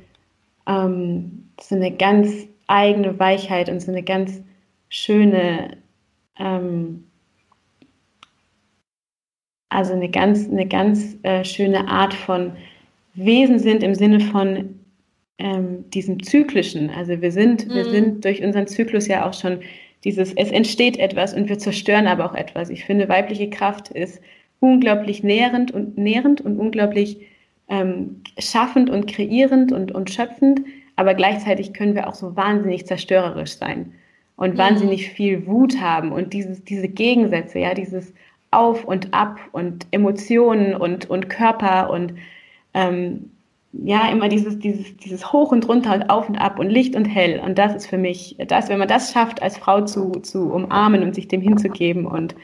ähm, 0.67 1.51
so 1.61 1.77
eine 1.77 1.93
ganz 1.93 2.49
eigene 2.71 3.19
Weichheit 3.19 3.69
und 3.69 3.81
so 3.81 3.91
eine 3.91 4.03
ganz 4.03 4.41
schöne, 4.89 5.79
ähm, 6.39 7.05
also 9.69 9.93
eine 9.93 10.11
ganz, 10.11 10.49
eine 10.49 10.67
ganz 10.67 11.17
äh, 11.23 11.45
schöne 11.45 11.89
Art 11.89 12.15
von 12.15 12.53
Wesen 13.15 13.59
sind 13.59 13.83
im 13.83 13.95
Sinne 13.95 14.21
von 14.21 14.81
ähm, 15.39 15.91
diesem 15.91 16.23
Zyklischen. 16.23 16.91
Also 16.91 17.21
wir 17.21 17.33
sind, 17.33 17.67
mhm. 17.67 17.75
wir 17.75 17.85
sind 17.85 18.25
durch 18.25 18.43
unseren 18.43 18.67
Zyklus 18.67 19.09
ja 19.09 19.29
auch 19.29 19.35
schon 19.35 19.61
dieses, 20.05 20.33
es 20.33 20.51
entsteht 20.51 20.99
etwas 20.99 21.35
und 21.35 21.49
wir 21.49 21.59
zerstören 21.59 22.07
aber 22.07 22.25
auch 22.25 22.35
etwas. 22.35 22.71
Ich 22.71 22.85
finde, 22.85 23.09
weibliche 23.09 23.51
Kraft 23.51 23.89
ist 23.91 24.21
unglaublich 24.61 25.23
nährend 25.23 25.73
und 25.73 25.99
nährend 25.99 26.41
und 26.41 26.59
unglaublich 26.59 27.27
ähm, 27.69 28.23
schaffend 28.39 28.91
und 28.91 29.07
kreierend 29.07 29.73
und, 29.73 29.93
und 29.93 30.11
schöpfend, 30.11 30.61
aber 31.01 31.15
gleichzeitig 31.15 31.73
können 31.73 31.95
wir 31.95 32.09
auch 32.09 32.15
so 32.15 32.37
wahnsinnig 32.37 32.87
zerstörerisch 32.87 33.57
sein 33.57 33.95
und 34.37 34.59
wahnsinnig 34.59 35.09
viel 35.09 35.47
Wut 35.47 35.81
haben 35.81 36.13
und 36.13 36.35
dieses, 36.35 36.63
diese 36.63 36.89
Gegensätze, 36.89 37.59
ja, 37.59 37.73
dieses 37.73 38.13
Auf 38.51 38.85
und 38.85 39.15
Ab 39.15 39.39
und 39.53 39.87
Emotionen 39.93 40.75
und, 40.75 41.09
und 41.09 41.31
Körper 41.31 41.89
und 41.89 42.17
ähm, 42.75 43.31
ja, 43.73 44.11
immer 44.11 44.29
dieses, 44.29 44.59
dieses, 44.59 44.95
dieses 44.99 45.33
Hoch 45.33 45.53
und 45.53 45.67
Runter 45.67 45.95
und 45.95 46.11
Auf 46.11 46.29
und 46.29 46.37
Ab 46.37 46.59
und 46.59 46.69
Licht 46.69 46.95
und 46.97 47.07
Hell. 47.07 47.41
Und 47.41 47.57
das 47.57 47.75
ist 47.75 47.87
für 47.87 47.99
mich, 47.99 48.37
das, 48.47 48.69
wenn 48.69 48.79
man 48.79 48.89
das 48.89 49.11
schafft, 49.13 49.43
als 49.43 49.57
Frau 49.57 49.81
zu, 49.87 50.11
zu 50.21 50.53
umarmen 50.53 51.03
und 51.03 51.15
sich 51.15 51.29
dem 51.29 51.41
hinzugeben 51.41 52.05
und 52.05 52.35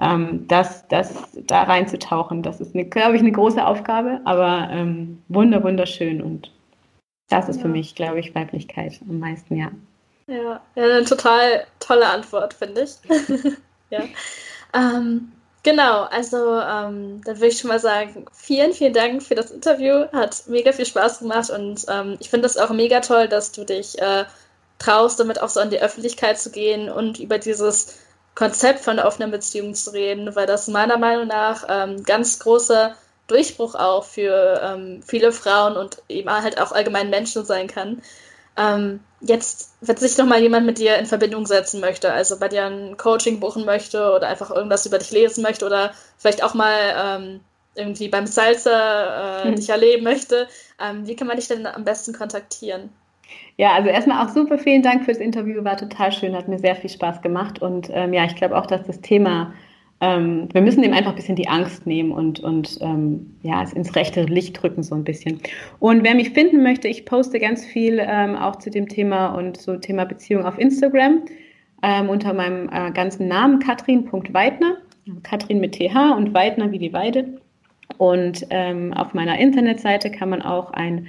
ähm, 0.00 0.46
das, 0.48 0.88
das 0.88 1.36
da 1.46 1.64
reinzutauchen, 1.64 2.42
das 2.42 2.62
ist, 2.62 2.72
glaube 2.90 3.16
ich, 3.16 3.20
eine 3.20 3.32
große 3.32 3.66
Aufgabe, 3.66 4.22
aber 4.24 4.70
ähm, 4.72 5.18
wunder, 5.28 5.62
wunderschön 5.62 6.22
und 6.22 6.50
das 7.30 7.48
ist 7.48 7.56
ja. 7.56 7.62
für 7.62 7.68
mich, 7.68 7.94
glaube 7.94 8.20
ich, 8.20 8.34
Weiblichkeit 8.34 9.00
am 9.08 9.18
meisten, 9.18 9.56
ja. 9.56 9.70
Ja, 10.26 10.60
ja 10.74 10.84
eine 10.84 11.04
total 11.04 11.66
tolle 11.78 12.06
Antwort, 12.06 12.52
finde 12.54 12.82
ich. 12.82 12.96
ja. 13.90 14.02
Ähm, 14.74 15.32
genau, 15.62 16.02
also 16.04 16.36
ähm, 16.60 17.22
dann 17.24 17.36
würde 17.36 17.46
ich 17.46 17.58
schon 17.58 17.68
mal 17.68 17.80
sagen, 17.80 18.26
vielen, 18.32 18.72
vielen 18.72 18.92
Dank 18.92 19.22
für 19.22 19.34
das 19.34 19.50
Interview. 19.50 20.06
Hat 20.12 20.44
mega 20.46 20.72
viel 20.72 20.86
Spaß 20.86 21.20
gemacht 21.20 21.50
und 21.50 21.86
ähm, 21.88 22.16
ich 22.20 22.30
finde 22.30 22.46
es 22.46 22.56
auch 22.56 22.70
mega 22.70 23.00
toll, 23.00 23.28
dass 23.28 23.52
du 23.52 23.64
dich 23.64 24.00
äh, 24.00 24.24
traust, 24.78 25.20
damit 25.20 25.40
auch 25.40 25.48
so 25.48 25.60
an 25.60 25.70
die 25.70 25.80
Öffentlichkeit 25.80 26.38
zu 26.38 26.50
gehen 26.50 26.90
und 26.90 27.20
über 27.20 27.38
dieses 27.38 27.98
Konzept 28.34 28.80
von 28.80 28.98
offenen 28.98 29.30
Beziehung 29.30 29.74
zu 29.74 29.92
reden, 29.92 30.34
weil 30.34 30.46
das 30.46 30.68
meiner 30.68 30.98
Meinung 30.98 31.26
nach 31.26 31.64
ähm, 31.68 32.02
ganz 32.04 32.38
großer 32.38 32.94
Durchbruch 33.30 33.74
auch 33.74 34.04
für 34.04 34.60
ähm, 34.62 35.02
viele 35.06 35.32
Frauen 35.32 35.76
und 35.76 36.02
eben 36.08 36.30
halt 36.30 36.60
auch 36.60 36.72
allgemein 36.72 37.10
Menschen 37.10 37.44
sein 37.44 37.66
kann. 37.66 38.02
Ähm, 38.56 39.00
jetzt, 39.20 39.74
wenn 39.80 39.96
sich 39.96 40.18
noch 40.18 40.26
mal 40.26 40.40
jemand 40.40 40.66
mit 40.66 40.78
dir 40.78 40.98
in 40.98 41.06
Verbindung 41.06 41.46
setzen 41.46 41.80
möchte, 41.80 42.12
also 42.12 42.38
bei 42.38 42.48
dir 42.48 42.66
ein 42.66 42.96
Coaching 42.96 43.40
buchen 43.40 43.64
möchte 43.64 44.12
oder 44.12 44.28
einfach 44.28 44.50
irgendwas 44.50 44.86
über 44.86 44.98
dich 44.98 45.10
lesen 45.12 45.42
möchte 45.42 45.64
oder 45.64 45.92
vielleicht 46.18 46.42
auch 46.42 46.54
mal 46.54 46.78
ähm, 46.96 47.40
irgendwie 47.74 48.08
beim 48.08 48.26
Salsa 48.26 49.42
äh, 49.42 49.44
hm. 49.44 49.56
dich 49.56 49.68
erleben 49.68 50.04
möchte, 50.04 50.48
ähm, 50.80 51.06
wie 51.06 51.16
kann 51.16 51.28
man 51.28 51.36
dich 51.36 51.48
denn 51.48 51.66
am 51.66 51.84
besten 51.84 52.12
kontaktieren? 52.12 52.90
Ja, 53.56 53.74
also 53.74 53.88
erstmal 53.88 54.26
auch 54.26 54.32
super 54.32 54.58
vielen 54.58 54.82
Dank 54.82 55.04
fürs 55.04 55.18
Interview, 55.18 55.62
war 55.62 55.76
total 55.76 56.12
schön, 56.12 56.34
hat 56.34 56.48
mir 56.48 56.58
sehr 56.58 56.74
viel 56.74 56.90
Spaß 56.90 57.22
gemacht 57.22 57.62
und 57.62 57.88
ähm, 57.92 58.12
ja, 58.12 58.24
ich 58.24 58.34
glaube 58.34 58.56
auch, 58.56 58.66
dass 58.66 58.84
das 58.86 59.00
Thema 59.00 59.54
ähm, 60.00 60.48
wir 60.52 60.62
müssen 60.62 60.82
dem 60.82 60.94
einfach 60.94 61.10
ein 61.10 61.16
bisschen 61.16 61.36
die 61.36 61.48
Angst 61.48 61.86
nehmen 61.86 62.12
und, 62.12 62.40
und 62.40 62.78
ähm, 62.80 63.36
ja, 63.42 63.62
es 63.62 63.72
ins 63.72 63.94
rechte 63.94 64.24
Licht 64.24 64.60
drücken 64.60 64.82
so 64.82 64.94
ein 64.94 65.04
bisschen. 65.04 65.40
Und 65.78 66.04
wer 66.04 66.14
mich 66.14 66.30
finden 66.30 66.62
möchte, 66.62 66.88
ich 66.88 67.04
poste 67.04 67.38
ganz 67.38 67.64
viel 67.66 68.00
ähm, 68.00 68.34
auch 68.34 68.56
zu 68.56 68.70
dem 68.70 68.88
Thema 68.88 69.28
und 69.34 69.58
zu 69.58 69.78
Thema 69.78 70.04
Beziehung 70.04 70.44
auf 70.44 70.58
Instagram 70.58 71.22
ähm, 71.82 72.08
unter 72.08 72.32
meinem 72.32 72.68
äh, 72.72 72.90
ganzen 72.92 73.28
Namen 73.28 73.58
katrin.weidner, 73.58 74.78
Katrin 75.22 75.60
mit 75.60 75.72
TH 75.72 76.14
und 76.16 76.34
Weidner 76.34 76.72
wie 76.72 76.78
die 76.78 76.92
Weide. 76.92 77.40
Und 77.98 78.46
ähm, 78.50 78.94
auf 78.94 79.14
meiner 79.14 79.38
Internetseite 79.38 80.10
kann 80.10 80.30
man 80.30 80.42
auch 80.42 80.72
ein 80.72 81.08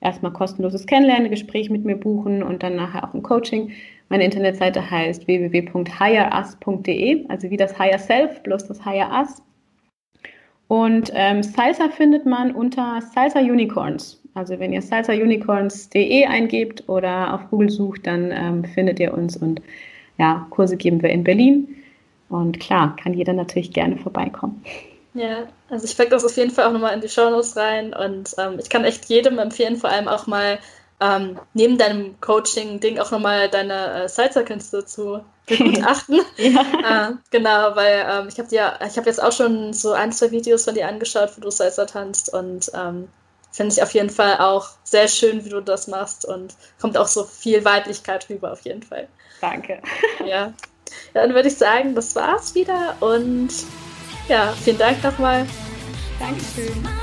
erstmal 0.00 0.32
kostenloses 0.32 0.86
Kennenlerngespräch 0.86 1.70
mit 1.70 1.84
mir 1.84 1.96
buchen 1.96 2.42
und 2.42 2.62
dann 2.62 2.74
nachher 2.74 3.04
auch 3.04 3.14
ein 3.14 3.22
Coaching. 3.22 3.70
Meine 4.12 4.24
Internetseite 4.26 4.90
heißt 4.90 5.26
www.hireus.de, 5.26 7.24
also 7.30 7.48
wie 7.48 7.56
das 7.56 7.78
Higher 7.78 7.98
Self, 7.98 8.42
bloß 8.42 8.66
das 8.68 8.84
Higher 8.84 9.10
Us. 9.10 9.40
Und 10.68 11.10
ähm, 11.14 11.42
Salsa 11.42 11.88
findet 11.88 12.26
man 12.26 12.54
unter 12.54 13.00
Salsa 13.14 13.38
Unicorns. 13.38 14.20
Also 14.34 14.58
wenn 14.60 14.74
ihr 14.74 14.82
salsaunicorns.de 14.82 16.26
eingebt 16.26 16.86
oder 16.90 17.32
auf 17.32 17.48
Google 17.48 17.70
sucht, 17.70 18.06
dann 18.06 18.30
ähm, 18.32 18.66
findet 18.66 19.00
ihr 19.00 19.14
uns 19.14 19.38
und 19.38 19.62
ja, 20.18 20.46
Kurse 20.50 20.76
geben 20.76 21.00
wir 21.00 21.08
in 21.08 21.24
Berlin. 21.24 21.74
Und 22.28 22.60
klar, 22.60 22.94
kann 23.02 23.14
jeder 23.14 23.32
natürlich 23.32 23.72
gerne 23.72 23.96
vorbeikommen. 23.96 24.62
Ja, 25.14 25.46
also 25.70 25.86
ich 25.86 25.96
packe 25.96 26.10
das 26.10 26.26
auf 26.26 26.36
jeden 26.36 26.50
Fall 26.50 26.66
auch 26.66 26.72
nochmal 26.72 26.92
in 26.92 27.00
die 27.00 27.08
Shownotes 27.08 27.56
rein 27.56 27.94
und 27.94 28.34
ähm, 28.36 28.58
ich 28.60 28.68
kann 28.68 28.84
echt 28.84 29.06
jedem 29.06 29.38
empfehlen, 29.38 29.76
vor 29.76 29.88
allem 29.88 30.06
auch 30.06 30.26
mal 30.26 30.58
ähm, 31.02 31.38
neben 31.52 31.78
deinem 31.78 32.20
Coaching-Ding 32.20 33.00
auch 33.00 33.10
nochmal 33.10 33.48
deine 33.48 34.04
äh, 34.04 34.08
Salsa-Künste 34.08 34.84
zu 34.84 35.20
begutachten. 35.46 36.20
ja. 36.36 37.08
äh, 37.10 37.12
genau, 37.30 37.74
weil 37.74 38.06
ähm, 38.08 38.28
ich 38.28 38.38
habe 38.38 38.48
dir, 38.48 38.78
ich 38.86 38.96
habe 38.96 39.08
jetzt 39.08 39.20
auch 39.22 39.32
schon 39.32 39.72
so 39.72 39.92
ein, 39.92 40.12
zwei 40.12 40.30
Videos 40.30 40.64
von 40.64 40.74
dir 40.74 40.86
angeschaut, 40.86 41.32
wo 41.36 41.40
du 41.40 41.50
Salsa 41.50 41.86
tanzt 41.86 42.32
und 42.32 42.70
ähm, 42.74 43.08
finde 43.50 43.74
ich 43.74 43.82
auf 43.82 43.92
jeden 43.92 44.10
Fall 44.10 44.38
auch 44.38 44.68
sehr 44.84 45.08
schön, 45.08 45.44
wie 45.44 45.50
du 45.50 45.60
das 45.60 45.88
machst 45.88 46.24
und 46.24 46.54
kommt 46.80 46.96
auch 46.96 47.08
so 47.08 47.24
viel 47.24 47.64
Weiblichkeit 47.64 48.28
rüber 48.30 48.52
auf 48.52 48.60
jeden 48.60 48.82
Fall. 48.82 49.08
Danke. 49.40 49.82
Ja. 50.20 50.26
ja 50.26 50.52
dann 51.14 51.34
würde 51.34 51.48
ich 51.48 51.56
sagen, 51.56 51.96
das 51.96 52.14
war's 52.14 52.54
wieder 52.54 52.96
und 53.00 53.50
ja, 54.28 54.54
vielen 54.62 54.78
Dank 54.78 55.02
nochmal. 55.02 55.46
Dankeschön. 56.20 57.01